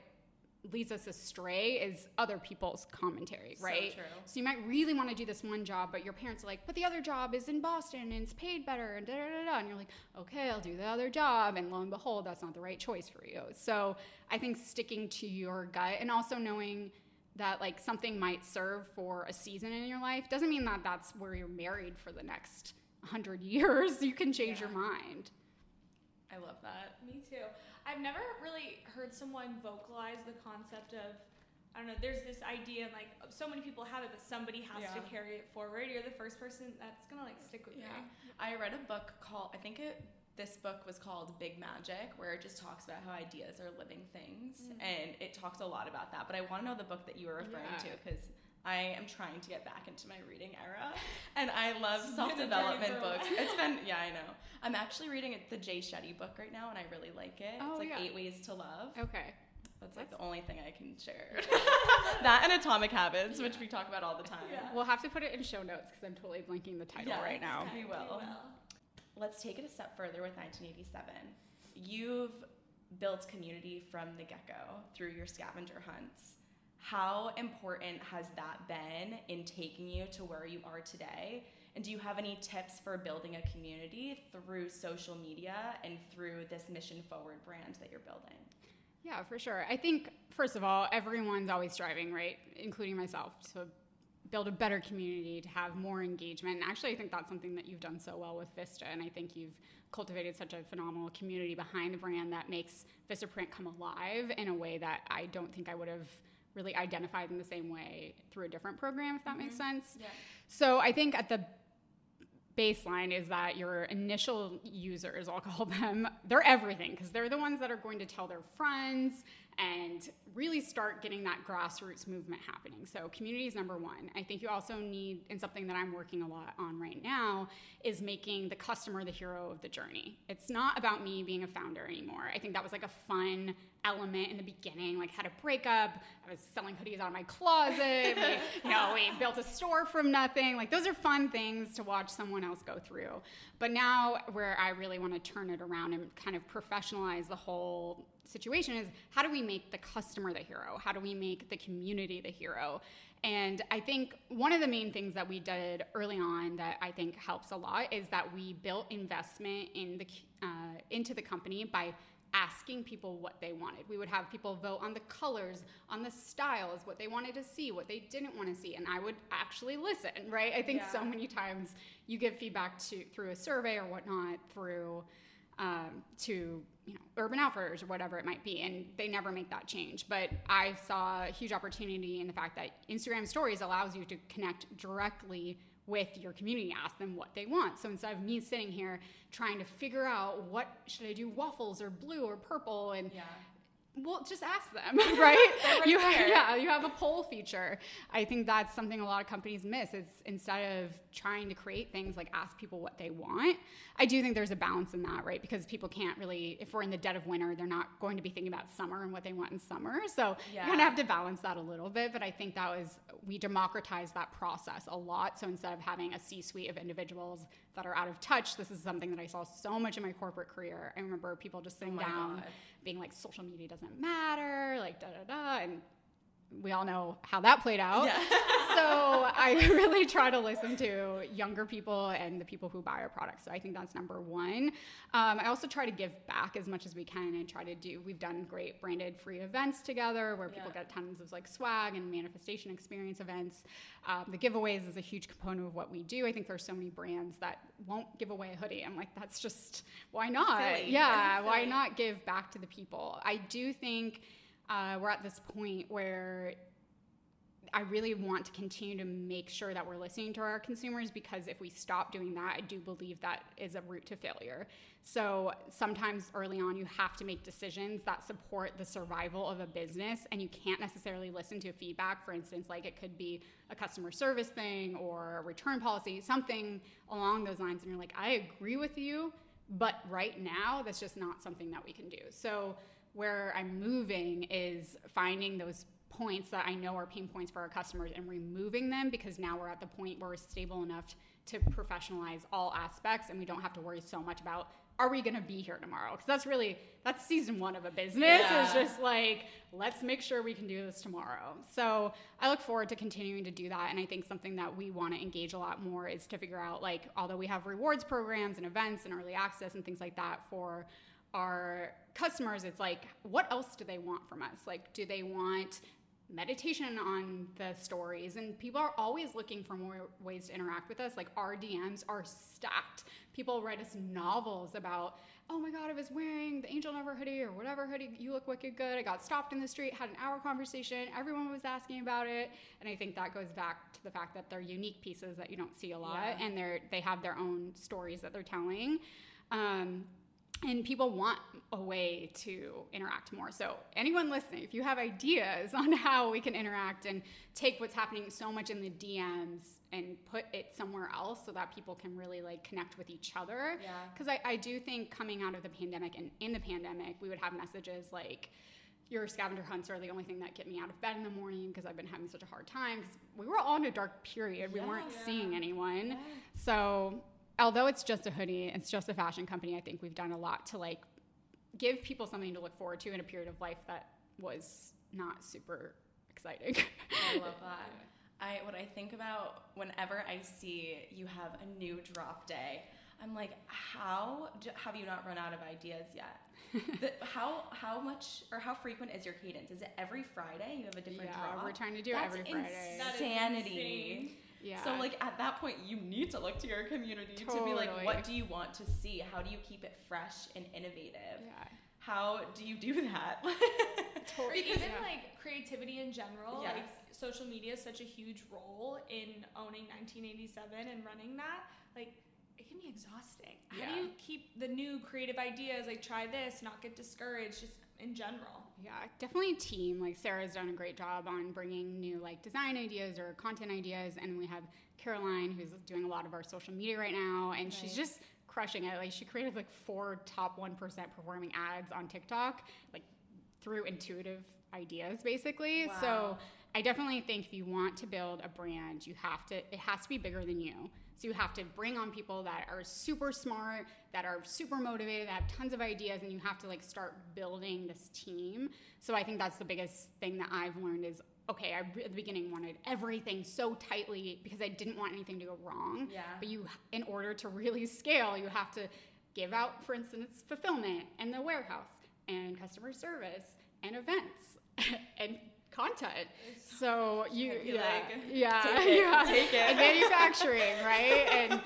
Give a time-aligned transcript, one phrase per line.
[0.73, 3.93] leads us astray is other people's commentary, So right?
[3.95, 4.03] true.
[4.25, 6.61] So you might really want to do this one job, but your parents are like,
[6.65, 9.53] but the other job is in Boston and it's paid better and da da da
[9.53, 9.59] da.
[9.59, 11.57] And you're like, okay, I'll do the other job.
[11.59, 13.43] And lo and behold, that's not the right choice for you.
[13.55, 13.95] So
[14.31, 16.91] I think sticking to your gut and also knowing
[17.37, 21.13] that like something might serve for a season in your life doesn't mean that that's
[21.17, 24.03] where you're married for the next 100 years.
[24.03, 24.69] You can change Yeah.
[24.69, 25.31] your mind.
[26.33, 26.99] I love that.
[27.07, 27.45] Me too.
[27.87, 31.15] I've never really heard someone vocalize the concept of,
[31.75, 34.67] I don't know, there's this idea, and like so many people have it, but somebody
[34.73, 35.85] has to carry it forward.
[35.93, 37.87] You're the first person that's gonna like stick with Yeah.
[37.87, 38.09] me.
[38.41, 40.03] I read a book called, I think it,
[40.37, 44.01] this book was called Big Magic, where it just talks about how ideas are living
[44.13, 44.57] things.
[44.67, 44.83] Mm.
[44.83, 46.27] And it talks a lot about that.
[46.27, 47.91] But I want to know the book that you were referring Yeah.
[47.93, 48.21] to because
[48.67, 50.93] I am trying to get back into my reading era.
[51.37, 53.29] And I love It's been a self development journey for a books.
[53.31, 54.33] It's been, yeah, I know.
[54.63, 57.61] I'm actually reading the Jay Shetty book right now, and I really like it.
[57.61, 58.01] Oh, it's like yeah.
[58.01, 58.89] Eight Ways to Love.
[58.99, 59.35] Okay.
[59.81, 61.37] That's like the only thing I can share.
[62.23, 64.39] that and Atomic Habits, which we talk about all the time.
[64.51, 64.61] Yeah.
[64.75, 67.21] We'll have to put it in show notes because I'm totally blanking the title Yes.
[67.23, 67.67] right now.
[67.75, 68.23] We will.
[69.17, 71.05] Let's take it a step further with 1987.
[71.75, 72.45] You've
[72.99, 76.39] built community from the get go through your scavenger hunts.
[76.79, 81.47] How important has that been in taking you to where you are today?
[81.77, 86.45] And do you have any tips for building a community through social media and through
[86.51, 88.37] this mission forward brand that you're building?
[89.03, 89.67] Yeah, for sure.
[89.69, 92.39] I think, first of all, everyone's always striving, right?
[92.57, 93.67] Including myself, to
[94.35, 96.57] build a better community, to have more engagement.
[96.57, 98.85] And actually, I think that's something that you've done so well with Vista.
[98.85, 99.55] And I think you've
[99.93, 104.55] cultivated such a phenomenal community behind the brand that makes Vistaprint come alive in a
[104.55, 106.09] way that I don't think I would have
[106.57, 109.79] really identified in the same way through a different program, if that makes mm-hmm.
[109.79, 109.99] sense.
[110.01, 110.09] Yeah.
[110.49, 111.39] So I think at the
[112.59, 117.61] baseline is that your initial users, I'll call them, they're everything because they're the ones
[117.61, 119.23] that are going to tell their friends
[119.59, 122.87] and really start getting that grassroots movement happening.
[122.93, 124.11] So community is number one.
[124.17, 127.49] I think you also need, and something that I'm working a lot on right now,
[127.85, 130.19] is making the customer the hero of the journey.
[130.29, 132.31] It's not about me being a founder anymore.
[132.35, 135.91] I think that was like a fun element in the beginning, like had a breakup.
[136.27, 138.17] I was selling hoodies out of my closet.
[138.17, 140.57] we, you know, we built a store from nothing.
[140.57, 143.21] Like those are fun things to watch someone else go through.
[143.59, 147.37] But now where I really want to turn it around and kind of professionalize the
[147.37, 150.79] whole situation is how do we make the customer the hero?
[150.83, 152.81] How do we make the community the hero?
[153.23, 156.91] And I think one of the main things that we did early on that I
[156.91, 160.07] think helps a lot is that we built investment in the
[160.43, 161.95] uh, into the company by
[162.35, 163.85] asking people what they wanted.
[163.89, 167.45] We would have people vote on the colors, on the styles, what they wanted to
[167.45, 170.11] see, what they didn't want to see, and I would actually listen.
[170.29, 170.53] Right?
[170.53, 170.93] I think Yeah.
[170.93, 171.71] so many times
[172.07, 175.03] you give feedback to through a survey or whatnot through
[175.59, 179.49] um, to you know urban outfitters or whatever it might be and they never make
[179.49, 183.97] that change but i saw a huge opportunity in the fact that instagram stories allows
[183.97, 188.21] you to connect directly with your community ask them what they want so instead of
[188.23, 189.01] me sitting here
[189.33, 193.23] trying to figure out what should i do waffles or blue or purple and Yeah.
[193.97, 195.37] Well, just ask them, right?
[195.79, 197.79] right you have, yeah, you have a poll feature.
[198.13, 199.95] I think that's something a lot of companies miss.
[199.95, 203.57] Is instead of trying to create things like ask people what they want,
[203.97, 205.41] I do think there's a balance in that, right?
[205.41, 208.23] Because people can't really, if we're in the dead of winter, they're not going to
[208.23, 210.01] be thinking about summer and what they want in summer.
[210.15, 212.13] So you kind of have to balance that a little bit.
[212.13, 215.39] But I think that was we democratized that process a lot.
[215.39, 218.83] So instead of having a C-suite of individuals that are out of touch, this is
[218.83, 220.93] something that I saw so much in my corporate career.
[220.97, 222.45] I remember people just sitting oh my down God.
[222.85, 225.81] Being like social media doesn't matter, like da da da, and
[226.63, 228.07] we all know how that played out.
[228.07, 228.19] Yeah.
[228.75, 233.09] so I really try to listen to younger people and the people who buy our
[233.09, 233.45] products.
[233.45, 234.73] So I think that's number one.
[235.13, 237.75] Um, I also try to give back as much as we can and try to
[237.75, 238.01] do.
[238.05, 240.83] We've done great branded free events together where people Yeah.
[240.83, 243.65] get tons of like swag and manifestation experience events.
[244.07, 246.27] Um, the giveaways is a huge component of what we do.
[246.27, 248.83] I think there's so many brands that won't give away a hoodie.
[248.85, 250.61] I'm like, that's just why not?
[250.77, 250.91] Silly.
[250.91, 253.19] Yeah, why not give back to the people?
[253.25, 254.21] I do think
[254.69, 256.55] uh, we're at this point where
[257.75, 261.49] I really want to continue to make sure that we're listening to our consumers because
[261.49, 264.69] if we stop doing that, I do believe that is a route to failure.
[265.03, 269.67] So sometimes early on, you have to make decisions that support the survival of a
[269.67, 272.25] business, and you can't necessarily listen to feedback.
[272.25, 276.81] For instance, like it could be a customer service thing or a return policy, something
[277.11, 279.33] along those lines, and you're like, I agree with you,
[279.69, 282.19] but right now, that's just not something that we can do.
[282.31, 282.77] So
[283.15, 287.69] where I'm moving is finding those points that I know are pain points for our
[287.69, 291.15] customers and removing them because now we're at the point where we're stable enough
[291.47, 295.23] to professionalize all aspects and we don't have to worry so much about are we
[295.23, 296.13] going to be here tomorrow?
[296.13, 298.41] Because that's really that's season one of a business.
[298.41, 298.67] Yeah.
[298.67, 301.57] is just like let's make sure we can do this tomorrow.
[301.75, 303.89] So i look forward to continuing to do that.
[303.91, 306.61] And i think something that we want to engage a lot more is to figure
[306.61, 310.15] out like although we have rewards programs and events and early access and things like
[310.17, 310.87] that for
[311.35, 314.57] our customers it's like what else do they want from us?
[314.67, 315.81] Like do they want
[316.33, 318.37] meditation on the stories?
[318.37, 321.13] And people are always looking for more ways to interact with us.
[321.17, 323.05] Like our dms are stacked.
[323.35, 325.19] People write us novels about
[325.51, 328.11] oh my god i was wearing the angel never hoodie or whatever hoodie.
[328.19, 328.97] You look wicked good.
[328.97, 331.09] I got stopped in the street had an hour conversation.
[331.19, 332.49] Everyone was asking about it.
[332.81, 335.57] And i think that goes back to the fact that they're unique pieces that you
[335.57, 336.47] don't see a lot Yeah.
[336.47, 339.01] and they're they have their own stories that they're telling.
[339.51, 340.05] Um,
[340.63, 341.39] and people want
[341.73, 343.51] a way to interact more.
[343.51, 347.21] So, anyone listening, if you have ideas on how we can interact and
[347.55, 351.75] take what's happening so much in the DMs and put it somewhere else so that
[351.75, 353.77] people can really like connect with each other.
[353.83, 353.91] Yeah.
[354.13, 357.29] Because I, I do think coming out of the pandemic and in the pandemic, we
[357.29, 358.51] would have messages like,
[359.11, 361.31] your scavenger hunts are the only thing that get me out of bed in the
[361.31, 363.01] morning because I've been having such a hard time.
[363.01, 364.73] Because we were all in a dark period.
[364.73, 364.87] We Yeah.
[364.89, 365.25] weren't Yeah.
[365.27, 366.17] seeing anyone.
[366.55, 367.21] So,
[367.59, 370.39] although it's just a hoodie, it's just a fashion company, I think we've done a
[370.39, 371.01] lot to like
[371.79, 375.45] give people something to look forward to in a period of life that was not
[375.45, 375.95] super
[376.31, 376.77] exciting.
[377.33, 377.91] I love that.
[378.41, 382.83] I what I think about whenever I see you have a new drop day,
[383.23, 386.41] I'm like, how do, have you not run out of ideas yet?
[387.01, 389.71] the, how how much or how frequent is your cadence?
[389.71, 391.65] Is it every Friday you have a different yeah, drop?
[391.65, 392.99] we're trying to do it That's every Friday.
[392.99, 394.39] That is insanity.
[394.65, 394.83] Yeah.
[394.83, 397.91] So like at that point, you need to look to your community to be like,
[398.05, 399.23] what do you want to see?
[399.33, 401.39] How do you keep it fresh and innovative?
[401.45, 401.69] yeah.
[401.99, 403.45] How do you do that?
[404.39, 404.61] Or Totally.
[404.71, 405.01] even Yeah.
[405.11, 406.73] like creativity in general, Yes.
[406.77, 411.61] like social media is such a huge role in owning 1987 and running that.
[411.95, 412.13] Like
[412.59, 413.57] it can be exhausting.
[413.69, 415.87] How do you keep the new creative ideas?
[415.87, 418.65] Like try this, not get discouraged, just in general.
[418.83, 420.01] Yeah, definitely a team.
[420.01, 424.15] Like Sarah's done a great job on bringing new like design ideas or content ideas,
[424.21, 424.63] and we have
[424.97, 428.85] Caroline who's doing a lot of our social media right now, and she's just crushing
[428.85, 428.97] it.
[428.97, 433.03] Like she created like four top one percent performing ads on TikTok, like
[433.61, 434.45] through intuitive
[434.75, 435.87] ideas basically.
[435.87, 435.95] Wow.
[436.01, 436.39] So
[436.75, 440.03] I definitely think if you want to build a brand, you have to it has
[440.03, 440.91] to be bigger than you.
[441.17, 445.29] So you have to bring on people that are super smart, that are super motivated,
[445.29, 448.71] that have tons of ideas and you have to like start building this team.
[449.01, 452.09] So I think that's the biggest thing that I've learned is okay, I at the
[452.09, 456.09] beginning wanted everything so tightly because I didn't want anything to go wrong.
[456.11, 456.23] Yeah.
[456.39, 458.89] But you in order to really scale, you have to
[459.35, 461.89] give out for instance fulfillment and the warehouse
[462.29, 464.59] and customer service and events
[465.19, 465.37] and
[465.75, 466.29] content.
[466.79, 469.25] So you yeah, like, yeah, "Take it, yeah.
[469.27, 471.29] take it." and manufacturing, right?
[471.35, 471.61] And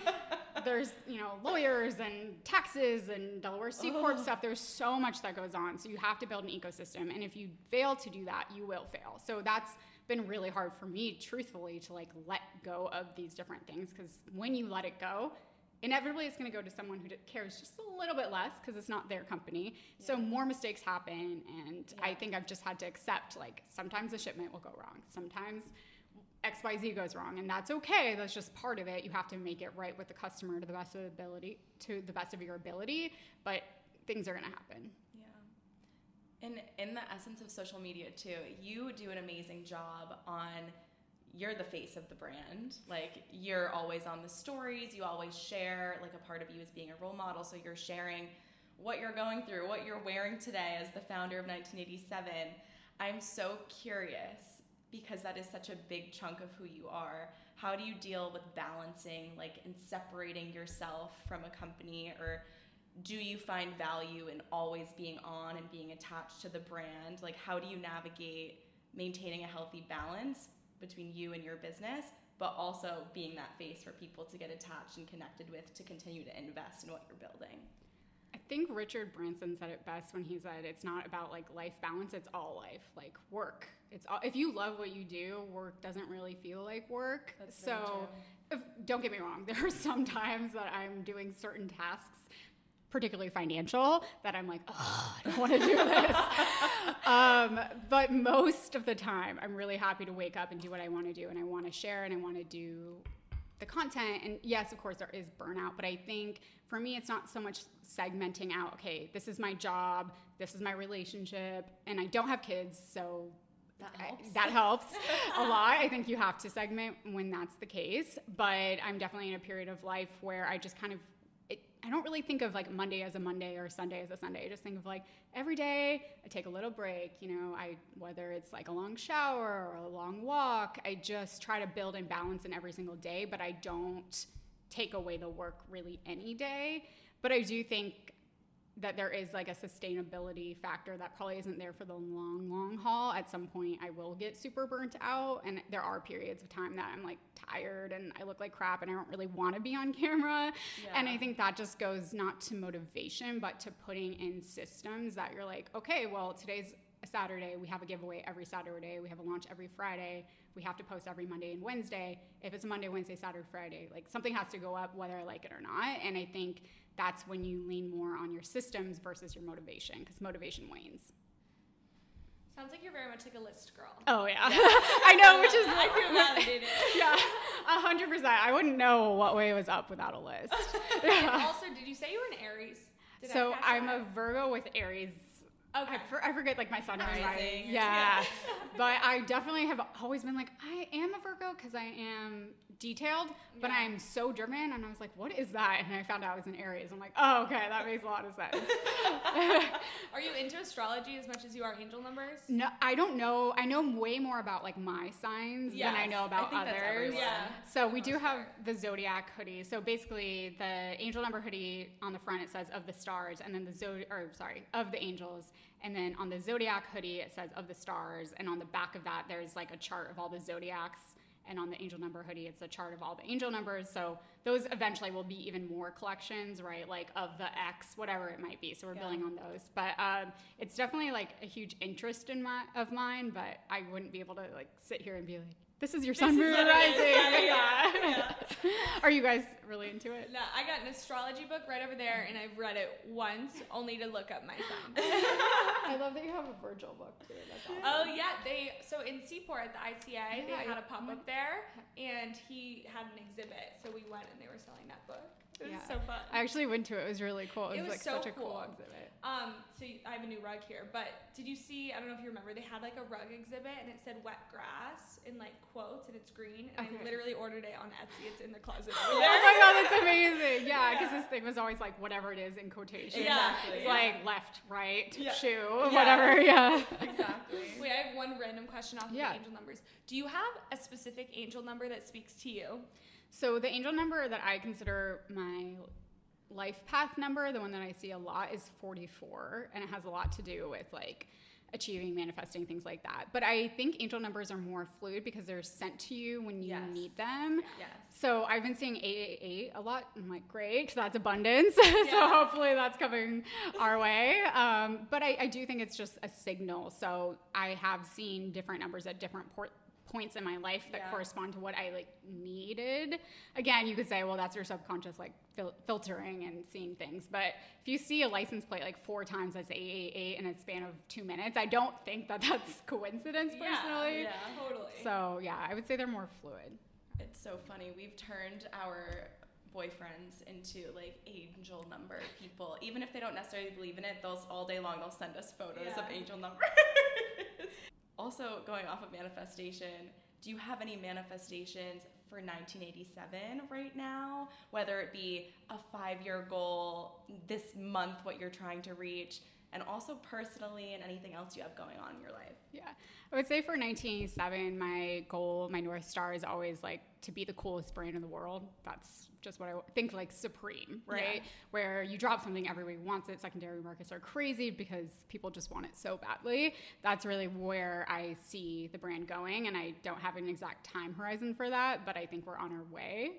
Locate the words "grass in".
264.50-265.36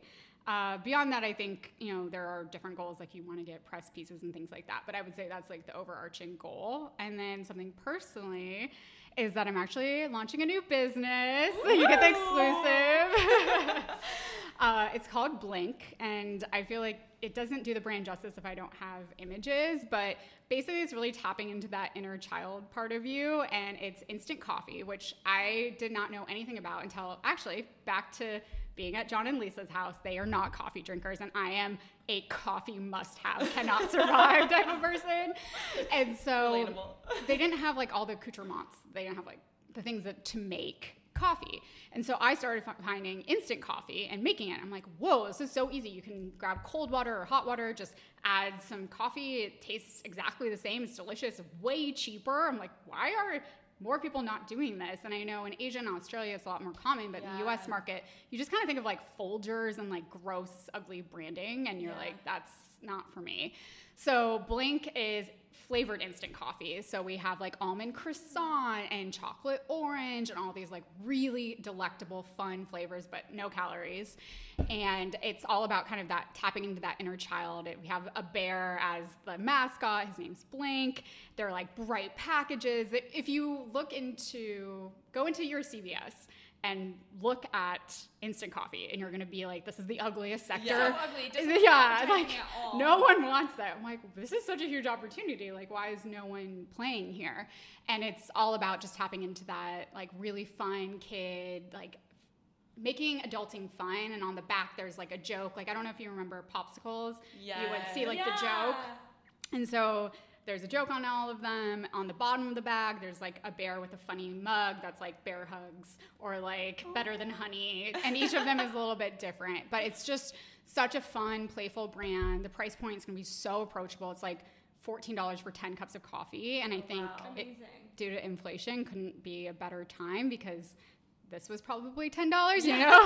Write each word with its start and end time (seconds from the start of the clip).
Uh, 0.50 0.80
beyond 0.80 1.14
that, 1.14 1.24
I 1.24 1.32
think 1.32 1.74
you 1.78 1.94
know 1.94 2.10
there 2.10 2.26
are 2.26 2.44
different 2.44 2.76
goals, 2.76 3.00
like 3.00 3.14
you 3.14 3.22
want 3.22 3.38
to 3.38 3.46
get 3.46 3.64
press 3.64 3.92
pieces 3.94 4.24
and 4.24 4.34
things 4.34 4.52
like 4.52 4.66
that. 4.66 4.82
But 4.88 4.96
I 4.96 5.04
would 5.04 5.16
say 5.16 5.28
that's 5.30 5.48
like 5.48 5.68
the 5.68 5.76
overarching 5.76 6.38
goal. 6.38 6.92
And 6.98 7.20
then 7.20 7.46
something 7.46 7.72
personally 7.86 8.72
is 9.16 9.34
that 9.34 9.46
I'm 9.46 9.58
actually 9.58 10.08
launching 10.08 10.42
a 10.42 10.46
new 10.48 10.64
business. 10.68 11.52
You 11.68 11.88
get 11.88 12.02
the 12.02 12.10
exclusive. 12.10 13.84
uh, 14.60 14.90
it's 14.92 15.08
called 15.08 15.40
Blink, 15.40 15.96
and 16.00 16.44
I 16.52 16.64
feel 16.64 16.82
like 16.82 17.00
it 17.22 17.36
doesn't 17.36 17.64
do 17.64 17.76
the 17.76 17.82
brand 17.82 18.06
justice 18.06 18.34
if 18.36 18.46
I 18.46 18.56
don't 18.56 18.74
have 18.74 19.04
images. 19.20 19.82
But 19.92 20.16
basically, 20.50 20.82
it's 20.82 20.94
really 20.94 21.12
tapping 21.12 21.52
into 21.52 21.68
that 21.68 21.92
inner 21.94 22.18
child 22.18 22.72
part 22.72 22.92
of 22.92 23.06
you, 23.06 23.42
and 23.52 23.78
it's 23.80 24.04
instant 24.08 24.40
coffee, 24.40 24.82
which 24.82 25.14
I 25.28 25.76
did 25.78 25.92
not 25.92 26.12
know 26.12 26.26
anything 26.28 26.58
about 26.58 26.82
until 26.82 27.20
actually 27.24 27.68
back 27.86 28.12
to 28.14 28.42
being 28.80 28.96
at 28.96 29.10
John 29.10 29.28
and 29.28 29.40
Lisa's 29.40 29.68
house, 29.68 29.96
they 30.06 30.18
are 30.18 30.26
not 30.26 30.54
coffee 30.54 30.82
drinkers, 30.82 31.20
and 31.20 31.32
I 31.36 31.50
am 31.50 31.78
a 32.08 32.22
coffee 32.22 32.80
must 32.80 33.18
have, 33.18 33.46
cannot 33.52 33.92
survive 33.92 34.50
type 34.50 34.70
of 34.70 34.82
person. 34.82 35.34
And 35.92 36.18
so 36.18 36.66
Relatable. 36.66 37.28
they 37.28 37.36
didn't 37.36 37.58
have 37.58 37.76
like 37.76 37.94
all 37.94 38.06
the 38.06 38.14
accoutrements, 38.14 38.78
they 38.94 39.04
didn't 39.04 39.18
have 39.18 39.26
like 39.26 39.42
the 39.74 39.82
things 39.82 40.06
that 40.06 40.24
to 40.24 40.38
make 40.38 40.96
coffee. 41.14 41.62
And 41.92 42.06
so 42.06 42.16
I 42.22 42.36
started 42.36 42.64
finding 42.86 43.20
instant 43.24 43.62
coffee 43.62 44.08
and 44.10 44.24
making 44.24 44.52
it. 44.52 44.60
I'm 44.62 44.72
like, 44.72 44.86
whoa, 44.98 45.28
this 45.28 45.42
is 45.42 45.52
so 45.52 45.70
easy. 45.70 45.90
You 45.90 46.02
can 46.02 46.32
grab 46.38 46.64
cold 46.64 46.90
water 46.90 47.20
or 47.20 47.26
hot 47.26 47.46
water, 47.46 47.74
just 47.74 47.96
add 48.24 48.54
some 48.62 48.88
coffee. 48.88 49.42
It 49.42 49.62
tastes 49.62 50.02
exactly 50.06 50.50
the 50.50 50.56
same. 50.56 50.84
It's 50.84 50.96
delicious, 50.96 51.42
way 51.62 51.92
cheaper. 51.92 52.48
I'm 52.48 52.58
like, 52.58 52.72
why 52.86 53.14
are 53.14 53.42
more 53.82 54.00
people 54.00 54.22
not 54.22 54.48
doing 54.48 54.78
this? 54.78 55.00
And 55.04 55.14
I 55.14 55.24
know 55.24 55.46
in 55.46 55.56
Asia 55.60 55.80
and 55.80 55.88
Australia 55.88 56.36
it's 56.36 56.46
a 56.46 56.50
lot 56.50 56.64
more 56.64 56.74
common, 56.74 57.12
but 57.12 57.24
in 57.24 57.30
the 57.38 57.46
US 57.48 57.68
market, 57.68 58.04
you 58.30 58.38
just 58.38 58.52
kind 58.52 58.62
of 58.64 58.68
think 58.68 58.80
of 58.80 58.86
like 58.86 59.00
Folgers 59.18 59.78
and 59.78 59.90
like 59.90 60.10
gross, 60.10 60.52
ugly 60.74 61.02
branding, 61.02 61.68
and 61.70 61.82
you're 61.82 61.92
Yeah. 61.92 61.98
like, 61.98 62.24
that's 62.26 62.52
not 62.82 63.12
for 63.14 63.22
me. 63.22 63.54
So 63.96 64.44
Blink 64.48 64.92
is 64.96 65.28
flavored 65.70 66.02
instant 66.02 66.34
coffee. 66.34 66.82
So 66.82 67.00
we 67.00 67.16
have 67.18 67.40
like 67.40 67.56
almond 67.62 67.94
croissant 67.94 68.92
and 68.92 69.14
chocolate 69.14 69.64
orange 69.68 70.32
and 70.32 70.40
all 70.40 70.52
these 70.52 70.72
like 70.72 70.84
really 71.04 71.60
delectable, 71.62 72.26
fun 72.36 72.66
flavors, 72.66 73.08
but 73.10 73.32
no 73.32 73.50
calories. 73.50 74.18
And 74.72 75.16
it's 75.22 75.46
all 75.48 75.66
about 75.66 75.86
kind 75.88 76.02
of 76.02 76.08
that 76.08 76.34
tapping 76.34 76.64
into 76.64 76.82
that 76.82 76.96
inner 77.00 77.16
child. 77.16 77.70
We 77.82 77.88
have 77.88 78.10
a 78.16 78.24
bear 78.24 78.80
as 78.82 79.06
the 79.26 79.38
mascot. 79.38 80.08
His 80.08 80.18
name's 80.18 80.44
Blink. 80.52 81.04
They're 81.36 81.52
like 81.52 81.74
bright 81.76 82.18
packages. 82.18 82.88
If 82.92 83.30
you 83.30 83.70
look 83.72 83.94
into, 83.94 84.92
go 85.12 85.28
into 85.28 85.46
your 85.46 85.62
CVS 85.62 86.14
and 86.64 86.94
look 87.22 87.46
at 87.54 87.98
instant 88.22 88.52
coffee 88.52 88.90
and 88.92 89.00
you're 89.00 89.10
going 89.10 89.22
to 89.22 89.26
be 89.26 89.46
like 89.46 89.66
this 89.66 89.80
is 89.80 89.88
the 89.88 90.00
ugliest 90.00 90.46
sector. 90.46 90.68
Yeah. 90.68 90.90
So 90.90 90.96
ugly. 91.04 91.60
Yeah 91.64 92.06
like 92.10 92.26
appetizing 92.26 92.38
at 92.38 92.46
all. 92.58 92.80
no 92.80 93.00
one 93.00 93.26
wants 93.26 93.56
that. 93.58 93.76
I'm 93.78 93.84
like 93.84 94.00
this 94.16 94.32
is 94.32 94.46
such 94.46 94.62
a 94.62 94.66
huge 94.66 94.86
opportunity. 94.86 95.52
Like 95.52 95.72
why 95.72 95.90
is 95.90 96.06
no 96.06 96.26
one 96.26 96.66
playing 96.76 97.14
here? 97.14 97.48
And 97.88 98.04
it's 98.04 98.30
all 98.36 98.56
about 98.56 98.82
just 98.82 98.96
tapping 98.96 99.24
into 99.24 99.46
that 99.46 99.86
like 99.94 100.10
really 100.18 100.46
fun 100.46 101.00
kid 101.00 101.64
like 101.74 101.98
making 102.82 103.20
adulting 103.22 103.70
fun. 103.72 104.12
And 104.14 104.24
on 104.24 104.36
the 104.36 104.42
back 104.42 104.76
there's 104.76 104.98
like 104.98 105.12
a 105.12 105.18
joke. 105.18 105.56
Like 105.56 105.70
i 105.70 105.74
don't 105.74 105.84
know 105.84 105.92
if 105.92 106.00
you 106.00 106.10
remember 106.10 106.44
popsicles. 106.54 107.16
You 107.64 107.70
would 107.72 107.82
see 107.94 108.06
like 108.06 108.20
the 108.20 108.32
joke. 108.42 108.76
And 109.54 109.68
so 109.68 110.12
there's 110.50 110.64
a 110.64 110.68
joke 110.68 110.90
on 110.90 111.06
all 111.06 111.30
of 111.30 111.42
them. 111.42 111.86
On 111.94 112.08
the 112.08 112.14
bottom 112.14 112.48
of 112.48 112.56
the 112.56 112.62
bag, 112.62 112.98
there's 113.00 113.22
like 113.22 113.40
a 113.44 113.52
bear 113.52 113.80
with 113.80 113.94
a 113.94 113.98
funny 113.98 114.30
mug 114.30 114.78
that's 114.82 115.00
like 115.00 115.24
bear 115.24 115.48
hugs 115.48 115.98
or 116.18 116.40
like 116.40 116.84
better 116.96 117.18
than 117.18 117.30
honey. 117.30 117.94
And 118.04 118.18
each 118.18 118.34
of 118.34 118.46
them 118.46 118.60
is 118.60 118.74
a 118.74 118.76
little 118.76 118.96
bit 118.96 119.20
different, 119.20 119.66
but 119.70 119.84
it's 119.84 120.04
just 120.04 120.34
such 120.66 120.96
a 120.96 121.02
fun, 121.02 121.48
playful 121.48 121.88
brand. 121.88 122.44
The 122.44 122.50
price 122.50 122.76
point 122.76 122.98
is 122.98 123.06
going 123.06 123.16
to 123.16 123.20
be 123.20 123.24
so 123.24 123.62
approachable. 123.62 124.10
It's 124.10 124.24
like 124.24 124.40
$14 124.84 125.40
for 125.40 125.52
10 125.52 125.76
cups 125.76 125.94
of 125.94 126.02
coffee. 126.02 126.62
And 126.62 126.74
I 126.74 126.78
oh, 126.78 126.88
think 126.88 127.02
wow. 127.02 127.28
it, 127.36 127.48
due 127.96 128.10
to 128.10 128.26
inflation 128.26 128.86
couldn't 128.86 129.22
be 129.22 129.48
a 129.48 129.54
better 129.54 129.86
time 129.86 130.30
because 130.30 130.76
this 131.32 131.50
was 131.50 131.62
probably 131.62 132.10
ten 132.10 132.30
dollars. 132.30 132.66
You 132.66 132.74
know, 132.78 133.00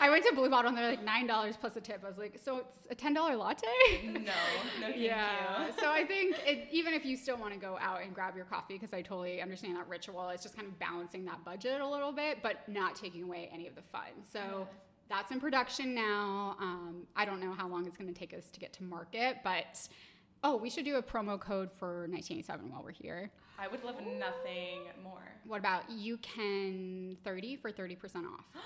I 0.00 0.08
went 0.10 0.24
to 0.26 0.34
Blue 0.34 0.48
Bottle 0.48 0.68
and 0.68 0.76
they're 0.76 0.88
like 0.90 1.04
nine 1.04 1.26
dollars 1.26 1.56
plus 1.56 1.76
a 1.76 1.80
tip. 1.80 2.02
I 2.04 2.08
was 2.08 2.18
like, 2.18 2.38
so 2.42 2.58
it's 2.58 2.86
a 2.90 2.94
ten 2.94 3.14
dollar 3.14 3.36
latte. 3.36 3.66
No, 4.04 4.20
no, 4.20 4.32
thank 4.80 4.96
yeah. 4.96 5.66
you. 5.66 5.72
so 5.78 5.90
I 5.90 6.04
think 6.04 6.36
it, 6.46 6.68
even 6.70 6.94
if 6.94 7.04
you 7.04 7.16
still 7.16 7.36
want 7.36 7.52
to 7.52 7.58
go 7.58 7.78
out 7.80 8.02
and 8.02 8.14
grab 8.14 8.36
your 8.36 8.44
coffee, 8.44 8.74
because 8.74 8.92
I 8.92 9.02
totally 9.02 9.40
understand 9.40 9.76
that 9.76 9.88
ritual, 9.88 10.28
it's 10.30 10.42
just 10.42 10.56
kind 10.56 10.68
of 10.68 10.78
balancing 10.78 11.24
that 11.26 11.44
budget 11.44 11.80
a 11.80 11.88
little 11.88 12.12
bit, 12.12 12.42
but 12.42 12.68
not 12.68 12.96
taking 12.96 13.22
away 13.22 13.50
any 13.52 13.66
of 13.66 13.74
the 13.74 13.82
fun. 13.82 14.10
So. 14.32 14.68
That's 15.08 15.30
in 15.30 15.40
production 15.40 15.94
now. 15.94 16.56
Um, 16.58 17.02
I 17.14 17.26
don't 17.26 17.38
know 17.38 17.52
how 17.52 17.68
long 17.68 17.86
it's 17.86 17.98
going 17.98 18.10
to 18.10 18.18
take 18.18 18.32
us 18.32 18.50
to 18.50 18.58
get 18.60 18.72
to 18.74 18.82
market, 18.82 19.38
but 19.44 19.86
oh, 20.44 20.56
we 20.56 20.70
should 20.70 20.84
do 20.84 20.96
a 20.96 21.02
promo 21.02 21.38
code 21.38 21.70
for 21.70 22.08
1987 22.08 22.70
while 22.70 22.82
we're 22.82 22.92
here. 22.92 23.30
I 23.62 23.68
would 23.68 23.84
love 23.84 23.94
nothing 24.18 24.80
more. 25.04 25.22
What 25.46 25.60
about 25.60 25.88
you 25.88 26.16
can 26.18 27.16
30 27.24 27.56
for 27.56 27.70
30% 27.70 28.16
off? 28.26 28.44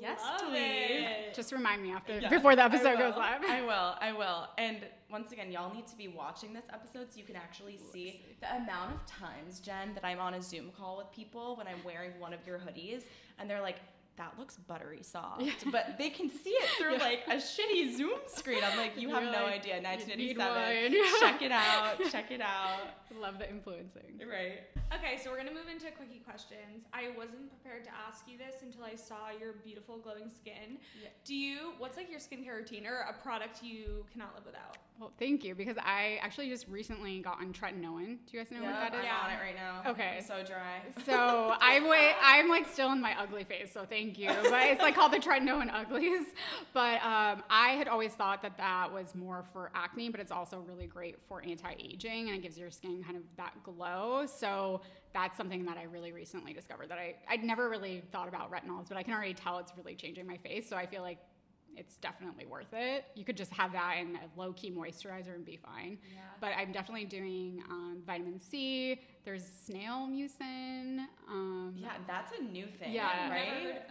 Yes, 0.00 0.20
Love 0.22 0.50
please. 0.52 1.04
it. 1.04 1.34
Just 1.34 1.50
remind 1.50 1.82
me 1.82 1.90
after 1.90 2.16
Yes, 2.20 2.30
before 2.30 2.54
the 2.54 2.62
episode 2.62 2.96
goes 2.96 3.16
live. 3.16 3.42
I 3.42 3.60
will. 3.70 3.96
I 4.00 4.12
will. 4.12 4.46
And 4.56 4.76
once 5.10 5.32
again, 5.32 5.50
y'all 5.50 5.74
need 5.74 5.88
to 5.88 5.96
be 5.96 6.06
watching 6.06 6.52
this 6.52 6.62
episode 6.72 7.08
so 7.12 7.18
you 7.18 7.24
can 7.24 7.34
actually 7.34 7.76
see 7.92 8.22
the 8.40 8.54
amount 8.54 8.94
of 8.94 9.04
times, 9.04 9.58
Jen, 9.58 9.92
that 9.94 10.04
I'm 10.04 10.20
on 10.20 10.34
a 10.34 10.42
Zoom 10.42 10.70
call 10.78 10.96
with 10.96 11.10
people 11.10 11.56
when 11.56 11.66
I'm 11.66 11.82
wearing 11.84 12.12
one 12.20 12.32
of 12.32 12.38
your 12.46 12.58
hoodies 12.60 13.02
and 13.40 13.50
they're 13.50 13.60
like, 13.60 13.78
that 14.16 14.38
looks 14.38 14.56
buttery 14.56 15.02
soft. 15.02 15.70
But 15.72 15.96
they 15.98 16.10
can 16.10 16.28
see 16.28 16.50
it 16.50 16.68
through 16.78 16.92
Yeah. 16.94 16.98
like 16.98 17.22
a 17.26 17.36
shitty 17.36 17.96
Zoom 17.96 18.18
screen. 18.26 18.62
I'm 18.62 18.76
like, 18.76 18.92
you 19.00 19.08
have 19.10 19.22
You're 19.22 19.32
no 19.32 19.44
like, 19.44 19.60
idea. 19.60 19.76
"You 19.76 19.82
1987. 19.82 20.92
one." 20.92 21.20
Check 21.20 21.42
it 21.42 21.52
out. 21.52 21.96
Check 22.10 22.30
it 22.30 22.40
out. 22.40 22.80
Love 23.18 23.38
the 23.38 23.48
influencing. 23.48 24.20
Right. 24.20 24.60
Okay, 24.94 25.18
so 25.22 25.30
we're 25.30 25.38
gonna 25.38 25.52
move 25.54 25.68
into 25.70 25.90
quickie 25.92 26.20
questions. 26.24 26.84
I 26.92 27.10
wasn't 27.16 27.48
prepared 27.48 27.84
to 27.84 27.90
ask 28.06 28.26
you 28.28 28.36
this 28.36 28.56
until 28.62 28.84
I 28.84 28.94
saw 28.96 29.30
your 29.38 29.54
beautiful 29.64 29.98
glowing 29.98 30.28
skin. 30.28 30.78
Yeah. 31.02 31.08
Do 31.24 31.34
you? 31.34 31.72
What's 31.78 31.96
like 31.96 32.10
your 32.10 32.20
skincare 32.20 32.56
routine 32.56 32.86
or 32.86 33.06
a 33.08 33.12
product 33.22 33.62
you 33.62 34.04
cannot 34.12 34.34
live 34.34 34.44
without? 34.44 34.76
Well, 35.00 35.12
thank 35.18 35.44
you 35.44 35.54
because 35.54 35.78
I 35.78 36.18
actually 36.20 36.50
just 36.50 36.68
recently 36.68 37.20
got 37.20 37.40
on 37.40 37.54
tretinoin. 37.54 38.18
Do 38.26 38.36
you 38.36 38.38
guys 38.38 38.52
know 38.52 38.62
what 38.62 38.74
that 38.74 38.92
is? 38.92 39.00
I'm 39.00 39.24
on 39.24 39.30
it 39.30 39.40
right 39.42 39.56
now. 39.56 39.90
Okay. 39.90 40.16
I'm 40.18 40.22
so 40.22 40.44
dry. 40.46 40.82
So 41.06 41.56
I'm 41.58 41.88
wait, 41.88 42.12
I'm 42.22 42.50
like 42.50 42.68
still 42.68 42.92
in 42.92 43.00
my 43.00 43.18
ugly 43.18 43.44
phase, 43.44 43.70
so 43.72 43.86
thank 43.86 44.18
you. 44.18 44.28
But 44.28 44.62
it's 44.64 44.82
like 44.82 44.94
called 44.94 45.14
the 45.14 45.18
tretinoin 45.18 45.72
uglies. 45.72 46.26
But 46.74 47.02
um, 47.02 47.42
I 47.48 47.76
had 47.78 47.88
always 47.88 48.12
thought 48.12 48.42
that 48.42 48.58
that 48.58 48.92
was 48.92 49.14
more 49.14 49.42
for 49.54 49.70
acne, 49.74 50.10
but 50.10 50.20
it's 50.20 50.30
also 50.30 50.58
really 50.68 50.86
great 50.86 51.16
for 51.26 51.42
anti-aging 51.42 52.28
and 52.28 52.36
it 52.36 52.42
gives 52.42 52.58
your 52.58 52.70
skin 52.70 53.02
kind 53.02 53.16
of 53.16 53.22
that 53.38 53.54
glow. 53.62 54.26
So 54.26 54.82
that's 55.14 55.34
something 55.34 55.64
that 55.64 55.78
I 55.78 55.84
really 55.84 56.12
recently 56.12 56.52
discovered 56.52 56.90
that 56.90 56.98
I 56.98 57.14
I'd 57.26 57.42
never 57.42 57.70
really 57.70 58.02
thought 58.12 58.28
about 58.28 58.52
retinols, 58.52 58.88
but 58.90 58.98
I 58.98 59.02
can 59.02 59.14
already 59.14 59.32
tell 59.32 59.58
it's 59.60 59.72
really 59.78 59.94
changing 59.94 60.26
my 60.26 60.36
face. 60.36 60.68
So 60.68 60.76
I 60.76 60.84
feel 60.84 61.00
like 61.00 61.20
it's 61.76 61.96
definitely 61.98 62.46
worth 62.46 62.72
it. 62.72 63.04
You 63.14 63.24
could 63.24 63.36
just 63.36 63.52
have 63.52 63.72
that 63.72 63.96
in 64.00 64.16
a 64.16 64.38
low 64.40 64.52
key 64.52 64.70
moisturizer 64.70 65.34
and 65.34 65.44
be 65.44 65.56
fine. 65.56 65.98
Yeah. 66.12 66.20
But 66.40 66.52
I'm 66.56 66.72
definitely 66.72 67.04
doing 67.04 67.62
um, 67.70 68.02
vitamin 68.06 68.38
C. 68.38 69.00
There's 69.24 69.44
snail 69.66 70.08
mucin. 70.08 71.06
Um, 71.28 71.74
Yeah, 71.76 71.92
that's 72.06 72.32
a 72.38 72.42
new 72.42 72.66
thing. 72.66 72.92
Yeah. 72.92 73.08
I've 73.24 73.30
Right. 73.30 73.82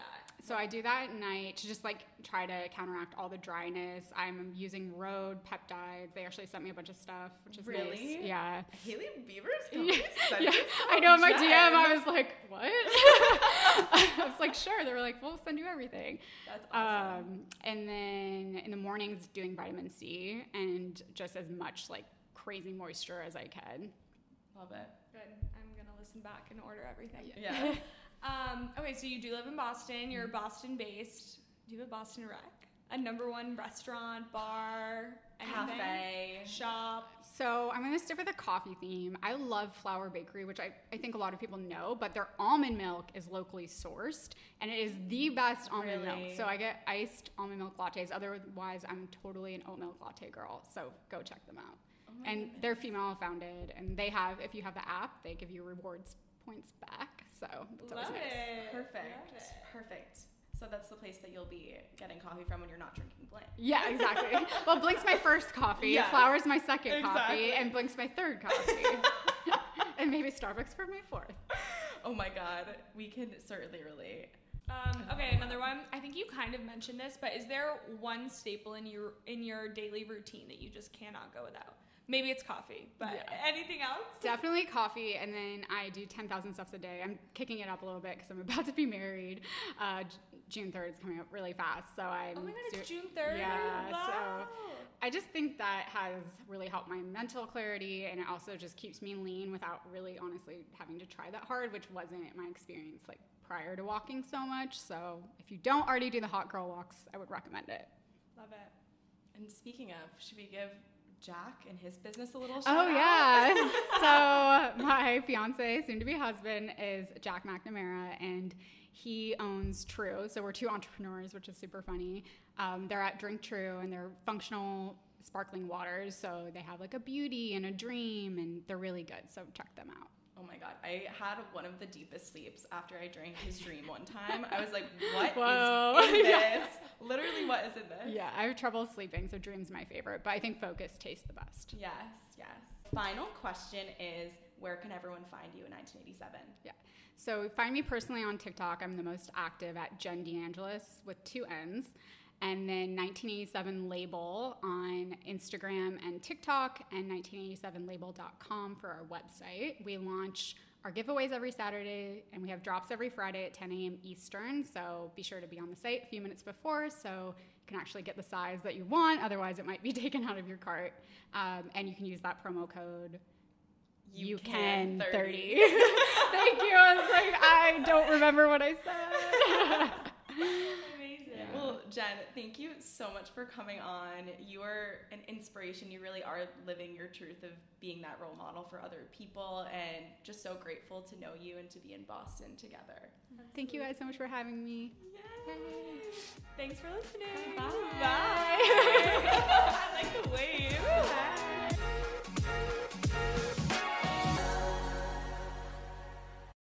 Never 0.48 0.48
heard 0.48 0.48
of 0.48 0.48
that. 0.48 0.48
So 0.48 0.56
I 0.56 0.66
do 0.66 0.82
that 0.82 1.10
at 1.10 1.20
night 1.20 1.58
to 1.58 1.68
just 1.68 1.84
like 1.84 2.00
try 2.24 2.46
to 2.46 2.70
counteract 2.70 3.14
all 3.18 3.30
the 3.30 3.38
dryness. 3.38 4.06
I'm 4.16 4.52
using 4.56 4.96
Rhode 4.98 5.40
peptides. 5.44 6.14
They 6.16 6.26
actually 6.26 6.48
sent 6.48 6.64
me 6.64 6.70
a 6.70 6.74
bunch 6.74 6.90
of 6.90 6.98
stuff, 6.98 7.32
which 7.46 7.58
is 7.58 7.68
Really? 7.68 8.18
nice. 8.18 8.26
Yeah. 8.26 8.62
Hailey 8.86 9.06
Bieber's 9.28 9.68
Yeah, 9.72 10.40
yeah. 10.40 10.52
I 10.90 11.00
know 11.00 11.16
in 11.16 11.22
my 11.22 11.32
some, 11.32 11.44
DM, 11.46 11.74
I 11.74 11.94
was 11.96 12.06
like, 12.08 12.36
what? 12.50 12.62
I 12.64 14.26
was 14.30 14.40
like, 14.40 14.54
sure. 14.54 14.84
They 14.84 14.94
were 14.94 15.02
like, 15.02 15.22
we'll 15.22 15.40
send 15.44 15.60
you 15.60 15.66
everything. 15.66 16.20
That's 16.48 16.66
awesome. 16.72 17.20
Um, 17.26 17.40
and 17.64 17.88
then 17.88 18.62
in 18.64 18.72
the 18.72 18.78
mornings, 18.78 19.28
doing 19.34 19.56
vitamin 19.56 19.90
C 19.90 20.44
and 20.54 21.02
just 21.14 21.36
as 21.36 21.50
much 21.50 21.90
like 21.90 22.06
crazy 22.34 22.74
moisture 22.74 23.22
as 23.26 23.36
I 23.36 23.46
can. 23.46 23.90
Love 24.58 24.72
it. 24.72 24.88
Good. 25.12 25.22
I'm 25.56 25.70
gonna 25.78 25.96
listen 26.00 26.22
back 26.22 26.48
and 26.52 26.60
order 26.62 26.82
everything. 26.90 27.32
Yeah. 27.40 27.76
Um, 28.24 28.70
okay, 28.78 28.94
so 28.94 29.08
you 29.08 29.22
do 29.22 29.32
live 29.34 29.48
in 29.48 29.56
Boston. 29.56 30.12
You're 30.12 30.28
Boston 30.28 30.76
based. 30.76 31.40
Do 31.68 31.76
you 31.76 31.80
have 31.80 31.88
a 31.88 31.92
Boston 31.92 32.28
rec? 32.28 32.40
A 32.92 32.98
number 32.98 33.30
one 33.30 33.56
restaurant, 33.56 34.32
bar, 34.34 35.14
anything? 35.40 35.78
Cafe. 35.78 36.42
shop. 36.46 37.14
So 37.22 37.70
I'm 37.72 37.84
gonna 37.84 38.00
stick 38.00 38.18
with 38.18 38.30
a 38.30 38.34
coffee 38.34 38.76
theme. 38.82 39.16
I 39.22 39.34
love 39.36 39.74
Flour 39.76 40.10
Bakery, 40.10 40.44
which 40.44 40.60
I, 40.60 40.72
I 40.92 40.98
think 40.98 41.14
a 41.14 41.18
lot 41.18 41.32
of 41.34 41.40
people 41.40 41.60
know, 41.60 41.96
but 41.98 42.16
their 42.16 42.30
almond 42.40 42.78
milk 42.78 43.10
is 43.14 43.28
locally 43.30 43.68
sourced 43.68 44.30
and 44.60 44.72
it 44.72 44.80
is 44.80 44.94
the 45.08 45.30
best 45.30 45.72
almond 45.72 46.04
milk. 46.04 46.36
So 46.36 46.46
I 46.46 46.58
get 46.58 46.82
iced 46.88 47.30
almond 47.38 47.60
milk 47.60 47.78
lattes. 47.78 48.10
Otherwise, 48.12 48.84
I'm 48.90 49.08
totally 49.24 49.54
an 49.54 49.62
oat 49.68 49.80
milk 49.80 49.98
latte 50.02 50.32
girl. 50.32 50.64
So 50.74 50.92
go 51.10 51.22
check 51.22 51.46
them 51.46 51.60
out. 51.60 51.78
Oh 52.10 52.14
and 52.26 52.40
goodness. 52.46 52.58
they're 52.62 52.76
female 52.76 53.16
founded 53.20 53.72
and 53.78 53.96
they 53.96 54.10
have, 54.10 54.40
if 54.42 54.56
you 54.56 54.64
have 54.64 54.74
the 54.74 54.90
app, 54.90 55.24
they 55.24 55.36
give 55.36 55.52
you 55.52 55.64
rewards 55.64 56.16
points 56.50 56.72
back. 56.82 57.26
So 57.40 57.48
that's 57.78 57.92
always 57.92 58.08
Love 58.08 58.16
nice. 58.16 58.24
it. 58.24 58.72
Perfect. 58.72 58.96
Love 58.96 59.36
it. 59.36 59.44
Perfect. 59.72 60.18
So 60.60 60.66
that's 60.70 60.90
the 60.90 60.96
place 60.96 61.20
that 61.20 61.32
you'll 61.32 61.46
be 61.46 61.78
getting 61.96 62.20
coffee 62.20 62.44
from 62.44 62.60
when 62.60 62.70
you're 62.70 62.80
not 62.80 62.96
drinking 62.96 63.28
Blink. 63.30 63.46
Yeah, 63.58 63.88
exactly. 63.88 64.46
well, 64.68 64.80
Blink's 64.80 65.06
my 65.06 65.16
first 65.16 65.54
coffee, 65.54 65.92
Yes. 65.92 66.10
Flour's 66.10 66.46
my 66.46 66.58
second 66.58 66.94
Exactly. 66.94 67.22
coffee, 67.22 67.52
and 67.54 67.72
Blink's 67.72 67.96
my 67.96 68.08
third 68.08 68.42
coffee. 68.42 68.84
and 70.00 70.12
maybe 70.12 70.30
Starbucks 70.32 70.76
for 70.76 70.86
my 70.88 71.00
fourth. 71.10 71.32
Oh 72.04 72.14
my 72.14 72.28
god, 72.30 72.66
we 72.96 73.08
can 73.08 73.30
certainly 73.46 73.80
relate. 73.90 74.30
Um, 74.70 75.04
okay, 75.14 75.36
another 75.36 75.60
one. 75.60 75.80
I 75.94 76.00
think 76.00 76.16
you 76.18 76.26
kind 76.34 76.54
of 76.54 76.62
mentioned 76.64 77.00
this, 77.00 77.18
but 77.20 77.32
is 77.36 77.46
there 77.48 77.80
one 78.00 78.30
staple 78.30 78.74
in 78.74 78.86
your 78.86 79.14
in 79.28 79.42
your 79.42 79.68
daily 79.70 80.04
routine 80.04 80.48
that 80.50 80.62
you 80.62 80.70
just 80.70 80.92
cannot 80.94 81.34
go 81.34 81.44
without? 81.46 81.76
Maybe 82.10 82.32
it's 82.32 82.42
coffee, 82.42 82.90
but 82.98 83.14
Yeah. 83.14 83.42
anything 83.46 83.82
else? 83.82 84.18
Definitely 84.20 84.66
coffee, 84.66 85.16
and 85.16 85.32
then 85.32 85.64
I 85.70 85.90
do 85.90 86.08
10,000 86.08 86.52
steps 86.56 86.74
a 86.74 86.80
day. 86.80 87.02
I'm 87.04 87.20
kicking 87.36 87.60
it 87.60 87.70
up 87.70 87.84
a 87.84 87.86
little 87.86 88.02
bit 88.02 88.16
because 88.16 88.32
I'm 88.32 88.42
about 88.42 88.66
to 88.66 88.74
be 88.74 88.88
married. 88.88 89.42
Uh, 89.80 90.04
June 90.50 90.72
3rd 90.72 90.90
is 90.90 90.98
coming 90.98 91.20
up 91.20 91.28
really 91.32 91.54
fast, 91.54 91.96
so 91.96 92.02
I'm. 92.02 92.36
Oh 92.36 92.42
my 92.42 92.50
god, 92.52 92.60
it's 92.74 92.90
June 92.90 93.10
third. 93.16 93.38
Yeah, 93.38 93.92
wow. 93.92 94.48
so- 94.48 94.76
I 95.02 95.10
just 95.12 95.28
think 95.28 95.58
that 95.60 95.86
has 95.94 96.24
really 96.48 96.68
helped 96.68 96.90
my 96.90 96.98
mental 96.98 97.46
clarity, 97.46 98.06
and 98.08 98.20
it 98.20 98.28
also 98.28 98.58
just 98.58 98.76
keeps 98.76 99.02
me 99.04 99.14
lean 99.16 99.52
without 99.52 99.82
really, 99.90 100.18
honestly, 100.18 100.66
having 100.78 100.98
to 101.00 101.06
try 101.06 101.30
that 101.30 101.44
hard, 101.44 101.72
which 101.72 101.90
wasn't 101.92 102.36
my 102.36 102.48
experience 102.50 103.04
like 103.08 103.20
prior 103.48 103.76
to 103.78 103.84
walking 103.86 104.24
so 104.24 104.46
much. 104.46 104.78
So 104.80 105.24
if 105.38 105.52
you 105.52 105.58
don't 105.58 105.88
already 105.88 106.10
do 106.10 106.20
the 106.20 106.28
hot 106.28 106.50
girl 106.52 106.68
walks, 106.68 106.98
I 107.14 107.18
would 107.18 107.30
recommend 107.30 107.70
it. 107.70 107.88
Love 108.36 108.52
it. 108.52 109.38
And 109.38 109.50
speaking 109.50 109.92
of, 109.92 110.10
should 110.22 110.36
we 110.38 110.48
give 110.48 110.72
Jack 111.22 111.66
and 111.70 111.80
his 111.80 111.98
business 111.98 112.34
a 112.34 112.38
little 112.38 112.62
Oh 112.66 112.88
yeah. 112.88 113.54
so 114.76 114.84
my 114.84 115.22
fiance, 115.26 115.84
soon 115.86 116.00
to 116.00 116.06
be 116.06 116.14
husband, 116.14 116.72
is 116.82 117.08
Jack 117.22 117.46
McNamara, 117.46 118.12
and 118.22 118.56
he 118.92 119.36
owns 119.40 119.86
True. 119.86 120.28
So 120.28 120.42
we're 120.42 120.52
two 120.52 120.70
entrepreneurs, 120.70 121.34
which 121.34 121.48
is 121.48 121.58
super 121.58 121.82
funny. 121.82 122.24
Um, 122.58 122.88
they're 122.88 123.02
at 123.02 123.20
Drink 123.20 123.42
True, 123.42 123.80
and 123.82 123.92
they're 123.92 124.10
functional 124.26 124.96
sparkling 125.24 125.68
waters. 125.68 126.16
So 126.16 126.48
they 126.54 126.62
have 126.62 126.80
like 126.80 126.94
a 126.94 127.00
beauty 127.00 127.56
and 127.56 127.66
a 127.66 127.72
dream, 127.72 128.38
and 128.38 128.62
they're 128.68 128.78
really 128.78 129.04
good. 129.04 129.24
So 129.34 129.44
check 129.54 129.74
them 129.76 129.88
out. 129.90 130.08
Oh 130.40 130.46
my 130.48 130.58
god, 130.58 130.74
I 130.84 131.04
had 131.20 131.38
one 131.52 131.66
of 131.66 131.80
the 131.80 131.86
deepest 131.86 132.32
sleeps 132.32 132.66
after 132.72 132.96
I 133.02 133.08
drank 133.08 133.36
his 133.38 133.60
dream 133.60 133.88
one 133.88 134.06
time. 134.06 134.46
I 134.52 134.62
was 134.62 134.72
like, 134.72 134.86
what 135.14 135.30
is 135.32 135.36
Whoa. 135.36 136.02
in 136.06 136.12
this? 136.14 136.28
Yeah. 136.28 136.66
Literally, 137.02 137.46
what 137.46 137.66
is 137.66 137.74
in 137.76 137.90
this? 137.90 138.14
Yeah, 138.16 138.30
I 138.38 138.44
have 138.44 138.56
trouble 138.56 138.88
sleeping, 138.94 139.28
so 139.30 139.38
Dream's 139.38 139.70
my 139.70 139.84
favorite, 139.86 140.22
but 140.24 140.32
I 140.32 140.40
think 140.40 140.60
Focus 140.62 140.94
tastes 141.00 141.26
the 141.28 141.34
best. 141.34 141.76
Yes, 141.78 141.92
yes. 142.38 142.48
Final 142.94 143.26
question 143.42 143.88
is 144.00 144.32
where 144.60 144.76
can 144.78 144.92
everyone 144.92 145.22
find 145.32 145.48
you 145.54 145.66
in 145.66 145.72
1987? 145.72 146.40
Yeah. 146.64 146.72
So 147.16 147.50
find 147.56 147.74
me 147.74 147.82
personally 147.82 148.24
on 148.24 148.38
TikTok. 148.38 148.82
I'm 148.84 148.96
the 148.98 149.04
most 149.04 149.30
active 149.36 149.78
at 149.78 150.00
Jen 150.00 150.24
DeAngelis 150.24 150.84
with 151.06 151.22
two 151.24 151.46
N's. 151.46 151.86
And 152.42 152.70
then 152.70 152.96
1987 152.96 153.90
Label 153.90 154.58
on 154.64 155.16
Instagram 155.28 155.98
and 156.06 156.24
TikTok, 156.24 156.82
and 156.92 157.12
1987label.com 157.12 158.78
for 158.78 158.88
our 158.88 159.04
website. 159.12 159.84
We 159.84 159.98
launch 159.98 160.56
our 160.86 160.92
giveaways 160.92 161.32
every 161.32 161.52
Saturday, 161.52 162.24
and 162.32 162.42
we 162.42 162.50
have 162.50 162.64
drops 162.64 162.92
every 162.92 163.10
Friday 163.10 163.46
at 163.46 163.54
10 163.54 163.72
a.m. 163.72 163.98
Eastern. 164.04 164.64
So 164.64 165.12
be 165.16 165.24
sure 165.24 165.42
to 165.42 165.48
be 165.48 165.60
on 165.60 165.70
the 165.70 165.76
site 165.76 166.04
a 166.04 166.08
few 166.08 166.22
minutes 166.22 166.42
before 166.42 166.90
so 166.90 167.36
you 167.38 167.66
can 167.68 167.78
actually 167.78 168.04
get 168.04 168.16
the 168.16 168.24
size 168.24 168.60
that 168.64 168.76
you 168.76 168.86
want. 168.86 169.22
Otherwise, 169.22 169.60
it 169.60 169.66
might 169.66 169.84
be 169.84 169.92
taken 170.06 170.24
out 170.24 170.38
of 170.38 170.48
your 170.48 170.58
cart. 170.58 170.94
Um, 171.34 171.70
and 171.76 171.90
you 171.90 171.96
can 171.96 172.06
use 172.06 172.22
that 172.22 172.44
promo 172.44 172.70
code 172.70 173.20
you, 174.14 174.38
can, 174.38 175.04
30. 175.12 175.56
Thank 176.32 176.62
you. 176.62 176.76
I 176.76 176.96
was 176.96 177.10
like, 177.12 177.36
I 177.42 177.82
don't 177.86 178.10
remember 178.10 178.48
what 178.48 178.62
I 178.62 178.74
said. 178.74 179.92
Jen, 181.92 182.06
thank 182.36 182.60
you 182.60 182.72
so 182.80 183.12
much 183.14 183.30
for 183.32 183.46
coming 183.46 183.80
on. 183.80 184.30
You 184.46 184.62
are 184.62 185.00
an 185.12 185.20
inspiration. 185.28 185.90
You 185.90 186.02
really 186.02 186.22
are 186.24 186.42
living 186.68 186.96
your 186.96 187.08
truth 187.08 187.44
of 187.44 187.52
being 187.82 188.02
that 188.02 188.18
role 188.22 188.36
model 188.38 188.68
for 188.70 188.82
other 188.82 189.08
people, 189.18 189.66
and 189.74 190.06
just 190.24 190.44
so 190.44 190.56
grateful 190.62 191.02
to 191.02 191.20
know 191.20 191.32
you 191.40 191.58
and 191.58 191.70
to 191.72 191.80
be 191.80 191.94
in 191.94 192.04
Boston 192.04 192.56
together. 192.58 193.10
Absolutely. 193.32 193.56
Thank 193.56 193.74
you 193.74 193.82
guys 193.82 193.96
so 193.98 194.06
much 194.06 194.18
for 194.18 194.28
having 194.28 194.64
me. 194.64 194.94
Yay. 195.14 195.54
Yay. 195.54 195.54
Thanks 196.58 196.80
for 196.80 196.90
listening. 196.90 197.56
Bye. 197.56 197.64
Bye. 198.00 198.60
Bye. 199.24 199.76
I 199.76 199.90
like 199.96 200.24
the 200.24 200.30
wave. 200.30 200.78
Bye. 203.16 203.66